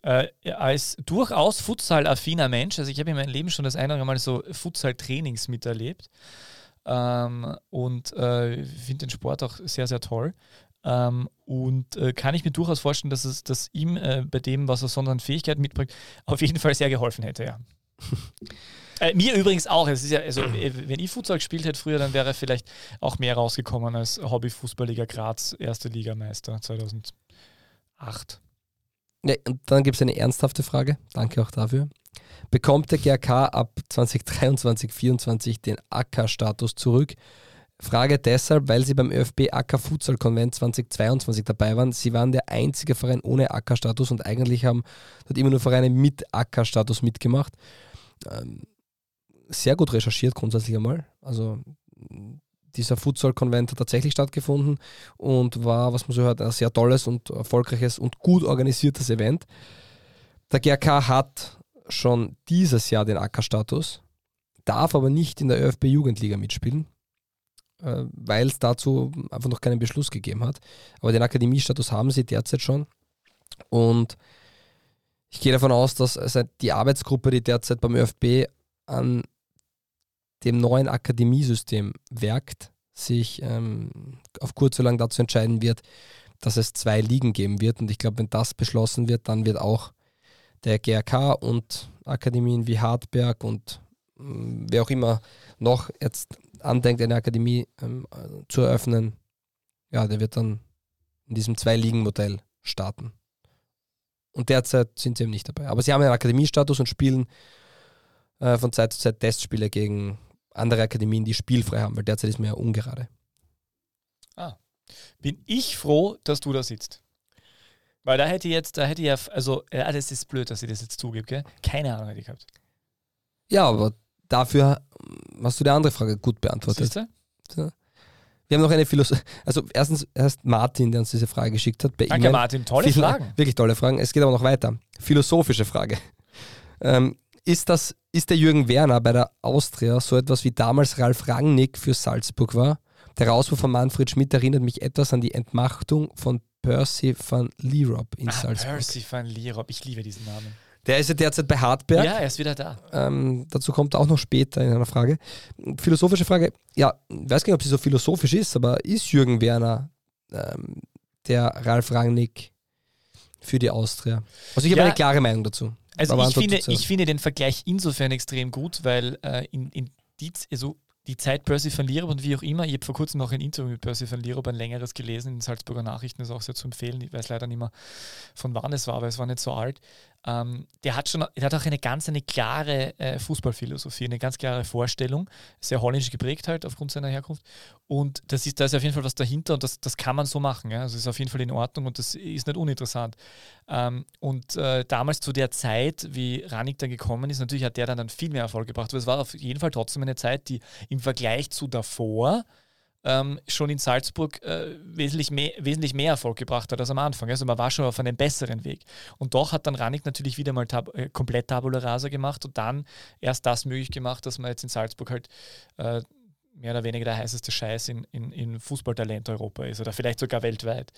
Äh, 0.04 0.28
als 0.52 0.98
durchaus 1.06 1.62
Futsal-affiner 1.62 2.50
Mensch, 2.50 2.78
also 2.78 2.92
ich 2.92 3.00
habe 3.00 3.10
in 3.12 3.16
meinem 3.16 3.30
Leben 3.30 3.50
schon 3.50 3.64
das 3.64 3.78
eine 3.78 3.86
oder 3.86 3.94
andere 3.94 4.06
Mal 4.06 4.20
so 4.20 4.44
Futsal-Trainings 4.52 5.48
miterlebt 5.48 6.10
ähm, 6.86 7.56
und 7.70 8.12
äh, 8.14 8.66
finde 8.66 9.06
den 9.06 9.10
Sport 9.10 9.44
auch 9.44 9.60
sehr, 9.64 9.88
sehr 9.88 10.02
toll. 10.02 10.34
Ähm, 10.84 11.30
und 11.46 11.96
äh, 11.96 12.12
kann 12.12 12.36
ich 12.36 12.44
mir 12.44 12.52
durchaus 12.52 12.82
vorstellen, 12.82 13.12
dass 13.12 13.24
es 13.24 13.46
dass 13.46 13.70
ihm 13.72 13.96
äh, 13.96 14.26
bei 14.30 14.40
dem, 14.40 14.68
was 14.68 14.82
er 14.82 14.90
sonst 14.90 15.08
an 15.08 15.22
Fähigkeiten 15.22 15.62
mitbringt, 15.62 15.94
auf 16.26 16.42
jeden 16.42 16.60
Fall 16.60 16.76
sehr 16.76 16.90
geholfen 16.90 17.24
hätte, 17.24 17.46
ja. 17.46 17.60
äh, 19.00 19.14
mir 19.14 19.36
übrigens 19.36 19.68
auch. 19.68 19.88
Es 19.88 20.04
ist 20.04 20.12
ja, 20.12 20.20
also, 20.20 20.42
äh, 20.42 20.90
wenn 20.90 21.00
ich 21.00 21.12
Futsal 21.12 21.38
gespielt 21.38 21.64
hätte 21.64 21.80
früher, 21.80 22.00
dann 22.00 22.12
wäre 22.14 22.28
er 22.28 22.34
vielleicht 22.34 22.70
auch 23.00 23.20
mehr 23.20 23.36
rausgekommen 23.36 23.96
als 23.96 24.20
Hobby-Fußballliga 24.22 25.06
Graz, 25.06 25.56
erste 25.58 25.88
Ligameister 25.88 26.60
2008. 26.60 27.14
Ja, 29.26 29.36
und 29.48 29.60
dann 29.66 29.84
gibt 29.84 29.96
es 29.96 30.02
eine 30.02 30.18
ernsthafte 30.18 30.64
Frage. 30.64 30.98
Danke 31.14 31.42
auch 31.42 31.52
dafür. 31.52 31.88
Bekommt 32.52 32.92
der 32.92 33.00
GRK 33.00 33.46
ab 33.46 33.80
2023, 33.90 34.92
2024 34.92 35.62
den 35.62 35.78
AK-Status 35.90 36.76
zurück? 36.76 37.16
Frage 37.80 38.18
deshalb, 38.20 38.68
weil 38.68 38.86
sie 38.86 38.94
beim 38.94 39.12
ÖFB 39.12 39.48
AK 39.52 39.80
Futsal 39.80 40.18
Konvent 40.18 40.56
2022 40.56 41.44
dabei 41.44 41.76
waren. 41.76 41.92
Sie 41.92 42.14
waren 42.14 42.32
der 42.32 42.48
einzige 42.50 42.96
Verein 42.96 43.22
ohne 43.22 43.52
AK-Status 43.52 44.12
und 44.12 44.26
eigentlich 44.26 44.66
haben 44.66 44.84
dort 45.26 45.38
immer 45.38 45.50
nur 45.50 45.60
Vereine 45.60 45.90
mit 45.90 46.24
AK-Status 46.32 47.02
mitgemacht. 47.02 47.54
Ähm, 48.30 48.62
sehr 49.50 49.76
gut 49.76 49.92
recherchiert 49.94 50.36
grundsätzlich 50.36 50.76
einmal. 50.76 51.06
Also 51.22 51.60
dieser 52.76 52.98
Futsal-Konvent 52.98 53.72
hat 53.72 53.78
tatsächlich 53.78 54.14
stattgefunden 54.14 54.80
und 55.18 55.64
war, 55.64 55.94
was 55.94 56.08
man 56.08 56.16
so 56.16 56.22
hört, 56.24 56.42
ein 56.42 56.52
sehr 56.52 56.72
tolles 56.72 57.08
und 57.08 57.30
erfolgreiches 57.30 58.00
und 58.00 58.20
gut 58.20 58.44
organisiertes 58.44 59.10
Event. 59.10 59.46
Der 60.52 60.60
GRK 60.60 61.08
hat 61.08 61.60
schon 61.88 62.36
dieses 62.50 62.90
Jahr 62.90 63.06
den 63.06 63.18
AK-Status, 63.18 64.02
darf 64.66 64.96
aber 64.96 65.10
nicht 65.10 65.42
in 65.42 65.50
der 65.50 65.62
ÖFB-Jugendliga 65.62 66.38
mitspielen, 66.38 66.88
äh, 67.82 68.06
weil 68.12 68.48
es 68.48 68.60
dazu 68.60 69.12
einfach 69.32 69.50
noch 69.50 69.62
keinen 69.62 69.80
Beschluss 69.80 70.12
gegeben 70.12 70.44
hat. 70.44 70.60
Aber 71.02 71.12
den 71.12 71.22
Akademiestatus 71.22 71.92
haben 71.92 72.12
sie 72.12 72.26
derzeit 72.26 72.62
schon. 72.62 72.88
Und 73.70 74.18
ich 75.30 75.40
gehe 75.40 75.52
davon 75.52 75.72
aus, 75.72 75.96
dass 75.96 76.18
also 76.18 76.44
die 76.62 76.72
Arbeitsgruppe, 76.72 77.32
die 77.32 77.44
derzeit 77.44 77.82
beim 77.82 77.96
ÖFB 77.96 78.48
an 78.86 79.24
dem 80.46 80.58
neuen 80.58 80.88
Akademiesystem 80.88 81.94
werkt, 82.10 82.72
sich 82.94 83.42
ähm, 83.42 84.20
auf 84.40 84.56
kurz 84.56 84.80
oder 84.80 84.90
lang 84.90 84.98
dazu 84.98 85.22
entscheiden 85.22 85.62
wird, 85.62 85.82
dass 86.40 86.58
es 86.58 86.74
zwei 86.74 87.02
Ligen 87.02 87.34
geben 87.34 87.62
wird. 87.62 87.80
Und 87.80 87.90
ich 87.90 87.98
glaube, 87.98 88.18
wenn 88.20 88.30
das 88.30 88.54
beschlossen 88.54 89.08
wird, 89.08 89.28
dann 89.28 89.46
wird 89.46 89.58
auch 89.58 89.94
der 90.64 90.80
GRK 90.80 91.34
und 91.34 91.90
Akademien 92.06 92.68
wie 92.68 92.80
Hartberg 92.80 93.44
und 93.44 93.82
ähm, 94.20 94.68
wer 94.70 94.84
auch 94.84 94.90
immer 94.90 95.22
noch 95.60 95.90
jetzt 96.02 96.38
andenkt, 96.60 97.02
eine 97.02 97.16
Akademie 97.16 97.68
ähm, 97.82 98.08
äh, 98.12 98.44
zu 98.50 98.62
eröffnen, 98.62 99.14
ja, 99.92 100.08
der 100.08 100.20
wird 100.20 100.38
dann 100.38 100.60
in 101.28 101.36
diesem 101.36 101.58
Zwei-Ligen-Modell 101.58 102.40
starten. 102.62 103.14
Und 104.32 104.50
derzeit 104.50 104.98
sind 104.98 105.18
sie 105.18 105.24
eben 105.24 105.32
nicht 105.32 105.48
dabei. 105.48 105.68
Aber 105.68 105.82
sie 105.82 105.94
haben 105.94 106.02
einen 106.02 106.12
Akademiestatus 106.12 106.80
und 106.80 106.90
spielen 106.90 107.28
äh, 108.40 108.58
von 108.58 108.72
Zeit 108.74 108.94
zu 108.94 109.00
Zeit 109.00 109.20
Testspiele 109.20 109.70
gegen 109.70 110.18
andere 110.54 110.82
Akademien, 110.82 111.26
die 111.26 111.34
spielfrei 111.34 111.82
haben, 111.82 111.96
weil 111.96 112.04
derzeit 112.04 112.30
ist 112.30 112.40
mir 112.40 112.48
ja 112.48 112.54
ungerade. 112.54 113.10
bin 115.20 115.42
ich 115.46 115.78
froh, 115.78 116.18
dass 116.24 116.40
du 116.40 116.54
da 116.54 116.64
sitzt. 116.64 117.02
Weil 118.04 118.18
da 118.18 118.26
hätte 118.26 118.48
ich 118.48 118.54
jetzt, 118.54 118.78
da 118.78 118.86
hätte 118.86 119.02
ich 119.02 119.08
ja, 119.08 119.16
also, 119.32 119.64
ja, 119.72 119.90
das 119.92 120.12
ist 120.12 120.28
blöd, 120.28 120.50
dass 120.50 120.62
ich 120.62 120.70
das 120.70 120.82
jetzt 120.82 121.00
zugebe, 121.00 121.26
gell? 121.26 121.44
Keine 121.62 121.96
Ahnung 121.96 122.08
hätte 122.08 122.20
ich 122.20 122.26
gehabt. 122.26 122.46
Ja, 123.50 123.68
aber 123.70 123.94
dafür 124.28 124.82
hast 125.42 125.60
du 125.60 125.64
die 125.64 125.70
andere 125.70 125.92
Frage 125.92 126.18
gut 126.18 126.42
beantwortet. 126.42 126.92
Siehst 126.94 127.08
du? 127.58 127.72
Wir 128.48 128.58
haben 128.58 128.62
noch 128.62 128.72
eine 128.72 128.86
Philosophie. 128.86 129.22
Also 129.46 129.64
erstens 129.74 130.06
erst 130.14 130.44
Martin, 130.44 130.92
der 130.92 131.00
uns 131.00 131.12
diese 131.12 131.28
Frage 131.28 131.52
geschickt 131.52 131.84
hat. 131.84 131.94
Danke, 131.98 132.16
E-Mail. 132.16 132.32
Martin. 132.32 132.66
Tolle 132.66 132.92
Fragen. 132.92 133.32
Wirklich 133.36 133.56
tolle 133.56 133.76
Fragen. 133.76 134.00
Es 134.00 134.12
geht 134.12 134.22
aber 134.22 134.32
noch 134.32 134.44
weiter. 134.44 134.78
Philosophische 135.00 135.66
Frage. 135.66 135.98
Ähm, 136.82 137.18
ist, 137.46 137.70
das, 137.70 137.96
ist 138.14 138.30
der 138.30 138.38
Jürgen 138.38 138.68
Werner 138.70 139.02
bei 139.02 139.12
der 139.12 139.32
Austria 139.42 140.00
so 140.00 140.16
etwas 140.16 140.44
wie 140.46 140.52
damals 140.52 140.98
Ralf 141.00 141.28
Rangnick 141.28 141.78
für 141.78 141.94
Salzburg 141.94 142.56
war? 142.56 142.80
Der 143.18 143.28
Rauswurf 143.28 143.60
von 143.60 143.72
Manfred 143.72 144.10
Schmidt 144.10 144.34
erinnert 144.34 144.62
mich 144.64 144.82
etwas 144.82 145.14
an 145.14 145.20
die 145.22 145.34
Entmachtung 145.34 146.10
von 146.16 146.40
Percy 146.62 147.16
van 147.30 147.50
Lierop 147.60 148.08
in 148.18 148.30
Ah, 148.30 148.32
Salzburg. 148.32 148.74
Percy 148.76 149.04
van 149.10 149.26
Lierop. 149.26 149.70
Ich 149.70 149.84
liebe 149.84 150.02
diesen 150.02 150.26
Namen. 150.26 150.56
Der 150.86 150.98
ist 151.00 151.08
ja 151.10 151.14
derzeit 151.16 151.48
bei 151.48 151.58
Hartberg. 151.58 152.06
Ja, 152.06 152.14
er 152.20 152.28
ist 152.28 152.40
wieder 152.40 152.56
da. 152.56 152.78
Ähm, 152.92 153.48
dazu 153.50 153.72
kommt 153.72 153.96
auch 153.96 154.06
noch 154.08 154.18
später 154.18 154.62
in 154.62 154.74
einer 154.74 154.86
Frage. 154.86 155.18
Philosophische 155.80 156.26
Frage, 156.26 156.52
ja, 156.76 156.94
ich 157.10 157.30
weiß 157.30 157.44
gar 157.44 157.52
nicht, 157.54 157.56
ob 157.56 157.64
sie 157.64 157.70
so 157.70 157.78
philosophisch 157.78 158.34
ist, 158.34 158.56
aber 158.56 158.84
ist 158.86 159.12
Jürgen 159.12 159.40
Werner 159.42 159.90
ähm, 160.32 160.82
der 161.28 161.46
Ralf 161.66 161.92
Rangnick 161.92 162.52
für 163.40 163.60
die 163.60 163.70
Austria? 163.70 164.24
Also 164.56 164.66
ich 164.68 164.72
habe 164.74 164.80
Ja. 164.80 164.86
eine 164.86 164.94
klare 164.94 165.22
Meinung 165.22 165.44
dazu. 165.44 165.72
Also 165.98 166.22
ich 166.22 166.34
finde, 166.34 166.58
ich 166.68 166.88
finde 166.88 167.06
den 167.06 167.20
Vergleich 167.20 167.64
insofern 167.66 168.12
extrem 168.12 168.52
gut, 168.52 168.80
weil 168.84 169.20
äh, 169.24 169.46
in, 169.52 169.70
in 169.72 169.90
die, 170.20 170.32
also 170.52 170.78
die 171.08 171.18
Zeit 171.18 171.44
Percy 171.44 171.76
van 171.78 171.86
Lierop 171.86 172.10
und 172.10 172.24
wie 172.24 172.36
auch 172.36 172.42
immer, 172.42 172.66
ich 172.66 172.74
habe 172.74 172.86
vor 172.86 172.96
kurzem 172.96 173.18
noch 173.18 173.32
ein 173.34 173.42
Interview 173.42 173.72
mit 173.72 173.82
Percy 173.82 174.10
van 174.10 174.22
Lierop, 174.22 174.48
ein 174.48 174.56
längeres 174.56 174.94
gelesen 174.94 175.30
in 175.30 175.34
den 175.36 175.42
Salzburger 175.42 175.84
Nachrichten, 175.84 176.22
ist 176.22 176.32
auch 176.32 176.42
sehr 176.42 176.56
zu 176.56 176.66
empfehlen. 176.68 177.02
Ich 177.02 177.12
weiß 177.12 177.28
leider 177.30 177.46
nicht 177.46 177.58
mehr, 177.58 177.72
von 178.34 178.56
wann 178.56 178.72
es 178.72 178.88
war, 178.88 179.02
weil 179.02 179.10
es 179.10 179.18
war 179.18 179.26
nicht 179.26 179.40
so 179.40 179.52
alt. 179.52 179.82
Ähm, 180.26 180.68
der 180.84 180.96
hat 180.96 181.10
schon, 181.10 181.26
der 181.36 181.46
hat 181.46 181.54
auch 181.54 181.66
eine 181.66 181.78
ganz 181.78 182.08
eine 182.08 182.22
klare 182.22 182.98
äh, 182.98 183.20
Fußballphilosophie, 183.20 184.06
eine 184.06 184.20
ganz 184.20 184.38
klare 184.38 184.64
Vorstellung, 184.64 185.30
sehr 185.60 185.82
holländisch 185.82 186.12
geprägt 186.12 186.48
halt 186.48 186.66
aufgrund 186.66 186.92
seiner 186.92 187.10
Herkunft. 187.10 187.44
Und 187.88 188.24
das 188.28 188.46
ist, 188.46 188.60
da 188.60 188.66
ist 188.66 188.74
auf 188.74 188.84
jeden 188.84 188.94
Fall 188.94 189.04
was 189.04 189.16
dahinter 189.16 189.56
und 189.56 189.64
das, 189.64 189.80
das 189.82 189.98
kann 189.98 190.16
man 190.16 190.26
so 190.26 190.40
machen. 190.40 190.72
Ja? 190.72 190.82
Also 190.82 190.98
ist 190.98 191.08
auf 191.08 191.20
jeden 191.20 191.30
Fall 191.30 191.42
in 191.42 191.52
Ordnung 191.52 191.86
und 191.88 192.00
das 192.00 192.16
ist 192.16 192.48
nicht 192.48 192.58
uninteressant. 192.58 193.16
Ähm, 193.68 194.06
und 194.20 194.56
äh, 194.56 194.86
damals 194.86 195.20
zu 195.20 195.34
der 195.34 195.52
Zeit, 195.52 196.08
wie 196.12 196.44
Ranik 196.46 196.78
dann 196.78 196.90
gekommen 196.90 197.30
ist, 197.30 197.40
natürlich 197.40 197.66
hat 197.66 197.76
der 197.76 197.86
dann, 197.86 197.98
dann 197.98 198.10
viel 198.10 198.30
mehr 198.30 198.44
Erfolg 198.44 198.68
gebracht. 198.68 198.92
Aber 198.92 199.00
es 199.00 199.08
war 199.08 199.20
auf 199.20 199.34
jeden 199.34 199.60
Fall 199.60 199.72
trotzdem 199.72 200.04
eine 200.04 200.16
Zeit, 200.16 200.48
die 200.48 200.62
im 200.90 201.00
Vergleich 201.00 201.50
zu 201.50 201.68
davor 201.68 202.46
ähm, 203.04 203.40
schon 203.48 203.70
in 203.70 203.78
Salzburg 203.78 204.42
äh, 204.44 204.76
wesentlich, 204.84 205.32
mehr, 205.32 205.52
wesentlich 205.60 205.94
mehr 205.94 206.12
Erfolg 206.12 206.38
gebracht 206.38 206.72
hat 206.72 206.80
als 206.80 206.90
am 206.90 206.98
Anfang. 206.98 207.30
Also 207.30 207.46
man 207.46 207.58
war 207.58 207.72
schon 207.72 207.86
auf 207.86 208.00
einem 208.00 208.16
besseren 208.16 208.64
Weg. 208.64 208.82
Und 209.18 209.34
doch 209.34 209.52
hat 209.52 209.68
dann 209.68 209.76
Ranik 209.76 210.06
natürlich 210.06 210.38
wieder 210.38 210.54
mal 210.54 210.66
tab 210.66 210.94
äh, 210.96 211.10
komplett 211.10 211.48
Tabula 211.48 211.80
Rasa 211.80 212.10
gemacht 212.10 212.46
und 212.46 212.58
dann 212.58 212.86
erst 213.20 213.46
das 213.46 213.66
möglich 213.66 213.92
gemacht, 213.92 214.26
dass 214.26 214.40
man 214.40 214.50
jetzt 214.50 214.64
in 214.64 214.70
Salzburg 214.70 215.12
halt 215.12 215.28
äh, 215.78 216.02
mehr 216.56 216.72
oder 216.72 216.84
weniger 216.84 217.06
der 217.06 217.18
heißeste 217.18 217.52
Scheiß 217.52 217.90
in, 217.90 218.06
in, 218.12 218.32
in 218.32 218.60
Fußballtalent 218.60 219.30
Europa 219.30 219.66
ist 219.66 219.82
oder 219.82 219.94
vielleicht 219.94 220.20
sogar 220.20 220.42
weltweit. 220.44 220.92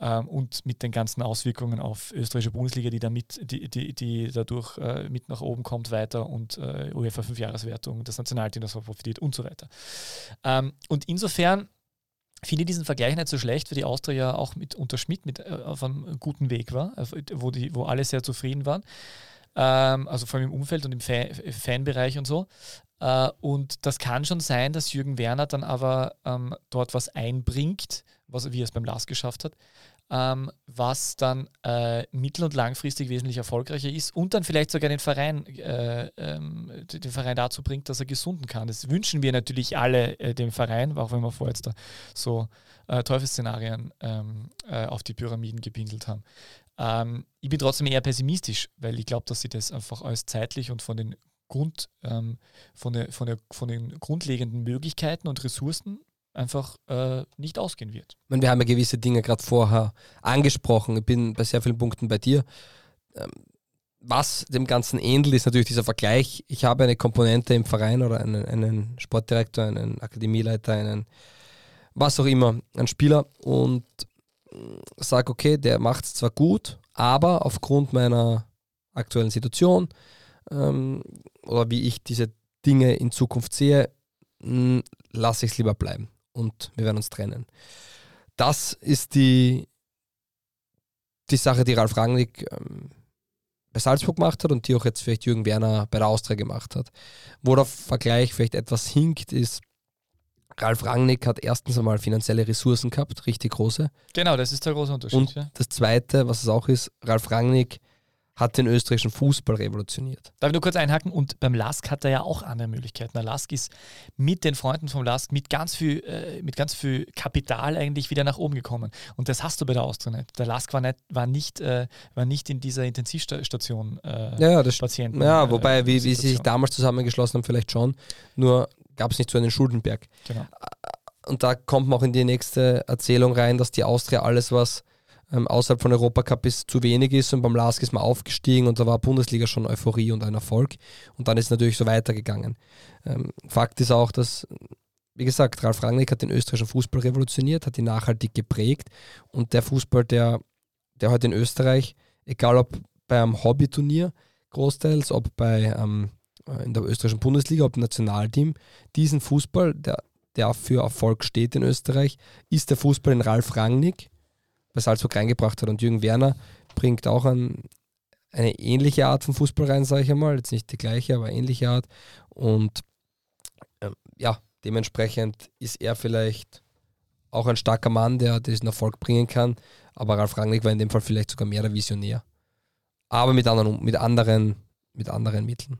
Ähm, 0.00 0.28
und 0.28 0.64
mit 0.64 0.82
den 0.82 0.92
ganzen 0.92 1.22
Auswirkungen 1.22 1.80
auf 1.80 2.12
österreichische 2.12 2.52
Bundesliga, 2.52 2.90
die, 2.90 2.98
da 2.98 3.10
mit, 3.10 3.38
die, 3.50 3.68
die, 3.68 3.94
die 3.94 4.30
dadurch 4.32 4.78
äh, 4.78 5.08
mit 5.08 5.28
nach 5.28 5.40
oben 5.40 5.62
kommt 5.62 5.90
weiter 5.90 6.28
und 6.28 6.58
äh, 6.58 6.92
UEFA 6.94 7.22
5-Jahreswertung, 7.22 8.04
das 8.04 8.18
Nationalteam 8.18 8.62
davon 8.62 8.82
profitiert 8.82 9.18
und 9.18 9.34
so 9.34 9.44
weiter. 9.44 9.68
Ähm, 10.44 10.72
und 10.88 11.04
insofern 11.06 11.68
finde 12.44 12.62
ich 12.62 12.66
diesen 12.66 12.84
Vergleich 12.84 13.14
nicht 13.14 13.28
so 13.28 13.38
schlecht, 13.38 13.70
weil 13.70 13.76
die 13.76 13.84
Austria 13.84 14.14
ja 14.14 14.34
auch 14.34 14.56
mit 14.56 14.74
unter 14.74 14.98
Schmidt 14.98 15.26
mit, 15.26 15.40
äh, 15.40 15.58
auf 15.64 15.82
einem 15.82 16.18
guten 16.18 16.50
Weg 16.50 16.72
war, 16.72 16.92
wo, 17.32 17.50
die, 17.50 17.74
wo 17.74 17.84
alle 17.84 18.04
sehr 18.04 18.22
zufrieden 18.22 18.66
waren. 18.66 18.82
Ähm, 19.54 20.08
also 20.08 20.26
vor 20.26 20.40
allem 20.40 20.50
im 20.50 20.54
Umfeld 20.54 20.84
und 20.84 20.92
im 20.92 21.00
Fan 21.00 21.28
Fanbereich 21.50 22.18
und 22.18 22.26
so. 22.26 22.46
Äh, 23.02 23.30
und 23.40 23.84
das 23.84 23.98
kann 23.98 24.24
schon 24.24 24.40
sein, 24.40 24.72
dass 24.72 24.92
Jürgen 24.92 25.18
Werner 25.18 25.46
dann 25.46 25.64
aber 25.64 26.14
ähm, 26.24 26.54
dort 26.70 26.94
was 26.94 27.08
einbringt, 27.08 28.04
was, 28.28 28.52
wie 28.52 28.60
er 28.60 28.64
es 28.64 28.70
beim 28.70 28.84
Last 28.84 29.08
geschafft 29.08 29.42
hat, 29.42 29.54
ähm, 30.08 30.52
was 30.66 31.16
dann 31.16 31.48
äh, 31.64 32.06
mittel- 32.12 32.44
und 32.44 32.54
langfristig 32.54 33.08
wesentlich 33.08 33.38
erfolgreicher 33.38 33.90
ist 33.90 34.14
und 34.14 34.34
dann 34.34 34.44
vielleicht 34.44 34.70
sogar 34.70 34.88
den 34.88 35.00
Verein, 35.00 35.44
äh, 35.46 36.12
ähm, 36.16 36.70
den 36.92 37.10
Verein 37.10 37.34
dazu 37.34 37.64
bringt, 37.64 37.88
dass 37.88 37.98
er 37.98 38.06
gesunden 38.06 38.46
kann. 38.46 38.68
Das 38.68 38.88
wünschen 38.88 39.20
wir 39.22 39.32
natürlich 39.32 39.76
alle 39.76 40.18
äh, 40.20 40.32
dem 40.32 40.52
Verein, 40.52 40.96
auch 40.96 41.10
wenn 41.10 41.22
wir 41.22 41.32
vorher 41.32 41.50
jetzt 41.50 41.66
da 41.66 41.72
so 42.14 42.46
äh, 42.86 43.02
Teufelsszenarien 43.02 43.92
ähm, 44.00 44.50
äh, 44.68 44.86
auf 44.86 45.02
die 45.02 45.14
Pyramiden 45.14 45.60
gebindelt 45.60 46.06
haben. 46.06 46.22
Ähm, 46.78 47.26
ich 47.40 47.48
bin 47.48 47.58
trotzdem 47.58 47.88
eher 47.88 48.00
pessimistisch, 48.00 48.68
weil 48.76 48.96
ich 49.00 49.06
glaube, 49.06 49.24
dass 49.26 49.40
sie 49.40 49.48
das 49.48 49.72
einfach 49.72 50.02
als 50.02 50.24
zeitlich 50.24 50.70
und 50.70 50.82
von 50.82 50.96
den 50.96 51.16
Grund, 51.52 51.88
ähm, 52.02 52.38
von, 52.74 52.92
der, 52.92 53.12
von, 53.12 53.26
der, 53.26 53.38
von 53.50 53.68
den 53.68 53.98
grundlegenden 54.00 54.62
Möglichkeiten 54.62 55.28
und 55.28 55.44
Ressourcen 55.44 56.00
einfach 56.34 56.76
äh, 56.88 57.24
nicht 57.36 57.58
ausgehen 57.58 57.92
wird. 57.92 58.16
Meine, 58.28 58.42
wir 58.42 58.50
haben 58.50 58.60
ja 58.60 58.66
gewisse 58.66 58.96
Dinge 58.98 59.20
gerade 59.20 59.42
vorher 59.42 59.92
angesprochen. 60.22 60.96
Ich 60.96 61.04
bin 61.04 61.34
bei 61.34 61.44
sehr 61.44 61.60
vielen 61.60 61.78
Punkten 61.78 62.08
bei 62.08 62.18
dir. 62.18 62.44
Ähm, 63.14 63.30
was 64.00 64.44
dem 64.48 64.66
Ganzen 64.66 64.98
ähnelt, 64.98 65.32
ist 65.34 65.44
natürlich 65.44 65.68
dieser 65.68 65.84
Vergleich. 65.84 66.44
Ich 66.48 66.64
habe 66.64 66.84
eine 66.84 66.96
Komponente 66.96 67.54
im 67.54 67.64
Verein 67.64 68.02
oder 68.02 68.20
einen, 68.20 68.44
einen 68.46 68.98
Sportdirektor, 68.98 69.64
einen 69.64 70.00
Akademieleiter, 70.00 70.72
einen 70.72 71.06
was 71.94 72.18
auch 72.18 72.24
immer, 72.24 72.58
einen 72.74 72.86
Spieler 72.86 73.26
und 73.38 73.84
sage, 74.96 75.30
okay, 75.30 75.56
der 75.58 75.78
macht 75.78 76.04
es 76.04 76.14
zwar 76.14 76.30
gut, 76.30 76.78
aber 76.94 77.44
aufgrund 77.46 77.92
meiner 77.92 78.46
aktuellen 78.94 79.30
Situation 79.30 79.88
ähm, 80.52 81.02
oder 81.42 81.70
wie 81.70 81.82
ich 81.82 82.02
diese 82.02 82.32
Dinge 82.64 82.94
in 82.94 83.10
Zukunft 83.10 83.52
sehe, 83.52 83.90
hm, 84.42 84.82
lasse 85.12 85.46
ich 85.46 85.52
es 85.52 85.58
lieber 85.58 85.74
bleiben 85.74 86.08
und 86.32 86.70
wir 86.76 86.84
werden 86.84 86.96
uns 86.96 87.10
trennen. 87.10 87.46
Das 88.36 88.72
ist 88.72 89.14
die, 89.14 89.68
die 91.30 91.36
Sache, 91.36 91.64
die 91.64 91.74
Ralf 91.74 91.96
Rangnick 91.96 92.46
ähm, 92.52 92.90
bei 93.72 93.80
Salzburg 93.80 94.16
gemacht 94.16 94.44
hat 94.44 94.52
und 94.52 94.68
die 94.68 94.74
auch 94.74 94.84
jetzt 94.84 95.02
vielleicht 95.02 95.24
Jürgen 95.24 95.46
Werner 95.46 95.86
bei 95.90 95.98
der 95.98 96.08
Austria 96.08 96.36
gemacht 96.36 96.76
hat. 96.76 96.90
Wo 97.42 97.56
der 97.56 97.64
Vergleich 97.64 98.34
vielleicht 98.34 98.54
etwas 98.54 98.86
hinkt, 98.86 99.32
ist, 99.32 99.62
Ralf 100.58 100.84
Rangnick 100.84 101.26
hat 101.26 101.42
erstens 101.42 101.78
einmal 101.78 101.98
finanzielle 101.98 102.46
Ressourcen 102.46 102.90
gehabt, 102.90 103.26
richtig 103.26 103.52
große. 103.52 103.90
Genau, 104.12 104.36
das 104.36 104.52
ist 104.52 104.66
der 104.66 104.74
große 104.74 104.92
Unterschied. 104.92 105.18
Und 105.18 105.34
ja. 105.34 105.50
das 105.54 105.68
Zweite, 105.70 106.28
was 106.28 106.42
es 106.42 106.48
auch 106.48 106.68
ist, 106.68 106.92
Ralf 107.02 107.30
Rangnick 107.30 107.80
hat 108.34 108.56
den 108.56 108.66
österreichischen 108.66 109.10
Fußball 109.10 109.56
revolutioniert. 109.56 110.32
Darf 110.40 110.48
ich 110.48 110.52
nur 110.52 110.62
kurz 110.62 110.76
einhaken? 110.76 111.12
Und 111.12 111.38
beim 111.38 111.54
Lask 111.54 111.90
hat 111.90 112.04
er 112.04 112.10
ja 112.10 112.20
auch 112.22 112.42
andere 112.42 112.66
Möglichkeiten. 112.66 113.12
Der 113.14 113.22
Lask 113.22 113.52
ist 113.52 113.70
mit 114.16 114.44
den 114.44 114.54
Freunden 114.54 114.88
vom 114.88 115.04
Lask 115.04 115.32
mit 115.32 115.50
ganz 115.50 115.74
viel, 115.74 116.00
äh, 116.00 116.42
mit 116.42 116.56
ganz 116.56 116.74
viel 116.74 117.06
Kapital 117.14 117.76
eigentlich 117.76 118.10
wieder 118.10 118.24
nach 118.24 118.38
oben 118.38 118.54
gekommen. 118.54 118.90
Und 119.16 119.28
das 119.28 119.42
hast 119.42 119.60
du 119.60 119.66
bei 119.66 119.74
der 119.74 119.82
Austria 119.82 120.16
nicht. 120.16 120.38
Der 120.38 120.46
Lask 120.46 120.72
war 120.72 120.80
nicht, 120.80 120.96
war 121.10 121.26
nicht, 121.26 121.60
äh, 121.60 121.88
war 122.14 122.24
nicht 122.24 122.48
in 122.48 122.60
dieser 122.60 122.84
Intensivstation 122.84 124.00
äh, 124.02 124.40
ja, 124.40 124.62
das, 124.62 124.78
Patienten. 124.78 125.20
Ja, 125.20 125.50
wobei, 125.50 125.80
äh, 125.80 125.86
wie, 125.86 126.02
wie 126.02 126.14
sie 126.14 126.28
sich 126.28 126.40
damals 126.40 126.74
zusammengeschlossen 126.74 127.38
haben, 127.38 127.44
vielleicht 127.44 127.70
schon. 127.70 127.94
Nur 128.34 128.70
gab 128.96 129.10
es 129.10 129.18
nicht 129.18 129.30
so 129.30 129.36
einen 129.36 129.50
Schuldenberg. 129.50 130.08
Genau. 130.26 130.46
Und 131.26 131.42
da 131.42 131.54
kommt 131.54 131.86
man 131.86 131.98
auch 131.98 132.02
in 132.02 132.12
die 132.12 132.24
nächste 132.24 132.84
Erzählung 132.88 133.34
rein, 133.34 133.58
dass 133.58 133.70
die 133.70 133.84
Austria 133.84 134.22
alles, 134.22 134.52
was 134.52 134.84
ähm, 135.32 135.48
außerhalb 135.48 135.80
von 135.80 135.92
Europacup 135.92 136.46
ist, 136.46 136.70
zu 136.70 136.82
wenig 136.82 137.12
ist 137.12 137.32
und 137.32 137.42
beim 137.42 137.56
Lask 137.56 137.82
ist 137.82 137.92
man 137.92 138.02
aufgestiegen 138.02 138.66
und 138.66 138.78
da 138.78 138.86
war 138.86 138.98
Bundesliga 138.98 139.46
schon 139.46 139.66
Euphorie 139.66 140.12
und 140.12 140.22
ein 140.22 140.34
Erfolg 140.34 140.74
und 141.16 141.26
dann 141.28 141.38
ist 141.38 141.46
es 141.46 141.50
natürlich 141.50 141.76
so 141.76 141.86
weitergegangen. 141.86 142.56
Ähm, 143.04 143.32
Fakt 143.48 143.80
ist 143.80 143.90
auch, 143.90 144.12
dass, 144.12 144.46
wie 145.14 145.24
gesagt, 145.24 145.64
Ralf 145.64 145.82
Rangnick 145.82 146.12
hat 146.12 146.22
den 146.22 146.30
österreichischen 146.30 146.68
Fußball 146.68 147.00
revolutioniert, 147.00 147.66
hat 147.66 147.78
ihn 147.78 147.84
nachhaltig 147.84 148.34
geprägt 148.34 148.88
und 149.28 149.52
der 149.54 149.62
Fußball, 149.62 150.04
der, 150.04 150.40
der 150.96 151.10
heute 151.10 151.28
in 151.28 151.32
Österreich, 151.32 151.96
egal 152.26 152.56
ob 152.56 152.78
bei 153.08 153.22
einem 153.22 153.42
Hobbyturnier 153.42 154.12
großteils, 154.50 155.12
ob 155.12 155.34
bei 155.36 155.74
ähm, 155.76 156.10
in 156.64 156.74
der 156.74 156.82
österreichischen 156.82 157.20
Bundesliga, 157.20 157.64
ob 157.64 157.76
im 157.76 157.82
Nationalteam, 157.82 158.54
diesen 158.96 159.20
Fußball, 159.20 159.74
der, 159.74 159.98
der 160.36 160.52
für 160.54 160.82
Erfolg 160.82 161.24
steht 161.24 161.54
in 161.54 161.62
Österreich, 161.62 162.18
ist 162.50 162.70
der 162.70 162.76
Fußball, 162.76 163.14
den 163.14 163.20
Ralf 163.20 163.56
Rangnick 163.56 164.10
bei 164.72 164.80
Salzburg 164.80 165.14
reingebracht 165.14 165.60
hat. 165.62 165.68
Und 165.68 165.82
Jürgen 165.82 166.02
Werner 166.02 166.36
bringt 166.74 167.06
auch 167.06 167.24
ein, 167.24 167.64
eine 168.30 168.58
ähnliche 168.58 169.06
Art 169.06 169.24
von 169.24 169.34
Fußball 169.34 169.70
rein, 169.70 169.84
sage 169.84 170.02
ich 170.02 170.10
einmal. 170.10 170.36
Jetzt 170.36 170.52
nicht 170.52 170.70
die 170.72 170.78
gleiche, 170.78 171.16
aber 171.16 171.30
ähnliche 171.30 171.68
Art. 171.68 171.86
Und 172.28 172.80
ähm, 173.80 173.94
ja, 174.16 174.40
dementsprechend 174.64 175.50
ist 175.58 175.80
er 175.80 175.96
vielleicht 175.96 176.62
auch 177.30 177.46
ein 177.46 177.56
starker 177.56 177.90
Mann, 177.90 178.18
der 178.18 178.40
diesen 178.40 178.66
Erfolg 178.66 179.00
bringen 179.00 179.26
kann. 179.26 179.56
Aber 179.94 180.18
Ralf 180.18 180.36
Rangnick 180.36 180.64
war 180.64 180.72
in 180.72 180.78
dem 180.78 180.90
Fall 180.90 181.00
vielleicht 181.00 181.30
sogar 181.30 181.46
mehr 181.46 181.62
der 181.62 181.72
Visionär. 181.72 182.24
Aber 183.08 183.32
mit 183.32 183.46
anderen, 183.46 183.82
mit 183.82 183.96
anderen, 183.96 184.56
mit 184.94 185.08
anderen 185.08 185.44
Mitteln. 185.44 185.78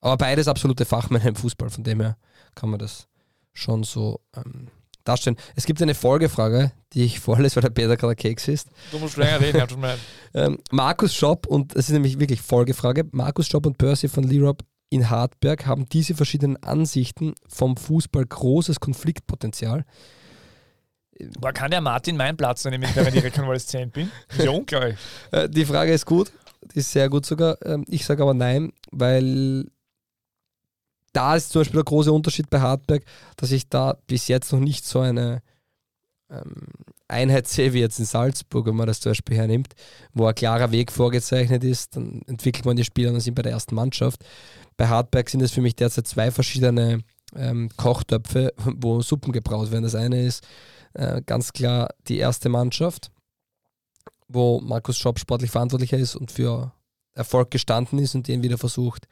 Aber 0.00 0.18
beides 0.18 0.48
absolute 0.48 0.84
Fachmänner 0.84 1.26
im 1.26 1.36
Fußball, 1.36 1.70
von 1.70 1.84
dem 1.84 2.00
her 2.00 2.18
kann 2.54 2.68
man 2.68 2.78
das 2.78 3.08
schon 3.54 3.84
so 3.84 4.20
ähm, 4.36 4.68
darstellen. 5.04 5.36
Es 5.54 5.66
gibt 5.66 5.80
eine 5.80 5.94
Folgefrage, 5.94 6.72
die 6.92 7.04
ich 7.04 7.20
vorlese, 7.20 7.56
weil 7.56 7.62
der 7.62 7.70
Peter 7.70 7.96
gerade 7.96 8.16
Keks 8.16 8.48
ist. 8.48 8.68
Du 8.90 8.98
musst 8.98 9.16
länger 9.16 9.40
reden, 9.40 9.58
ja, 9.58 9.66
tut 9.66 9.78
mir 9.78 9.96
ähm, 10.34 10.58
Markus 10.70 11.14
Schopp, 11.14 11.46
und 11.46 11.74
es 11.76 11.86
ist 11.88 11.92
nämlich 11.92 12.18
wirklich 12.18 12.40
Folgefrage, 12.40 13.04
Markus 13.12 13.48
Schopp 13.48 13.66
und 13.66 13.78
Percy 13.78 14.08
von 14.08 14.24
Lirop 14.24 14.62
in 14.90 15.10
Hartberg 15.10 15.66
haben 15.66 15.86
diese 15.86 16.14
verschiedenen 16.14 16.62
Ansichten 16.62 17.34
vom 17.48 17.76
Fußball 17.76 18.24
großes 18.26 18.78
Konfliktpotenzial. 18.78 19.84
Boah, 21.40 21.52
kann 21.52 21.70
der 21.70 21.80
Martin 21.80 22.16
meinen 22.16 22.36
Platz 22.36 22.64
nehmen, 22.64 22.88
wenn 22.94 23.14
ich 23.14 23.22
Rekonvaleszent 23.22 23.92
bin? 23.92 24.10
Das 24.28 24.38
ist 24.38 24.44
ja 24.44 24.50
unglaublich. 24.50 24.96
Äh, 25.30 25.48
die 25.48 25.64
Frage 25.64 25.92
ist 25.92 26.06
gut, 26.06 26.32
die 26.74 26.80
ist 26.80 26.92
sehr 26.92 27.08
gut 27.08 27.26
sogar. 27.26 27.56
Ähm, 27.64 27.84
ich 27.88 28.04
sage 28.04 28.22
aber 28.22 28.34
nein, 28.34 28.72
weil 28.90 29.66
da 31.14 31.36
ist 31.36 31.50
zum 31.50 31.60
Beispiel 31.60 31.78
der 31.78 31.84
große 31.84 32.12
Unterschied 32.12 32.50
bei 32.50 32.60
Hartberg, 32.60 33.04
dass 33.36 33.52
ich 33.52 33.68
da 33.68 33.96
bis 34.06 34.28
jetzt 34.28 34.52
noch 34.52 34.60
nicht 34.60 34.84
so 34.84 35.00
eine 35.00 35.42
ähm, 36.30 36.66
Einheit 37.08 37.46
sehe 37.48 37.72
wie 37.72 37.80
jetzt 37.80 37.98
in 37.98 38.04
Salzburg, 38.04 38.66
wenn 38.66 38.76
man 38.76 38.86
das 38.86 39.00
zum 39.00 39.10
Beispiel 39.10 39.36
hernimmt, 39.36 39.74
wo 40.12 40.26
ein 40.26 40.34
klarer 40.34 40.72
Weg 40.72 40.90
vorgezeichnet 40.90 41.62
ist, 41.64 41.96
dann 41.96 42.22
entwickelt 42.26 42.64
man 42.64 42.76
die 42.76 42.84
Spieler 42.84 43.12
und 43.12 43.20
sind 43.20 43.34
bei 43.34 43.42
der 43.42 43.52
ersten 43.52 43.74
Mannschaft. 43.74 44.24
Bei 44.76 44.88
Hartberg 44.88 45.30
sind 45.30 45.42
es 45.42 45.52
für 45.52 45.60
mich 45.60 45.76
derzeit 45.76 46.06
zwei 46.06 46.30
verschiedene 46.30 47.00
ähm, 47.36 47.70
Kochtöpfe, 47.76 48.52
wo 48.76 49.00
Suppen 49.00 49.32
gebraut 49.32 49.70
werden. 49.70 49.84
Das 49.84 49.94
eine 49.94 50.24
ist 50.24 50.44
äh, 50.94 51.22
ganz 51.24 51.52
klar 51.52 51.90
die 52.08 52.18
erste 52.18 52.48
Mannschaft, 52.48 53.10
wo 54.26 54.60
Markus 54.60 54.98
Schopp 54.98 55.18
sportlich 55.20 55.50
verantwortlicher 55.50 55.98
ist 55.98 56.16
und 56.16 56.32
für 56.32 56.72
Erfolg 57.12 57.50
gestanden 57.50 57.98
ist 58.00 58.14
und 58.14 58.26
den 58.26 58.42
wieder 58.42 58.58
versucht 58.58 59.06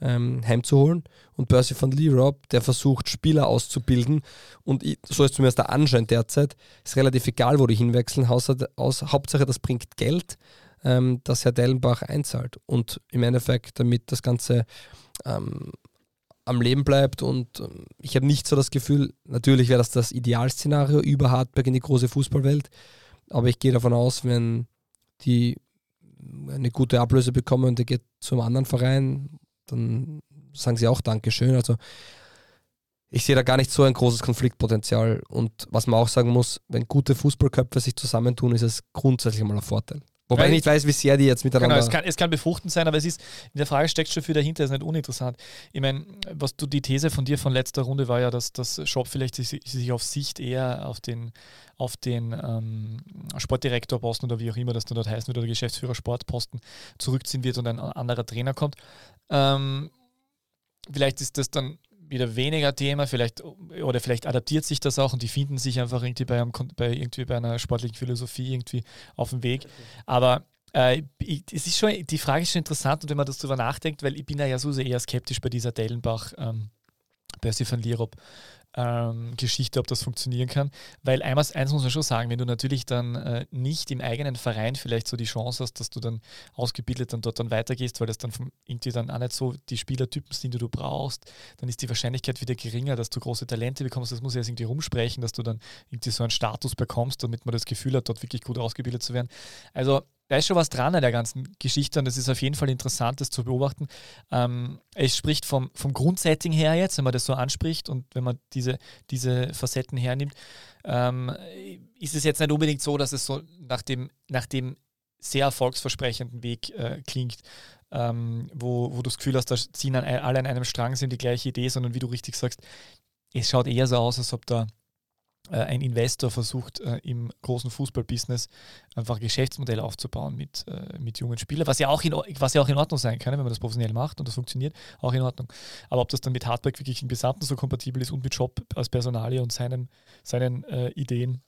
ähm, 0.00 0.42
heimzuholen. 0.46 1.04
Und 1.34 1.48
Percy 1.48 1.74
von 1.74 1.90
Lee 1.90 2.10
Rob, 2.10 2.48
der 2.50 2.62
versucht, 2.62 3.08
Spieler 3.08 3.46
auszubilden. 3.46 4.22
Und 4.64 4.82
ich, 4.82 4.98
so 5.08 5.24
ist 5.24 5.34
zumindest 5.34 5.58
der 5.58 5.70
Anschein 5.70 6.06
derzeit. 6.06 6.56
Ist 6.84 6.96
relativ 6.96 7.26
egal, 7.26 7.58
wo 7.58 7.66
die 7.66 7.74
hinwechseln. 7.74 8.28
Hauptsache, 8.28 9.46
das 9.46 9.58
bringt 9.58 9.96
Geld. 9.96 10.38
ähm, 10.86 11.20
dass 11.24 11.44
Herr 11.44 11.52
Dellenbach 11.52 12.02
einzahlt 12.02 12.60
und 12.66 13.00
im 13.10 13.24
Endeffekt 13.24 13.80
damit 13.80 14.12
das 14.12 14.22
Ganze 14.22 14.66
ähm, 15.24 15.72
am 16.44 16.60
Leben 16.60 16.84
bleibt 16.84 17.22
und 17.22 17.60
ähm, 17.60 17.86
ich 18.00 18.14
habe 18.14 18.26
nicht 18.26 18.46
so 18.46 18.54
das 18.54 18.70
Gefühl, 18.70 19.12
natürlich 19.24 19.68
wäre 19.68 19.78
das 19.78 19.90
das 19.90 20.12
Idealszenario 20.12 21.00
über 21.00 21.30
Hartberg 21.30 21.66
in 21.66 21.74
die 21.74 21.80
große 21.80 22.08
Fußballwelt, 22.08 22.68
aber 23.30 23.48
ich 23.48 23.58
gehe 23.58 23.72
davon 23.72 23.92
aus, 23.92 24.24
wenn 24.24 24.68
die 25.22 25.56
eine 26.48 26.70
gute 26.70 27.00
Ablöse 27.00 27.32
bekommen 27.32 27.64
und 27.64 27.78
der 27.78 27.84
geht 27.84 28.02
zum 28.20 28.40
anderen 28.40 28.66
Verein, 28.66 29.40
dann 29.66 30.20
sagen 30.52 30.76
sie 30.76 30.88
auch 30.88 31.00
Dankeschön. 31.00 31.54
Also 31.54 31.76
ich 33.10 33.24
sehe 33.24 33.36
da 33.36 33.42
gar 33.42 33.56
nicht 33.56 33.70
so 33.70 33.84
ein 33.84 33.92
großes 33.92 34.20
Konfliktpotenzial. 34.20 35.22
Und 35.28 35.66
was 35.70 35.86
man 35.86 36.00
auch 36.00 36.08
sagen 36.08 36.30
muss, 36.30 36.60
wenn 36.68 36.88
gute 36.88 37.14
Fußballköpfe 37.14 37.80
sich 37.80 37.96
zusammentun, 37.96 38.54
ist 38.54 38.62
es 38.62 38.82
grundsätzlich 38.92 39.44
mal 39.44 39.54
ein 39.54 39.62
Vorteil. 39.62 40.00
Wobei 40.28 40.42
ja, 40.42 40.48
ich 40.48 40.54
nicht 40.54 40.66
weiß, 40.66 40.86
wie 40.86 40.92
sehr 40.92 41.16
die 41.16 41.26
jetzt 41.26 41.44
miteinander. 41.44 41.76
Genau, 41.76 41.86
es 41.86 41.90
kann, 41.90 42.04
es 42.04 42.16
kann 42.16 42.30
befruchtend 42.30 42.72
sein, 42.72 42.88
aber 42.88 42.96
es 42.96 43.04
ist, 43.04 43.20
in 43.54 43.58
der 43.58 43.66
Frage 43.66 43.88
steckt 43.88 44.10
schon 44.10 44.24
viel 44.24 44.34
dahinter, 44.34 44.64
ist 44.64 44.70
nicht 44.70 44.82
uninteressant. 44.82 45.36
Ich 45.72 45.80
meine, 45.80 46.04
was 46.32 46.56
du, 46.56 46.66
die 46.66 46.82
These 46.82 47.10
von 47.10 47.24
dir 47.24 47.38
von 47.38 47.52
letzter 47.52 47.82
Runde 47.82 48.08
war 48.08 48.20
ja, 48.20 48.30
dass 48.30 48.52
das 48.52 48.80
Shop 48.88 49.06
vielleicht 49.06 49.36
sich, 49.36 49.60
sich 49.64 49.92
auf 49.92 50.02
Sicht 50.02 50.40
eher 50.40 50.88
auf 50.88 50.98
den, 51.00 51.30
auf 51.78 51.96
den 51.96 52.32
ähm, 52.32 52.96
Sportdirektorposten 53.36 54.28
oder 54.28 54.40
wie 54.40 54.50
auch 54.50 54.56
immer 54.56 54.72
das 54.72 54.84
dann 54.84 54.96
dort 54.96 55.08
heißen 55.08 55.28
wird, 55.28 55.38
oder 55.38 55.46
Geschäftsführer 55.46 55.94
Sportposten 55.94 56.60
zurückziehen 56.98 57.44
wird 57.44 57.58
und 57.58 57.68
ein 57.68 57.78
anderer 57.78 58.26
Trainer 58.26 58.52
kommt. 58.52 58.74
Ähm, 59.30 59.90
vielleicht 60.90 61.20
ist 61.20 61.38
das 61.38 61.50
dann 61.50 61.78
wieder 62.08 62.36
weniger 62.36 62.74
Thema, 62.74 63.06
vielleicht 63.06 63.42
oder 63.42 64.00
vielleicht 64.00 64.26
adaptiert 64.26 64.64
sich 64.64 64.80
das 64.80 64.98
auch 64.98 65.12
und 65.12 65.22
die 65.22 65.28
finden 65.28 65.58
sich 65.58 65.80
einfach 65.80 66.02
irgendwie 66.02 66.24
bei, 66.24 66.40
einem, 66.40 66.52
bei, 66.76 66.92
irgendwie 66.92 67.24
bei 67.24 67.36
einer 67.36 67.58
sportlichen 67.58 67.96
Philosophie 67.96 68.52
irgendwie 68.52 68.84
auf 69.16 69.30
dem 69.30 69.42
Weg. 69.42 69.66
Aber 70.06 70.44
äh, 70.72 71.02
es 71.52 71.66
ist 71.66 71.78
schon, 71.78 72.06
die 72.06 72.18
Frage 72.18 72.42
ist 72.42 72.52
schon 72.52 72.60
interessant 72.60 73.02
und 73.02 73.10
wenn 73.10 73.16
man 73.16 73.26
das 73.26 73.38
darüber 73.38 73.56
nachdenkt, 73.56 74.02
weil 74.02 74.16
ich 74.16 74.26
bin 74.26 74.38
ja 74.38 74.58
so 74.58 74.70
eher 74.72 75.00
skeptisch 75.00 75.40
bei 75.40 75.48
dieser 75.48 75.72
Dellenbach, 75.72 76.32
ähm, 76.38 76.70
Percy 77.40 77.70
van 77.70 77.82
Lierop 77.82 78.16
ähm, 78.76 79.32
Geschichte, 79.36 79.80
ob 79.80 79.86
das 79.86 80.02
funktionieren 80.02 80.48
kann. 80.48 80.70
Weil 81.02 81.22
eins, 81.22 81.52
eins 81.52 81.72
muss 81.72 81.82
man 81.82 81.90
schon 81.90 82.02
sagen, 82.02 82.30
wenn 82.30 82.38
du 82.38 82.44
natürlich 82.44 82.86
dann 82.86 83.14
äh, 83.16 83.46
nicht 83.50 83.90
im 83.90 84.00
eigenen 84.00 84.36
Verein 84.36 84.76
vielleicht 84.76 85.08
so 85.08 85.16
die 85.16 85.24
Chance 85.24 85.62
hast, 85.62 85.80
dass 85.80 85.90
du 85.90 86.00
dann 86.00 86.20
ausgebildet 86.54 87.12
dann 87.12 87.22
dort 87.22 87.38
dann 87.38 87.50
weitergehst, 87.50 88.00
weil 88.00 88.06
das 88.06 88.18
dann 88.18 88.30
vom, 88.30 88.52
irgendwie 88.66 88.90
dann 88.90 89.10
auch 89.10 89.18
nicht 89.18 89.32
so 89.32 89.54
die 89.68 89.78
Spielertypen 89.78 90.32
sind, 90.32 90.54
die 90.54 90.58
du 90.58 90.68
brauchst, 90.68 91.30
dann 91.56 91.68
ist 91.68 91.82
die 91.82 91.88
Wahrscheinlichkeit 91.88 92.40
wieder 92.40 92.54
geringer, 92.54 92.96
dass 92.96 93.10
du 93.10 93.18
große 93.18 93.46
Talente 93.46 93.82
bekommst. 93.82 94.12
Das 94.12 94.22
muss 94.22 94.34
ja 94.34 94.42
irgendwie 94.42 94.64
rumsprechen, 94.64 95.22
dass 95.22 95.32
du 95.32 95.42
dann 95.42 95.60
irgendwie 95.90 96.10
so 96.10 96.22
einen 96.22 96.30
Status 96.30 96.76
bekommst, 96.76 97.22
damit 97.22 97.46
man 97.46 97.52
das 97.52 97.64
Gefühl 97.64 97.96
hat, 97.96 98.08
dort 98.08 98.22
wirklich 98.22 98.42
gut 98.42 98.58
ausgebildet 98.58 99.02
zu 99.02 99.14
werden. 99.14 99.28
Also 99.72 100.02
da 100.28 100.36
ist 100.36 100.46
schon 100.46 100.56
was 100.56 100.68
dran 100.68 100.94
an 100.94 101.02
der 101.02 101.12
ganzen 101.12 101.54
Geschichte 101.58 101.98
und 101.98 102.08
es 102.08 102.16
ist 102.16 102.28
auf 102.28 102.42
jeden 102.42 102.54
Fall 102.54 102.68
interessant, 102.68 103.20
das 103.20 103.30
zu 103.30 103.44
beobachten. 103.44 103.86
Ähm, 104.30 104.80
es 104.94 105.16
spricht 105.16 105.46
vom, 105.46 105.70
vom 105.74 105.92
Grundsetting 105.92 106.52
her 106.52 106.74
jetzt, 106.74 106.98
wenn 106.98 107.04
man 107.04 107.12
das 107.12 107.26
so 107.26 107.34
anspricht 107.34 107.88
und 107.88 108.06
wenn 108.14 108.24
man 108.24 108.38
diese, 108.52 108.78
diese 109.10 109.52
Facetten 109.54 109.98
hernimmt, 109.98 110.34
ähm, 110.84 111.30
ist 111.98 112.14
es 112.14 112.24
jetzt 112.24 112.40
nicht 112.40 112.52
unbedingt 112.52 112.82
so, 112.82 112.96
dass 112.96 113.12
es 113.12 113.24
so 113.24 113.42
nach 113.58 113.82
dem, 113.82 114.10
nach 114.28 114.46
dem 114.46 114.76
sehr 115.18 115.46
erfolgsversprechenden 115.46 116.42
Weg 116.42 116.70
äh, 116.70 117.02
klingt, 117.06 117.38
ähm, 117.90 118.50
wo, 118.52 118.90
wo 118.92 118.96
du 118.96 119.02
das 119.02 119.18
Gefühl 119.18 119.36
hast, 119.36 119.50
da 119.50 119.56
ziehen 119.56 119.94
alle 119.94 120.38
an 120.38 120.46
einem 120.46 120.64
Strang, 120.64 120.96
sind 120.96 121.12
die 121.12 121.18
gleiche 121.18 121.48
Idee, 121.48 121.68
sondern 121.68 121.94
wie 121.94 121.98
du 122.00 122.06
richtig 122.06 122.36
sagst, 122.36 122.60
es 123.32 123.50
schaut 123.50 123.66
eher 123.66 123.86
so 123.86 123.96
aus, 123.96 124.18
als 124.18 124.32
ob 124.32 124.46
da 124.46 124.66
ein 125.54 125.80
Investor 125.80 126.30
versucht, 126.30 126.80
äh, 126.80 126.98
im 127.02 127.30
großen 127.42 127.70
Fußballbusiness 127.70 128.48
einfach 128.94 129.16
ein 129.16 129.20
Geschäftsmodell 129.20 129.80
aufzubauen 129.80 130.36
mit, 130.36 130.64
äh, 130.68 130.98
mit 130.98 131.18
jungen 131.18 131.38
Spielern, 131.38 131.66
was 131.66 131.78
ja, 131.78 131.88
auch 131.88 132.02
in, 132.02 132.14
was 132.38 132.54
ja 132.54 132.62
auch 132.62 132.68
in 132.68 132.76
Ordnung 132.76 132.98
sein 132.98 133.18
kann, 133.18 133.32
wenn 133.32 133.40
man 133.40 133.48
das 133.48 133.58
professionell 133.58 133.92
macht 133.92 134.18
und 134.18 134.28
das 134.28 134.34
funktioniert, 134.34 134.74
auch 135.00 135.12
in 135.12 135.22
Ordnung. 135.22 135.52
Aber 135.90 136.02
ob 136.02 136.08
das 136.08 136.20
dann 136.20 136.32
mit 136.32 136.46
Hardback 136.46 136.78
wirklich 136.78 137.02
im 137.02 137.08
Gesamten 137.08 137.44
so 137.44 137.56
kompatibel 137.56 138.02
ist 138.02 138.10
und 138.10 138.22
mit 138.22 138.34
Job 138.34 138.60
als 138.74 138.88
Personalie 138.88 139.42
und 139.42 139.52
seinen, 139.52 139.88
seinen 140.22 140.64
äh, 140.64 140.90
Ideen, 140.90 141.42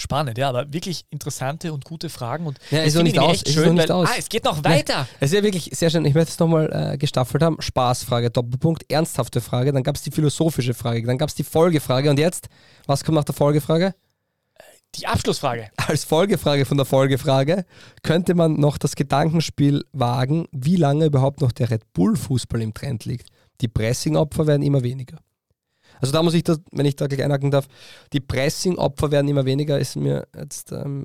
Spannend, 0.00 0.38
ja, 0.38 0.48
aber 0.48 0.72
wirklich 0.72 1.04
interessante 1.10 1.72
und 1.72 1.84
gute 1.84 2.08
Fragen. 2.08 2.46
Und 2.46 2.58
ja, 2.70 2.82
ist 2.82 2.94
noch 2.94 3.02
nicht 3.02 3.18
aus. 3.18 3.42
Ist 3.42 3.52
schön, 3.52 3.74
nicht 3.74 3.90
aus. 3.90 4.08
Ah, 4.08 4.14
es 4.16 4.28
geht 4.28 4.44
noch 4.44 4.62
weiter. 4.62 5.08
Es 5.18 5.32
ist 5.32 5.36
ja 5.36 5.42
wirklich 5.42 5.70
sehr 5.72 5.90
schön. 5.90 6.04
Ich 6.04 6.14
möchte 6.14 6.30
es 6.30 6.38
nochmal 6.38 6.92
äh, 6.92 6.96
gestaffelt 6.96 7.42
haben. 7.42 7.60
Spaßfrage, 7.60 8.30
Doppelpunkt, 8.30 8.90
ernsthafte 8.90 9.40
Frage. 9.40 9.72
Dann 9.72 9.82
gab 9.82 9.96
es 9.96 10.02
die 10.02 10.12
philosophische 10.12 10.72
Frage. 10.72 11.04
Dann 11.04 11.18
gab 11.18 11.30
es 11.30 11.34
die 11.34 11.42
Folgefrage. 11.42 12.10
Und 12.10 12.18
jetzt, 12.20 12.48
was 12.86 13.02
kommt 13.02 13.16
nach 13.16 13.24
der 13.24 13.34
Folgefrage? 13.34 13.94
Die 14.94 15.06
Abschlussfrage. 15.06 15.70
Als 15.76 16.04
Folgefrage 16.04 16.64
von 16.64 16.76
der 16.76 16.86
Folgefrage 16.86 17.64
könnte 18.02 18.34
man 18.34 18.54
noch 18.54 18.78
das 18.78 18.94
Gedankenspiel 18.94 19.84
wagen, 19.92 20.46
wie 20.52 20.76
lange 20.76 21.06
überhaupt 21.06 21.40
noch 21.40 21.52
der 21.52 21.70
Red 21.70 21.92
Bull-Fußball 21.92 22.62
im 22.62 22.72
Trend 22.72 23.04
liegt. 23.04 23.28
Die 23.60 23.68
Pressing-Opfer 23.68 24.46
werden 24.46 24.62
immer 24.62 24.82
weniger. 24.82 25.18
Also 26.00 26.12
da 26.12 26.22
muss 26.22 26.34
ich, 26.34 26.44
das, 26.44 26.60
wenn 26.72 26.86
ich 26.86 26.96
da 26.96 27.06
gleich 27.06 27.22
einhaken 27.22 27.50
darf, 27.50 27.68
die 28.12 28.20
Pressing-Opfer 28.20 29.10
werden 29.10 29.28
immer 29.28 29.44
weniger, 29.44 29.78
ist 29.78 29.96
mir 29.96 30.26
jetzt, 30.36 30.72
ähm, 30.72 31.04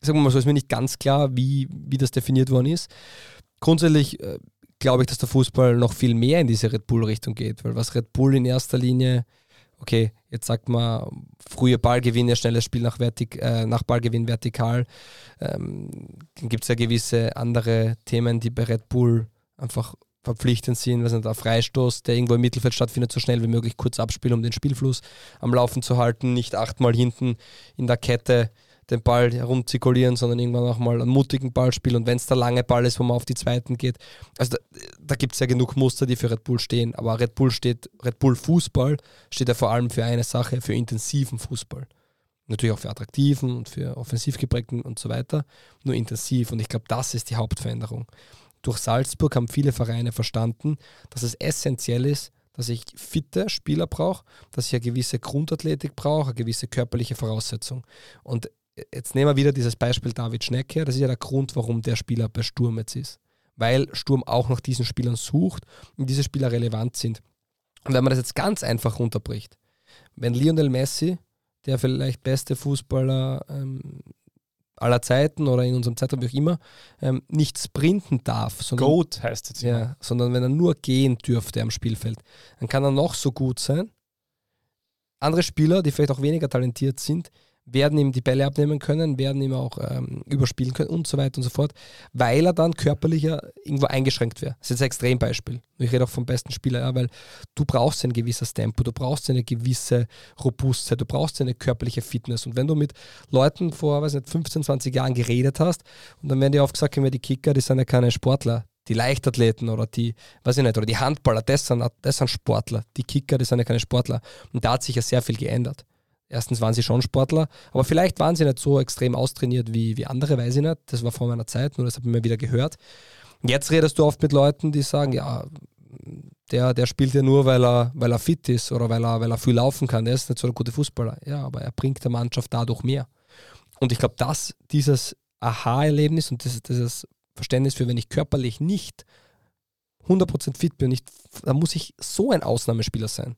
sagen 0.00 0.18
wir 0.18 0.22
mal 0.22 0.30
so, 0.30 0.38
ist 0.38 0.46
mir 0.46 0.54
nicht 0.54 0.68
ganz 0.68 0.98
klar, 0.98 1.36
wie, 1.36 1.68
wie 1.70 1.98
das 1.98 2.10
definiert 2.10 2.50
worden 2.50 2.66
ist. 2.66 2.90
Grundsätzlich 3.60 4.20
äh, 4.20 4.38
glaube 4.78 5.02
ich, 5.02 5.06
dass 5.06 5.18
der 5.18 5.28
Fußball 5.28 5.76
noch 5.76 5.92
viel 5.92 6.14
mehr 6.14 6.40
in 6.40 6.46
diese 6.46 6.72
Red 6.72 6.86
Bull-Richtung 6.86 7.34
geht, 7.34 7.62
weil 7.64 7.76
was 7.76 7.94
Red 7.94 8.12
Bull 8.12 8.34
in 8.34 8.44
erster 8.44 8.78
Linie, 8.78 9.24
okay, 9.78 10.12
jetzt 10.30 10.46
sagt 10.46 10.68
man, 10.68 11.26
frühe 11.38 11.78
Ballgewinne, 11.78 12.34
schnelles 12.34 12.64
Spiel 12.64 12.82
nach, 12.82 12.96
Vertik 12.96 13.40
äh, 13.40 13.66
nach 13.66 13.82
Ballgewinn 13.82 14.26
vertikal, 14.26 14.86
ähm, 15.40 15.90
dann 16.34 16.48
gibt 16.48 16.64
es 16.64 16.68
ja 16.68 16.74
gewisse 16.74 17.36
andere 17.36 17.96
Themen, 18.06 18.40
die 18.40 18.50
bei 18.50 18.64
Red 18.64 18.88
Bull 18.88 19.28
einfach 19.56 19.94
verpflichtend 20.22 20.76
sind, 20.76 21.02
was 21.02 21.12
nicht, 21.12 21.26
ein 21.26 21.34
Freistoß, 21.34 22.02
der 22.02 22.14
irgendwo 22.14 22.34
im 22.34 22.40
Mittelfeld 22.40 22.74
stattfindet, 22.74 23.12
so 23.12 23.20
schnell 23.20 23.42
wie 23.42 23.46
möglich 23.46 23.76
kurz 23.76 23.98
abspielen, 23.98 24.34
um 24.34 24.42
den 24.42 24.52
Spielfluss 24.52 25.00
am 25.38 25.54
Laufen 25.54 25.82
zu 25.82 25.96
halten, 25.96 26.34
nicht 26.34 26.54
achtmal 26.54 26.94
hinten 26.94 27.36
in 27.76 27.86
der 27.86 27.96
Kette 27.96 28.50
den 28.90 29.02
Ball 29.02 29.32
herumzirkulieren, 29.32 30.16
sondern 30.16 30.38
irgendwann 30.38 30.64
auch 30.64 30.78
mal 30.78 31.00
einen 31.00 31.10
mutigen 31.10 31.52
Ball 31.52 31.72
spielen 31.72 31.96
und 31.96 32.06
wenn 32.06 32.16
es 32.16 32.26
der 32.26 32.36
lange 32.36 32.64
Ball 32.64 32.84
ist, 32.84 32.98
wo 32.98 33.04
man 33.04 33.16
auf 33.16 33.24
die 33.24 33.34
zweiten 33.34 33.76
geht. 33.76 33.96
Also 34.36 34.56
da, 34.56 34.80
da 35.00 35.14
gibt 35.14 35.34
es 35.34 35.40
ja 35.40 35.46
genug 35.46 35.76
Muster, 35.76 36.06
die 36.06 36.16
für 36.16 36.30
Red 36.30 36.44
Bull 36.44 36.58
stehen, 36.58 36.94
aber 36.96 37.18
Red 37.20 37.34
Bull 37.34 37.50
steht, 37.50 37.88
Red 38.04 38.18
Bull 38.18 38.34
Fußball 38.34 38.96
steht 39.32 39.48
ja 39.48 39.54
vor 39.54 39.70
allem 39.70 39.90
für 39.90 40.04
eine 40.04 40.24
Sache, 40.24 40.60
für 40.60 40.74
intensiven 40.74 41.38
Fußball. 41.38 41.86
Natürlich 42.48 42.74
auch 42.74 42.80
für 42.80 42.90
attraktiven 42.90 43.56
und 43.56 43.68
für 43.68 43.96
offensiv 43.96 44.36
geprägten 44.36 44.82
und 44.82 44.98
so 44.98 45.08
weiter, 45.08 45.44
nur 45.84 45.94
intensiv 45.94 46.50
und 46.50 46.60
ich 46.60 46.68
glaube, 46.68 46.86
das 46.88 47.14
ist 47.14 47.30
die 47.30 47.36
Hauptveränderung 47.36 48.06
durch 48.62 48.78
Salzburg 48.78 49.34
haben 49.36 49.48
viele 49.48 49.72
Vereine 49.72 50.12
verstanden, 50.12 50.76
dass 51.10 51.22
es 51.22 51.34
essentiell 51.34 52.06
ist, 52.06 52.32
dass 52.52 52.68
ich 52.68 52.84
fitte 52.94 53.48
Spieler 53.48 53.86
brauche, 53.86 54.24
dass 54.50 54.66
ich 54.66 54.74
eine 54.74 54.80
gewisse 54.80 55.18
Grundathletik 55.18 55.96
brauche, 55.96 56.30
eine 56.30 56.34
gewisse 56.34 56.66
körperliche 56.66 57.14
Voraussetzung. 57.14 57.86
Und 58.22 58.50
jetzt 58.92 59.14
nehmen 59.14 59.30
wir 59.30 59.36
wieder 59.36 59.52
dieses 59.52 59.76
Beispiel 59.76 60.12
David 60.12 60.44
Schneck 60.44 60.74
her. 60.74 60.84
Das 60.84 60.94
ist 60.94 61.00
ja 61.00 61.06
der 61.06 61.16
Grund, 61.16 61.56
warum 61.56 61.82
der 61.82 61.96
Spieler 61.96 62.28
bei 62.28 62.42
Sturm 62.42 62.78
jetzt 62.78 62.96
ist. 62.96 63.18
Weil 63.56 63.88
Sturm 63.94 64.24
auch 64.24 64.48
nach 64.48 64.60
diesen 64.60 64.84
Spielern 64.84 65.16
sucht 65.16 65.64
und 65.96 66.08
diese 66.08 66.22
Spieler 66.24 66.50
relevant 66.50 66.96
sind. 66.96 67.22
Und 67.84 67.94
wenn 67.94 68.04
man 68.04 68.10
das 68.10 68.18
jetzt 68.18 68.34
ganz 68.34 68.62
einfach 68.62 68.98
runterbricht, 68.98 69.56
wenn 70.16 70.34
Lionel 70.34 70.68
Messi, 70.68 71.18
der 71.66 71.78
vielleicht 71.78 72.22
beste 72.22 72.56
Fußballer 72.56 73.44
ähm, 73.48 74.00
aller 74.80 75.02
Zeiten 75.02 75.46
oder 75.46 75.64
in 75.64 75.74
unserem 75.74 75.96
Zeitraum, 75.96 76.22
wie 76.22 76.28
auch 76.28 76.32
immer, 76.32 76.58
ähm, 77.00 77.22
nicht 77.28 77.58
sprinten 77.58 78.24
darf. 78.24 78.62
Sondern, 78.62 78.88
Goat 78.88 79.22
heißt 79.22 79.54
es 79.54 79.62
ja. 79.62 79.96
Sondern 80.00 80.32
wenn 80.32 80.42
er 80.42 80.48
nur 80.48 80.74
gehen 80.74 81.16
dürfte 81.18 81.62
am 81.62 81.70
Spielfeld, 81.70 82.18
dann 82.58 82.68
kann 82.68 82.82
er 82.84 82.90
noch 82.90 83.14
so 83.14 83.30
gut 83.30 83.58
sein. 83.58 83.90
Andere 85.20 85.42
Spieler, 85.42 85.82
die 85.82 85.90
vielleicht 85.90 86.10
auch 86.10 86.22
weniger 86.22 86.48
talentiert 86.48 86.98
sind, 86.98 87.30
werden 87.66 87.98
ihm 87.98 88.12
die 88.12 88.20
Bälle 88.20 88.46
abnehmen 88.46 88.78
können, 88.78 89.18
werden 89.18 89.40
ihm 89.42 89.52
auch 89.52 89.78
ähm, 89.78 90.22
überspielen 90.26 90.72
können 90.72 90.90
und 90.90 91.06
so 91.06 91.16
weiter 91.18 91.38
und 91.38 91.44
so 91.44 91.50
fort, 91.50 91.72
weil 92.12 92.46
er 92.46 92.52
dann 92.52 92.74
körperlicher 92.74 93.40
irgendwo 93.64 93.86
eingeschränkt 93.86 94.42
wäre. 94.42 94.56
Das 94.58 94.70
ist 94.70 94.80
jetzt 94.80 94.82
ein 94.82 94.86
Extrembeispiel. 94.86 95.62
Ich 95.78 95.92
rede 95.92 96.04
auch 96.04 96.08
vom 96.08 96.26
besten 96.26 96.52
Spieler, 96.52 96.80
ja, 96.80 96.94
weil 96.94 97.08
du 97.54 97.64
brauchst 97.64 98.04
ein 98.04 98.12
gewisses 98.12 98.52
Tempo, 98.52 98.82
du 98.82 98.92
brauchst 98.92 99.30
eine 99.30 99.42
gewisse 99.42 100.06
Robustheit, 100.44 101.00
du 101.00 101.06
brauchst 101.06 101.40
eine 101.40 101.54
körperliche 101.54 102.02
Fitness. 102.02 102.46
Und 102.46 102.56
wenn 102.56 102.66
du 102.66 102.74
mit 102.74 102.92
Leuten 103.30 103.72
vor, 103.72 104.02
weiß 104.02 104.14
nicht, 104.14 104.28
15, 104.28 104.64
20 104.64 104.94
Jahren 104.94 105.14
geredet 105.14 105.60
hast 105.60 105.82
und 106.22 106.28
dann 106.28 106.40
werden 106.40 106.52
dir 106.52 106.64
oft 106.64 106.74
gesagt, 106.74 106.96
die 106.96 107.18
Kicker, 107.18 107.54
die 107.54 107.60
sind 107.60 107.78
ja 107.78 107.84
keine 107.84 108.10
Sportler, 108.10 108.64
die 108.88 108.94
Leichtathleten 108.94 109.68
oder 109.68 109.86
die, 109.86 110.14
weiß 110.44 110.58
ich 110.58 110.64
nicht, 110.64 110.76
oder 110.76 110.86
die 110.86 110.96
Handballer, 110.96 111.42
das 111.42 111.66
sind, 111.66 111.84
das 112.02 112.18
sind 112.18 112.28
Sportler. 112.28 112.84
Die 112.96 113.04
Kicker, 113.04 113.38
die 113.38 113.44
sind 113.44 113.58
ja 113.58 113.64
keine 113.64 113.80
Sportler. 113.80 114.20
Und 114.52 114.64
da 114.64 114.72
hat 114.72 114.82
sich 114.82 114.96
ja 114.96 115.02
sehr 115.02 115.22
viel 115.22 115.36
geändert. 115.36 115.84
Erstens 116.30 116.60
waren 116.60 116.72
sie 116.72 116.82
schon 116.82 117.02
Sportler, 117.02 117.48
aber 117.72 117.84
vielleicht 117.84 118.20
waren 118.20 118.36
sie 118.36 118.44
nicht 118.44 118.60
so 118.60 118.80
extrem 118.80 119.14
austrainiert 119.14 119.74
wie, 119.74 119.96
wie 119.96 120.06
andere, 120.06 120.38
weiß 120.38 120.56
ich 120.56 120.62
nicht. 120.62 120.78
Das 120.86 121.02
war 121.02 121.10
vor 121.10 121.28
meiner 121.28 121.46
Zeit, 121.46 121.76
nur 121.76 121.84
das 121.84 121.96
habe 121.96 122.08
ich 122.08 122.12
mir 122.14 122.24
wieder 122.24 122.36
gehört. 122.36 122.76
Jetzt 123.42 123.70
redest 123.70 123.98
du 123.98 124.04
oft 124.04 124.22
mit 124.22 124.32
Leuten, 124.32 124.70
die 124.70 124.82
sagen, 124.82 125.12
ja, 125.12 125.44
der, 126.52 126.72
der 126.72 126.86
spielt 126.86 127.14
ja 127.14 127.22
nur, 127.22 127.44
weil 127.44 127.64
er, 127.64 127.90
weil 127.94 128.12
er 128.12 128.18
fit 128.18 128.48
ist 128.48 128.70
oder 128.72 128.88
weil 128.88 129.04
er, 129.04 129.20
weil 129.20 129.30
er 129.30 129.38
viel 129.38 129.54
laufen 129.54 129.88
kann. 129.88 130.04
Der 130.04 130.14
ist 130.14 130.28
nicht 130.28 130.38
so 130.38 130.46
ein 130.46 130.54
guter 130.54 130.72
Fußballer. 130.72 131.18
Ja, 131.26 131.44
aber 131.44 131.62
er 131.62 131.72
bringt 131.72 132.02
der 132.04 132.10
Mannschaft 132.10 132.52
dadurch 132.52 132.82
mehr. 132.82 133.06
Und 133.80 133.92
ich 133.92 133.98
glaube, 133.98 134.14
dass 134.16 134.54
dieses 134.70 135.16
Aha-Erlebnis 135.40 136.30
und 136.30 136.44
das, 136.44 136.62
dieses 136.62 137.08
Verständnis 137.34 137.74
für, 137.74 137.88
wenn 137.88 137.96
ich 137.96 138.08
körperlich 138.08 138.60
nicht 138.60 139.04
100% 140.06 140.56
fit 140.56 140.76
bin, 140.76 140.90
nicht, 140.90 141.08
dann 141.42 141.56
muss 141.56 141.74
ich 141.74 141.94
so 141.98 142.30
ein 142.30 142.42
Ausnahmespieler 142.42 143.08
sein, 143.08 143.36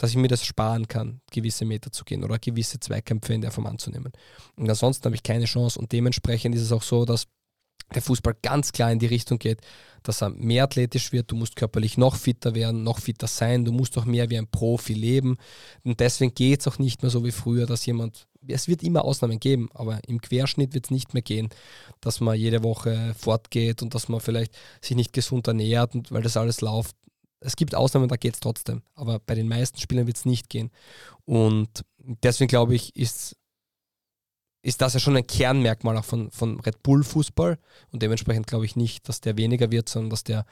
dass 0.00 0.10
ich 0.10 0.16
mir 0.16 0.28
das 0.28 0.44
sparen 0.44 0.88
kann, 0.88 1.20
gewisse 1.30 1.66
Meter 1.66 1.92
zu 1.92 2.04
gehen 2.04 2.24
oder 2.24 2.38
gewisse 2.38 2.80
Zweikämpfe 2.80 3.34
in 3.34 3.42
der 3.42 3.50
Form 3.50 3.66
anzunehmen. 3.66 4.12
Und 4.56 4.68
ansonsten 4.68 5.04
habe 5.04 5.14
ich 5.14 5.22
keine 5.22 5.44
Chance 5.44 5.78
und 5.78 5.92
dementsprechend 5.92 6.54
ist 6.54 6.62
es 6.62 6.72
auch 6.72 6.82
so, 6.82 7.04
dass 7.04 7.26
der 7.94 8.00
Fußball 8.00 8.34
ganz 8.40 8.72
klar 8.72 8.90
in 8.90 8.98
die 8.98 9.06
Richtung 9.06 9.38
geht, 9.38 9.60
dass 10.02 10.22
er 10.22 10.30
mehr 10.30 10.64
athletisch 10.64 11.12
wird, 11.12 11.30
du 11.30 11.36
musst 11.36 11.54
körperlich 11.54 11.98
noch 11.98 12.16
fitter 12.16 12.54
werden, 12.54 12.82
noch 12.82 12.98
fitter 12.98 13.26
sein, 13.26 13.66
du 13.66 13.72
musst 13.72 13.98
auch 13.98 14.06
mehr 14.06 14.30
wie 14.30 14.38
ein 14.38 14.46
Profi 14.46 14.94
leben. 14.94 15.36
Und 15.84 16.00
deswegen 16.00 16.32
geht 16.32 16.60
es 16.60 16.68
auch 16.68 16.78
nicht 16.78 17.02
mehr 17.02 17.10
so 17.10 17.22
wie 17.22 17.32
früher, 17.32 17.66
dass 17.66 17.84
jemand, 17.84 18.26
es 18.48 18.68
wird 18.68 18.82
immer 18.82 19.04
Ausnahmen 19.04 19.38
geben, 19.38 19.68
aber 19.74 20.00
im 20.06 20.22
Querschnitt 20.22 20.72
wird 20.72 20.86
es 20.86 20.90
nicht 20.90 21.12
mehr 21.12 21.22
gehen, 21.22 21.50
dass 22.00 22.20
man 22.20 22.38
jede 22.38 22.62
Woche 22.62 23.14
fortgeht 23.18 23.82
und 23.82 23.94
dass 23.94 24.08
man 24.08 24.20
vielleicht 24.20 24.56
sich 24.80 24.96
nicht 24.96 25.12
gesund 25.12 25.46
ernährt, 25.46 25.94
und 25.94 26.10
weil 26.10 26.22
das 26.22 26.38
alles 26.38 26.62
läuft. 26.62 26.96
Es 27.40 27.56
gibt 27.56 27.74
Ausnahmen, 27.74 28.08
da 28.08 28.16
geht 28.16 28.34
es 28.34 28.40
trotzdem, 28.40 28.82
aber 28.94 29.18
bei 29.18 29.34
den 29.34 29.48
meisten 29.48 29.78
Spielern 29.78 30.06
wird 30.06 30.18
es 30.18 30.26
nicht 30.26 30.50
gehen. 30.50 30.70
Und 31.24 31.84
deswegen 31.98 32.48
glaube 32.48 32.74
ich, 32.74 32.94
ist 32.96 33.36
ist 34.62 34.82
das 34.82 34.94
ja 34.94 35.00
schon 35.00 35.16
ein 35.16 35.26
Kernmerkmal 35.26 35.96
auch 35.96 36.04
von, 36.04 36.30
von 36.30 36.60
Red 36.60 36.82
Bull 36.82 37.02
Fußball 37.02 37.58
und 37.92 38.02
dementsprechend 38.02 38.46
glaube 38.46 38.66
ich 38.66 38.76
nicht, 38.76 39.08
dass 39.08 39.20
der 39.20 39.38
weniger 39.38 39.70
wird, 39.70 39.88
sondern 39.88 40.10
dass 40.10 40.24
der 40.24 40.44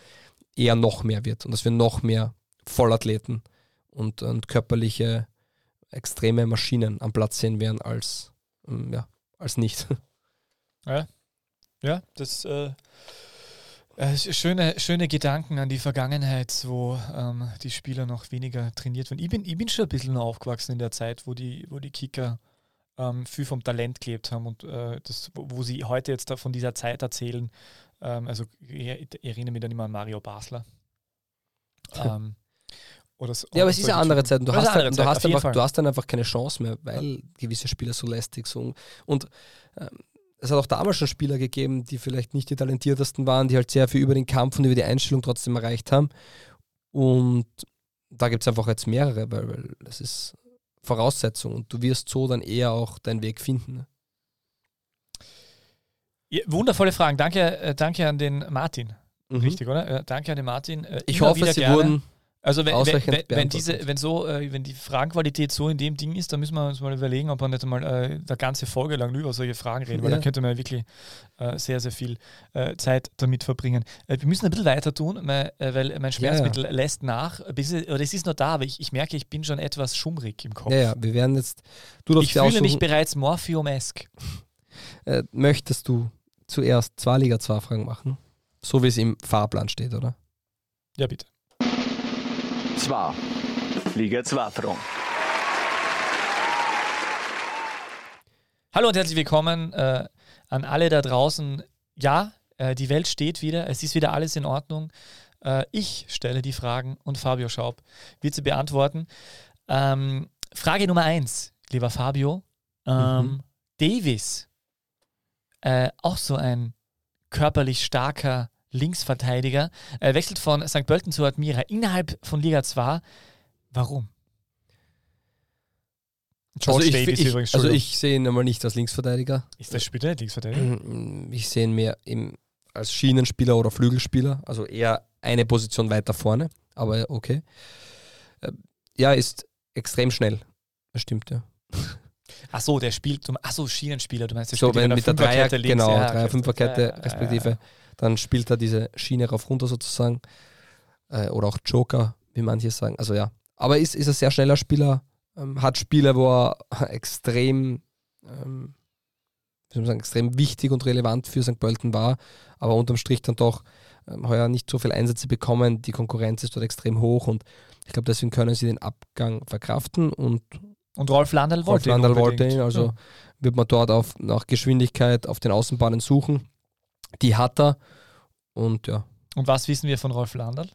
eher 0.57 0.77
noch 0.77 1.05
mehr 1.05 1.25
wird 1.25 1.45
und 1.45 1.51
dass 1.51 1.65
wir 1.65 1.73
noch 1.73 2.03
mehr 2.03 2.35
Vollathleten 2.67 3.43
und, 3.91 4.23
und 4.23 4.49
körperliche 4.49 5.29
extreme 5.91 6.47
Maschinen 6.47 7.01
am 7.01 7.13
Platz 7.13 7.39
sehen 7.39 7.61
werden 7.61 7.81
als, 7.81 8.33
ähm, 8.67 8.93
ja, 8.93 9.09
als 9.39 9.57
nicht. 9.57 9.87
Ja, 10.87 11.07
ja 11.83 12.03
das 12.15 12.47
äh, 12.47 12.71
äh, 13.99 14.17
schöne, 14.17 14.79
schöne 14.79 15.09
Gedanken 15.09 15.59
an 15.59 15.69
die 15.69 15.79
Vergangenheit, 15.79 16.65
wo 16.67 16.97
ähm, 17.15 17.51
die 17.63 17.71
Spieler 17.71 18.07
noch 18.07 18.31
weniger 18.31 18.73
trainiert 18.73 19.11
werden. 19.11 19.21
Ich 19.21 19.29
bin, 19.29 19.45
ich 19.45 19.57
bin 19.57 19.69
schon 19.69 19.87
ein 19.87 19.89
bisschen 19.89 20.17
aufgewachsen 20.17 20.73
in 20.73 20.79
der 20.79 20.93
Zeit, 20.93 21.27
wo 21.27 21.35
die, 21.35 21.67
wo 21.69 21.81
die 21.81 21.91
Kicker 21.91 22.39
ähm, 22.97 23.27
viel 23.27 23.45
vom 23.45 23.65
Talent 23.65 24.01
gelebt 24.01 24.31
haben 24.31 24.47
und 24.47 24.63
äh, 24.63 25.01
das, 25.03 25.33
wo, 25.35 25.65
sie 25.65 25.83
heute 25.83 26.13
jetzt 26.13 26.31
da 26.31 26.37
von 26.37 26.53
dieser 26.53 26.77
Zeit 26.77 27.03
erzählen. 27.03 27.51
Ähm, 28.01 28.29
also 28.29 28.45
ich, 28.61 28.87
ich, 28.87 29.25
erinnere 29.25 29.53
mich 29.53 29.63
dann 29.63 29.73
immer 29.73 29.85
an 29.85 29.93
Mario 29.93 30.21
Basler. 30.21 30.65
Ähm, 31.97 32.37
so, 33.19 33.49
ja, 33.53 33.63
aber 33.63 33.71
es 33.71 33.79
ist 33.79 33.89
eine 33.89 33.97
andere 33.97 34.23
Zeit. 34.23 34.47
Du, 34.47 34.53
hast, 34.53 34.77
dann, 34.77 34.95
du, 34.95 35.05
hast 35.05 35.27
einfach, 35.27 35.53
du 35.53 35.61
hast 35.61 35.77
dann 35.77 35.87
einfach 35.89 36.07
keine 36.07 36.23
Chance 36.23 36.63
mehr, 36.63 36.79
weil 36.83 37.21
gewisse 37.37 37.67
Spieler 37.67 37.93
so 37.93 38.07
lästig 38.07 38.47
sind. 38.47 38.77
Und 39.07 39.27
ähm, 39.77 39.89
es 40.41 40.51
hat 40.51 40.59
auch 40.59 40.67
damals 40.67 40.97
schon 40.97 41.09
Spieler 41.09 41.39
gegeben, 41.39 41.85
die 41.85 41.99
vielleicht 41.99 42.35
nicht 42.35 42.51
die 42.51 42.57
talentiertesten 42.57 43.27
waren, 43.27 43.49
die 43.49 43.57
halt 43.57 43.71
sehr 43.71 43.89
viel 43.89 44.01
über 44.01 44.15
den 44.15 44.27
Kampf 44.27 44.59
und 44.59 44.65
über 44.65 44.75
die 44.75 44.85
Einstellung 44.85 45.23
trotzdem 45.23 45.57
erreicht 45.57 45.91
haben. 45.93 46.11
Und 46.93 47.47
da 48.11 48.29
gibt 48.29 48.43
es 48.43 48.49
einfach 48.49 48.69
jetzt 48.69 48.87
mehrere, 48.87 49.31
weil, 49.31 49.49
weil 49.49 49.77
das 49.81 50.01
ist 50.01 50.35
Voraussetzung 50.83 51.55
und 51.55 51.73
du 51.73 51.83
wirst 51.83 52.09
so 52.09 52.29
dann 52.29 52.41
eher 52.41 52.73
auch 52.73 52.99
deinen 52.99 53.23
Weg 53.23 53.41
finden. 53.41 53.77
Ne? 53.79 53.87
Ja, 56.31 56.43
wundervolle 56.47 56.93
Fragen. 56.93 57.17
Danke, 57.17 57.59
äh, 57.59 57.75
danke 57.75 58.09
an 58.09 58.19
den 58.19 58.45
Martin. 58.51 58.95
Mhm. 59.29 59.41
Richtig, 59.41 59.69
oder? 59.69 59.89
Äh, 59.89 60.05
danke 60.05 60.33
an 60.33 60.37
den 60.37 60.45
Martin. 60.45 60.85
Äh, 60.85 61.03
ich 61.07 61.21
hoffe, 61.21 61.45
sie 61.47 61.61
gerne. 61.61 61.75
wurden 61.75 62.03
also 62.41 62.65
wenn, 62.65 62.75
wenn, 62.75 63.25
wenn, 63.29 63.49
diese, 63.49 63.87
wenn 63.87 63.97
so, 63.97 64.27
äh, 64.27 64.53
wenn 64.53 64.63
die 64.63 64.73
Fragenqualität 64.73 65.51
so 65.51 65.69
in 65.69 65.77
dem 65.77 65.97
Ding 65.97 66.15
ist, 66.15 66.33
dann 66.33 66.39
müssen 66.39 66.55
wir 66.55 66.69
uns 66.69 66.81
mal 66.81 66.93
überlegen, 66.93 67.31
ob 67.31 67.41
wir 67.41 67.49
nicht 67.49 67.65
einmal 67.65 67.83
äh, 67.83 68.19
der 68.21 68.37
ganze 68.37 68.65
Folge 68.67 68.95
lang 68.95 69.13
über 69.15 69.33
solche 69.33 69.55
Fragen 69.55 69.85
reden, 69.85 70.05
weil 70.05 70.11
ja. 70.13 70.17
da 70.17 70.23
könnte 70.23 70.41
man 70.41 70.57
wirklich 70.57 70.85
äh, 71.39 71.59
sehr, 71.59 71.81
sehr 71.81 71.91
viel 71.91 72.17
äh, 72.53 72.77
Zeit 72.77 73.11
damit 73.17 73.43
verbringen. 73.43 73.85
Äh, 74.07 74.21
wir 74.21 74.29
müssen 74.29 74.47
ein 74.47 74.51
bisschen 74.51 74.67
weiter 74.67 74.95
tun, 74.95 75.19
mein, 75.23 75.51
äh, 75.59 75.75
weil 75.75 75.99
mein 75.99 76.13
Schmerzmittel 76.13 76.63
ja, 76.63 76.71
ja. 76.71 76.77
lässt 76.77 77.03
nach. 77.03 77.41
Bis, 77.53 77.73
oder 77.73 78.01
es 78.01 78.15
ist 78.15 78.27
noch 78.27 78.35
da, 78.35 78.55
aber 78.55 78.65
ich, 78.65 78.79
ich 78.79 78.93
merke, 78.93 79.17
ich 79.17 79.29
bin 79.29 79.43
schon 79.43 79.59
etwas 79.59 79.97
schummrig 79.97 80.45
im 80.45 80.55
Kopf. 80.55 80.73
Ja, 80.73 80.79
ja, 80.79 80.95
wir 80.97 81.15
werden 81.15 81.35
jetzt. 81.35 81.63
Du 82.05 82.21
ich 82.21 82.35
fühle 82.35 82.61
mich 82.61 82.79
bereits 82.79 83.17
Morphium-esk. 83.17 84.09
möchtest 85.33 85.89
du 85.89 86.09
zuerst 86.47 87.01
zwei 87.01 87.19
Liga 87.19 87.41
2 87.41 87.61
Fragen 87.61 87.85
machen? 87.85 88.17
So 88.63 88.83
wie 88.83 88.89
es 88.89 88.97
im 88.97 89.17
Fahrplan 89.25 89.69
steht, 89.69 89.93
oder? 89.93 90.15
Ja, 90.97 91.09
bitte. 91.09 91.27
2. 92.79 93.13
Liga 93.97 94.23
2 94.23 94.51
Fragen. 94.51 94.77
Hallo 98.73 98.89
und 98.89 98.97
herzlich 98.97 99.17
willkommen 99.17 99.73
äh, 99.73 100.05
an 100.49 100.65
alle 100.65 100.89
da 100.89 101.03
draußen. 101.03 101.65
Ja, 101.97 102.33
äh, 102.57 102.77
die 102.77 102.89
Welt 102.89 103.09
steht 103.09 103.43
wieder, 103.43 103.69
es 103.69 103.83
ist 103.83 103.97
wieder 103.97 104.13
alles 104.13 104.37
in 104.37 104.45
Ordnung. 104.45 104.93
Äh, 105.41 105.65
ich 105.73 106.07
stelle 106.09 106.41
die 106.41 106.53
Fragen 106.53 106.99
und 107.03 107.19
Fabio 107.19 107.49
Schaub 107.49 107.83
wird 108.21 108.37
sie 108.37 108.43
beantworten. 108.43 109.09
Ähm, 109.67 110.31
Frage 110.55 110.87
Nummer 110.87 111.03
1, 111.03 111.53
lieber 111.71 111.91
Fabio. 111.91 112.45
Ähm, 112.87 113.27
mhm. 113.27 113.41
Davis, 113.79 114.49
äh, 115.63 115.91
auch 116.01 116.17
so 116.17 116.37
ein 116.37 116.75
körperlich 117.31 117.85
starker 117.85 118.51
Linksverteidiger, 118.71 119.71
Er 120.01 120.15
wechselt 120.15 120.39
von 120.39 120.67
St. 120.67 120.87
Pölten 120.87 121.13
zu 121.13 121.25
Admira 121.25 121.63
innerhalb 121.63 122.19
von 122.23 122.41
Liga 122.41 122.63
2. 122.63 123.01
Warum? 123.71 124.09
George 126.59 126.87
also 126.87 126.97
ich, 126.97 127.05
Davis 127.07 127.21
ich, 127.21 127.27
übrigens. 127.27 127.55
Also 127.55 127.69
ich 127.69 127.99
sehe 127.99 128.17
ihn 128.17 128.27
einmal 128.27 128.45
nicht 128.45 128.65
als 128.65 128.75
Linksverteidiger. 128.75 129.47
Ist 129.59 129.73
das 129.73 129.85
Spieler 129.85 130.15
Linksverteidiger? 130.15 130.79
Ich 131.31 131.49
sehe 131.49 131.65
ihn 131.65 131.73
mehr 131.73 131.99
im, 132.05 132.35
als 132.75 132.93
Schienenspieler 132.93 133.57
oder 133.57 133.71
Flügelspieler, 133.71 134.43
also 134.47 134.65
eher 134.67 135.07
eine 135.21 135.47
Position 135.47 135.91
weiter 135.91 136.15
vorne, 136.15 136.49
aber 136.75 137.07
okay. 137.09 137.43
Äh, 138.41 138.53
ja, 138.97 139.13
ist 139.13 139.47
extrem 139.75 140.11
schnell. 140.11 140.41
Das 140.93 141.03
stimmt, 141.03 141.31
ja. 141.31 141.43
Ach 142.51 142.61
so, 142.61 142.79
der 142.79 142.91
spielt 142.91 143.25
zum, 143.25 143.37
ach 143.43 143.53
so, 143.53 143.67
Schienenspieler, 143.67 144.27
du 144.27 144.35
meinst, 144.35 144.53
der 144.53 144.59
so, 144.59 144.71
spielt 144.71 144.89
mit 144.89 145.07
der 145.07 145.15
Dreier, 145.15 145.49
genau, 145.49 145.91
ja, 145.91 146.11
Dreier, 146.11 146.29
Fünferkette 146.29 146.83
ja, 146.83 147.03
respektive. 147.03 147.51
Ja, 147.51 147.59
dann 147.97 148.17
spielt 148.17 148.49
er 148.51 148.57
diese 148.57 148.91
Schiene 148.95 149.29
rauf 149.29 149.51
runter 149.51 149.67
sozusagen. 149.67 150.21
Äh, 151.11 151.29
oder 151.29 151.49
auch 151.49 151.59
Joker, 151.65 152.15
wie 152.35 152.43
manche 152.43 152.71
sagen. 152.71 152.97
Also 152.99 153.15
ja. 153.15 153.31
Aber 153.57 153.79
ist, 153.79 153.95
ist 153.95 154.09
ein 154.09 154.15
sehr 154.15 154.31
schneller 154.31 154.57
Spieler, 154.57 155.03
ähm, 155.37 155.61
hat 155.61 155.79
Spiele, 155.79 156.15
wo 156.15 156.29
er 156.29 156.57
extrem, 156.91 157.83
ähm, 158.25 158.75
wie 159.69 159.75
soll 159.75 159.83
man 159.83 159.87
sagen, 159.87 160.01
extrem 160.01 160.39
wichtig 160.39 160.71
und 160.71 160.87
relevant 160.87 161.27
für 161.27 161.43
St. 161.43 161.59
Pölten 161.59 161.93
war, 161.93 162.17
aber 162.59 162.75
unterm 162.75 162.97
Strich 162.97 163.23
dann 163.23 163.37
doch 163.37 163.65
ähm, 164.07 164.29
heuer 164.29 164.49
nicht 164.49 164.71
so 164.71 164.79
viele 164.79 164.95
Einsätze 164.95 165.29
bekommen. 165.29 165.83
Die 165.83 165.93
Konkurrenz 165.93 166.45
ist 166.45 166.55
dort 166.55 166.65
extrem 166.65 167.01
hoch 167.01 167.27
und 167.27 167.45
ich 167.87 167.93
glaube, 167.93 168.05
deswegen 168.05 168.31
können 168.31 168.55
sie 168.55 168.67
den 168.67 168.79
Abgang 168.79 169.43
verkraften 169.47 170.13
und 170.13 170.43
und 170.99 171.11
Rolf 171.11 171.33
Landl 171.33 171.65
wollte 171.65 171.91
Rolf 171.91 172.03
Landl 172.03 172.21
wollte 172.21 172.49
ihn, 172.49 172.61
also 172.61 172.87
ja. 172.87 172.95
wird 173.39 173.55
man 173.55 173.69
dort 173.69 173.91
auf, 173.91 174.19
nach 174.19 174.49
Geschwindigkeit 174.49 175.29
auf 175.29 175.39
den 175.39 175.53
Außenbahnen 175.53 176.01
suchen. 176.01 176.49
Die 177.23 177.37
hat 177.37 177.61
er 177.61 177.79
und 178.53 178.89
ja. 178.89 179.05
Und 179.37 179.47
was 179.47 179.69
wissen 179.69 179.87
wir 179.87 179.97
von 179.97 180.11
Rolf 180.11 180.35
Landl? 180.35 180.69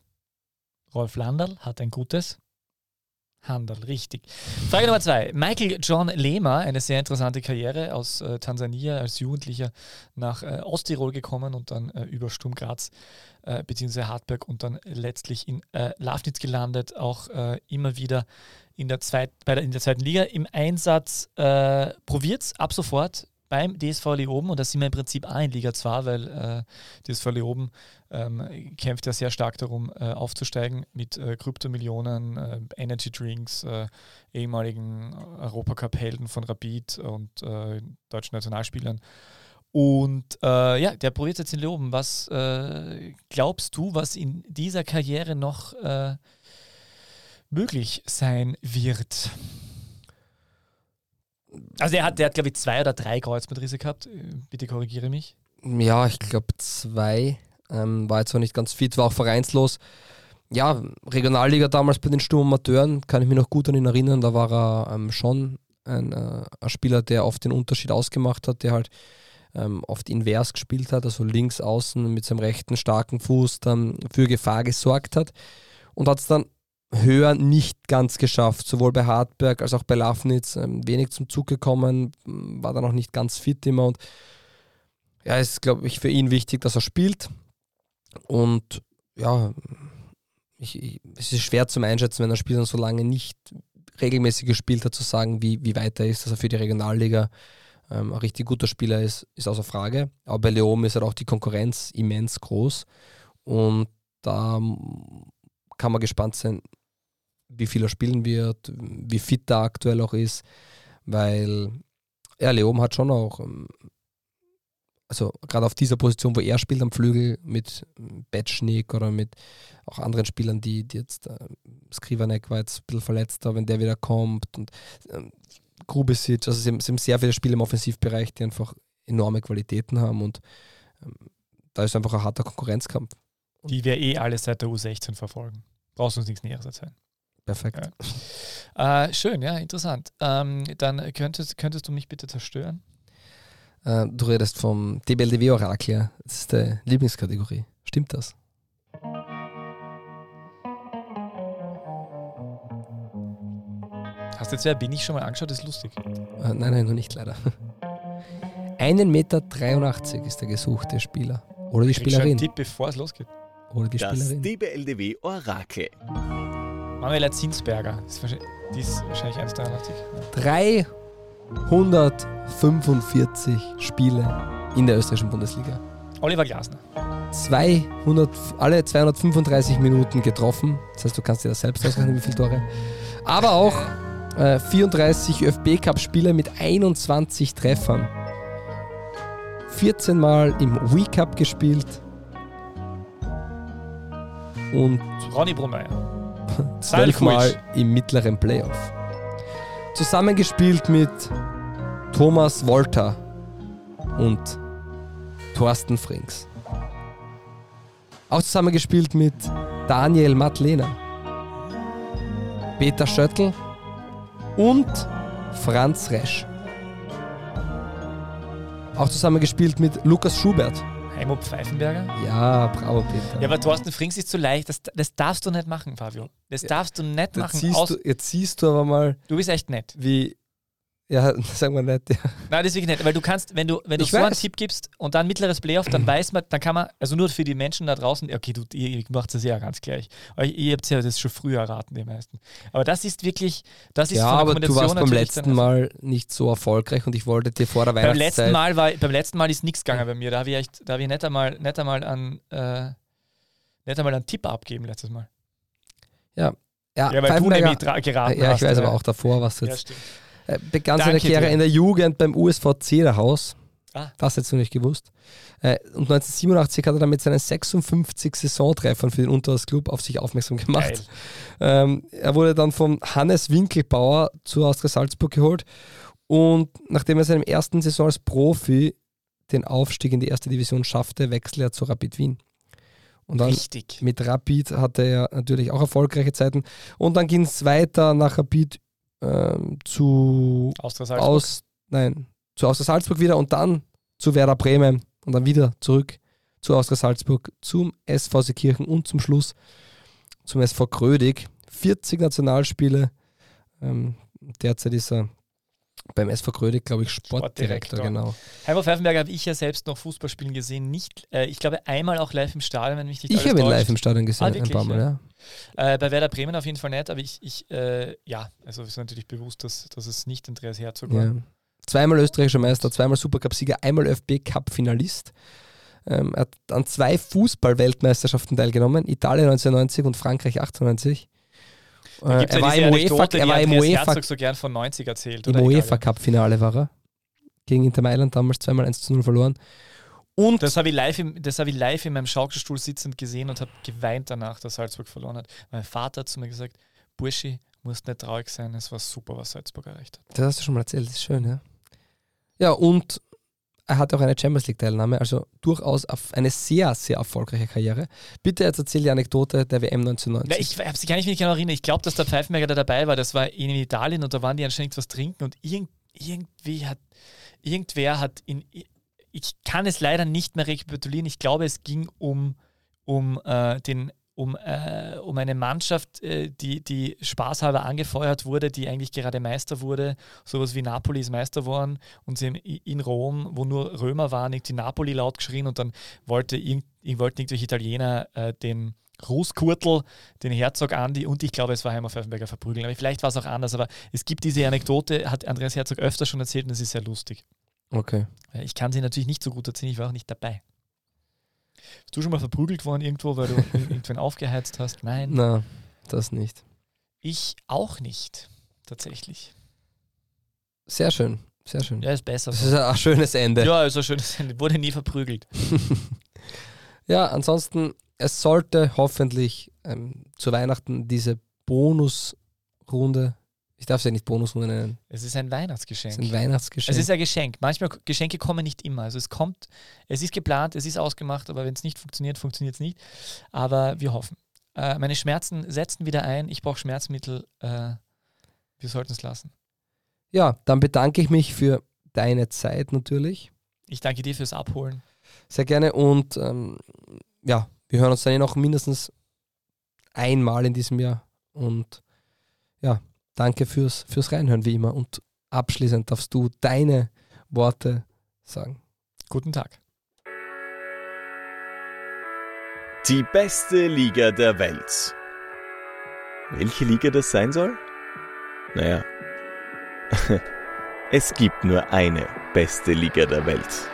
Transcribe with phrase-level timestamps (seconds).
[0.96, 2.38] Rolf Landl hat ein gutes
[3.42, 4.22] Handel, richtig.
[4.70, 5.32] Frage Nummer zwei.
[5.34, 9.74] Michael John Lehmer, eine sehr interessante Karriere aus äh, Tansania als Jugendlicher
[10.16, 12.92] nach äh, Osttirol gekommen und dann äh, über Sturm Graz
[13.42, 14.04] äh, bzw.
[14.04, 18.26] Hartberg und dann letztlich in äh, Lafnitz gelandet, auch äh, immer wieder
[18.76, 21.30] in der, zweit, bei der, in der zweiten Liga im Einsatz.
[21.36, 25.52] Äh, Probiert ab sofort beim DSV Leoben und da sind wir im Prinzip auch in
[25.52, 26.64] Liga 2, weil äh,
[27.04, 27.70] DSV Leoben
[28.10, 33.86] ähm, kämpft ja sehr stark darum, äh, aufzusteigen mit äh, Kryptomillionen, äh, Energy Drinks, äh,
[34.34, 39.00] ehemaligen Europacup-Helden von Rapid und äh, deutschen Nationalspielern.
[39.72, 41.92] Und äh, ja, der probiert jetzt in Leoben.
[41.92, 42.30] Was
[43.30, 45.74] glaubst du, was in dieser Karriere noch
[47.54, 49.30] möglich sein wird?
[51.80, 54.10] Also der hat, der hat glaube ich, zwei oder drei Kreuzbandrisse gehabt.
[54.50, 55.36] Bitte korrigiere mich.
[55.64, 57.38] Ja, ich glaube zwei.
[57.70, 59.80] Ähm, war jetzt noch nicht ganz fit, war auch vereinslos.
[60.52, 64.22] Ja, Regionalliga damals bei den Sturmamateuren, kann ich mich noch gut an ihn erinnern.
[64.22, 68.64] Da war er ähm, schon ein, äh, ein, Spieler, der oft den Unterschied ausgemacht hat,
[68.64, 68.90] der halt
[69.56, 74.28] ähm, oft invers gespielt hat, also links außen mit seinem rechten starken Fuß dann für
[74.28, 75.32] Gefahr gesorgt hat
[75.94, 76.46] und hat es dann
[76.94, 81.48] höher nicht ganz geschafft, sowohl bei Hartberg als auch bei Lafnitz ähm, wenig zum Zug
[81.48, 83.88] gekommen, war dann auch nicht ganz fit immer.
[83.88, 83.98] Und
[85.26, 87.30] ja, es ist, glaube ich, für ihn wichtig, dass er spielt.
[88.28, 88.82] Und
[89.18, 89.54] ja,
[90.58, 93.38] ich, ich, es ist schwer zum Einschätzen, wenn ein Spieler so lange nicht
[94.02, 97.30] regelmäßig gespielt hat, zu sagen, wie, wie weit er ist, dass er für die Regionalliga
[97.90, 100.10] ähm, ein richtig guter Spieler ist, ist außer Frage.
[100.26, 102.86] Aber bei Leom ist halt auch die Konkurrenz immens groß.
[103.44, 103.88] Und
[104.22, 104.60] da
[105.78, 106.62] kann man gespannt sein,
[107.58, 110.44] wie viel er spielen wird, wie fit er aktuell auch ist,
[111.06, 111.72] weil
[112.40, 113.68] ja, Leom hat schon auch, ähm,
[115.08, 117.86] also gerade auf dieser Position, wo er spielt am Flügel mit
[118.32, 119.36] Betschnik oder mit
[119.86, 121.38] auch anderen Spielern, die, die jetzt, äh,
[121.94, 124.72] Skrivanek war jetzt ein bisschen verletzt, aber wenn der wieder kommt und
[125.10, 125.32] ähm,
[125.88, 128.74] Grubesic, also sie haben, sehr viele Spiele im Offensivbereich, die einfach
[129.06, 130.40] enorme Qualitäten haben und
[131.04, 131.14] ähm,
[131.74, 133.12] da ist einfach ein harter Konkurrenzkampf.
[133.64, 135.64] Die wir eh alle seit der U16 verfolgen.
[135.96, 136.96] Brauchst uns nichts Näheres erzählen.
[137.46, 137.90] Perfekt.
[138.78, 139.06] Ja.
[139.06, 140.14] Äh, schön, ja, interessant.
[140.20, 142.82] Ähm, dann könntest, könntest du mich bitte zerstören?
[143.86, 146.10] Äh, du redest vom DBLDW-Orakel.
[146.24, 147.66] Das ist die Lieblingskategorie.
[147.84, 148.34] Stimmt das?
[154.40, 155.52] Hast du jetzt wer bin ich schon mal angeschaut?
[155.52, 155.92] Das ist lustig.
[155.98, 157.36] Äh, nein, nein, noch nicht leider.
[158.80, 161.44] 1,83 Meter ist der gesuchte Spieler.
[161.72, 162.38] Oder die Spielerin.
[162.38, 163.28] Tipp, bevor es losgeht.
[163.74, 164.42] Oder die Das Spielerin.
[164.42, 165.90] DBLDW Orakel.
[167.04, 168.02] Manuela Zinsberger.
[168.74, 170.86] Die ist wahrscheinlich 1,83.
[171.52, 174.26] 345 Spiele
[174.78, 175.82] in der österreichischen Bundesliga.
[176.22, 176.78] Oliver Glasner.
[177.30, 180.80] 200, alle 235 Minuten getroffen.
[180.94, 182.62] Das heißt, du kannst dir das selbst ausrechnen, wie viele Tore.
[183.26, 183.76] Aber auch
[184.38, 188.08] äh, 34 ÖFB-Cup-Spiele mit 21 Treffern.
[189.72, 192.02] 14 Mal im Wii Cup gespielt.
[194.72, 195.02] Und
[195.36, 196.23] Ronny Brummeier.
[196.80, 198.94] zwölfmal im mittleren Playoff.
[199.96, 201.10] Zusammengespielt mit
[202.12, 203.16] Thomas Wolter
[204.18, 204.40] und
[205.56, 206.48] Thorsten Frings.
[208.30, 209.34] Auch zusammengespielt mit
[209.88, 210.90] Daniel Matlehner,
[212.80, 213.54] Peter Schöttl
[214.58, 214.88] und
[215.64, 216.46] Franz Resch.
[218.96, 220.84] Auch zusammengespielt mit Lukas Schubert.
[221.24, 222.06] Heimo Pfeifenberger.
[222.26, 223.40] Ja, bravo Peter.
[223.40, 224.68] Ja, aber Thorsten Frings ist zu leicht.
[224.68, 226.28] Das, das darfst du nicht machen, Fabio.
[226.50, 227.60] Das darfst du nicht jetzt, machen.
[227.62, 229.94] siehst du, jetzt siehst du aber mal, du bist echt nett.
[229.98, 230.36] wie,
[231.10, 232.16] ja, sagen wir nicht, ja.
[232.50, 234.32] Nein, das ist wirklich nett, weil du kannst, wenn du, wenn du Ich so einen
[234.32, 234.40] weiß.
[234.40, 237.44] Tipp gibst und dann mittleres Playoff, dann weiß man, dann kann man, also nur für
[237.44, 240.08] die Menschen da draußen, okay, du, ihr, ihr macht das ja ganz gleich.
[240.36, 242.40] Aber ihr habt ja das schon früher erraten, die meisten.
[242.72, 246.32] Aber das ist wirklich, das ist Ja, aber du warst beim letzten dann- Mal nicht
[246.32, 248.46] so erfolgreich und ich wollte dir vor der Beim Weihnachtszeit...
[248.48, 250.32] letzten, Mal war, beim letzten Mal ist nichts gegangen bei mir.
[250.32, 252.90] Da habe ich echt, da habe ich nicht einmal, nicht einmal an, äh,
[253.86, 255.30] nicht einmal einen Tipp abgeben letztes Mal.
[256.36, 256.54] Ja,
[256.98, 258.62] Ja, weil du nämlich geraten Ja, hast.
[258.62, 258.84] ich weiß ja.
[258.86, 259.92] aber auch davor, was Ja, jetzt...
[259.92, 259.94] Äh,
[260.72, 263.56] begann seine Karriere in der Jugend beim USV Zederhaus.
[263.94, 264.12] Ah.
[264.18, 265.12] Das hättest du nicht gewusst.
[265.62, 270.20] Äh, und 1987 hat er dann mit seinen 56 Saisontreffern für den Unterhaus-Club auf sich
[270.20, 271.08] aufmerksam gemacht.
[271.60, 275.64] Ähm, er wurde dann von Hannes Winkelbauer zu Austria Salzburg geholt
[276.28, 278.96] und nachdem er in seinem ersten Saison als Profi
[279.52, 282.38] den Aufstieg in die erste Division schaffte, wechselte er zu Rapid Wien.
[283.26, 284.02] Und dann Richtig.
[284.02, 286.64] mit Rapid hatte er natürlich auch erfolgreiche Zeiten.
[286.98, 288.80] Und dann ging es weiter nach Rapid
[289.24, 291.30] ähm, zu Austria Salzburg.
[291.30, 293.82] aus, nein, zu Austria Salzburg wieder und dann
[294.18, 296.20] zu Werder Bremen und dann wieder zurück
[296.62, 299.54] zu Austria Salzburg, zum SV Seekirchen und zum Schluss
[300.46, 301.48] zum SV Krödig.
[301.70, 303.12] 40 Nationalspiele.
[303.82, 304.16] Ähm,
[304.62, 305.28] derzeit ist er
[306.16, 308.04] beim SV Krödig, glaube ich, Sportdirektor, Sportdirektor.
[308.04, 308.36] genau.
[308.68, 310.92] Heimo Pfeifenberger habe ich ja selbst noch Fußball spielen gesehen.
[310.92, 313.68] Nicht, äh, ich glaube, einmal auch live im Stadion, wenn mich nicht Ich habe ihn
[313.68, 315.04] live im Stadion gesehen, Ah, ein wirklich, paar Mal, ja.
[315.04, 315.20] ja.
[315.78, 318.98] Äh, bei Werder Bremen auf jeden Fall nicht, aber ich, ich äh, ja, also ist
[318.98, 321.26] natürlich bewusst, dass, dass es nicht Andreas Herzog war.
[321.26, 321.36] Ja.
[321.86, 325.34] Zweimal österreichischer Meister, zweimal Supercup-Sieger, einmal ÖFB-Cup-Finalist.
[326.06, 331.30] Ähm, er hat an zwei Fußball-Weltmeisterschaften teilgenommen, Italien 1990 und Frankreich 98.
[332.22, 335.08] Da Äh, er ja war Anekdote, UEFA, er war im UEFA, so gern von 90
[335.08, 335.48] erzählt.
[335.48, 335.60] im oder?
[335.60, 336.90] Egal, UEFA Cup-Finale war er.
[337.66, 339.56] Gegen Inter Mailand damals zweimal 1 zu 0 verloren.
[340.36, 343.50] Und Das habe ich, live im- das habe ich live in meinem Schaukelstuhl sitzend gesehen
[343.50, 345.48] und habe geweint danach, dass Salzburg verloren hat.
[345.72, 346.76] Mein Vater hat zu mir gesagt,
[347.18, 350.38] Burschi, musst nicht traurig sein, es war super, was Salzburg erreicht hat.
[350.38, 351.62] das hast du schon mal erzählt, das ist schön, ja.
[352.58, 353.22] Ja, und
[353.86, 358.08] er hat auch eine Champions League-Teilnahme, also durchaus auf eine sehr, sehr erfolgreiche Karriere.
[358.42, 360.50] Bitte jetzt erzähl die Anekdote der WM 1990.
[360.78, 361.74] Ja, ich habe sie gar nicht mehr genau erinnern.
[361.74, 363.18] Ich glaube, dass der Pfeifenberger da dabei war.
[363.18, 366.98] Das war in Italien und da waren die anscheinend was trinken und irgend, irgendwie hat
[367.62, 368.64] irgendwer hat in,
[369.34, 371.26] ich kann es leider nicht mehr rekapitulieren.
[371.26, 372.56] Ich glaube, es ging um,
[373.04, 378.88] um äh, den um, äh, um eine Mannschaft, äh, die, die spaßhalber angefeuert wurde, die
[378.88, 380.16] eigentlich gerade Meister wurde.
[380.44, 384.74] Sowas wie Napoli ist Meister geworden und sie in Rom, wo nur Römer waren, die
[384.74, 385.92] Napoli laut geschrien und dann
[386.26, 390.02] wollte irgend, wollten irgendwelche Italiener äh, den Großkurtel,
[390.42, 392.86] den Herzog Andi und ich glaube, es war Heimer Pfeffenberger verprügeln.
[392.86, 396.26] Aber vielleicht war es auch anders, aber es gibt diese Anekdote, hat Andreas Herzog öfter
[396.26, 397.46] schon erzählt und es ist sehr lustig.
[397.94, 398.28] Okay.
[398.62, 400.62] Ich kann sie natürlich nicht so gut erzählen, ich war auch nicht dabei.
[401.76, 405.04] Bist du schon mal verprügelt worden irgendwo, weil du irgendwen aufgeheizt hast?
[405.04, 405.30] Nein.
[405.34, 405.64] Na,
[406.08, 406.64] das nicht.
[407.22, 408.50] Ich auch nicht,
[408.86, 409.54] tatsächlich.
[410.86, 412.02] Sehr schön, sehr schön.
[412.02, 412.52] Ja, ist besser.
[412.52, 413.66] Das ist ein schönes Ende.
[413.66, 414.60] Ja, ist ein schönes Ende.
[414.60, 415.48] Wurde nie verprügelt.
[417.08, 423.36] ja, ansonsten, es sollte hoffentlich ähm, zu Weihnachten diese Bonusrunde
[423.78, 424.98] ich darf es ja nicht Bonusrunde nennen.
[425.10, 426.14] Es ist ein Weihnachtsgeschenk.
[426.14, 426.96] Es ist ein Weihnachtsgeschenk.
[426.96, 427.58] Es ist ein Geschenk.
[427.60, 429.04] Manchmal Geschenke kommen nicht immer.
[429.04, 429.68] Also es kommt,
[430.08, 433.00] es ist geplant, es ist ausgemacht, aber wenn es nicht funktioniert, funktioniert es nicht.
[433.52, 434.38] Aber wir hoffen.
[434.76, 436.50] Äh, meine Schmerzen setzen wieder ein.
[436.50, 437.48] Ich brauche Schmerzmittel.
[437.60, 437.96] Äh,
[438.80, 439.52] wir sollten es lassen.
[440.32, 441.84] Ja, dann bedanke ich mich für
[442.14, 443.52] deine Zeit natürlich.
[443.88, 445.04] Ich danke dir fürs Abholen.
[445.48, 446.78] Sehr gerne und ähm,
[447.44, 449.12] ja, wir hören uns dann eh noch mindestens
[450.14, 452.04] einmal in diesem Jahr und
[452.82, 453.02] ja,
[453.36, 454.94] Danke fürs, fürs Reinhören, wie immer.
[454.94, 457.10] Und abschließend darfst du deine
[457.50, 458.06] Worte
[458.44, 458.82] sagen.
[459.30, 459.80] Guten Tag.
[463.08, 465.16] Die beste Liga der Welt.
[466.52, 467.78] Welche Liga das sein soll?
[468.76, 469.04] Naja,
[471.12, 473.90] es gibt nur eine beste Liga der Welt.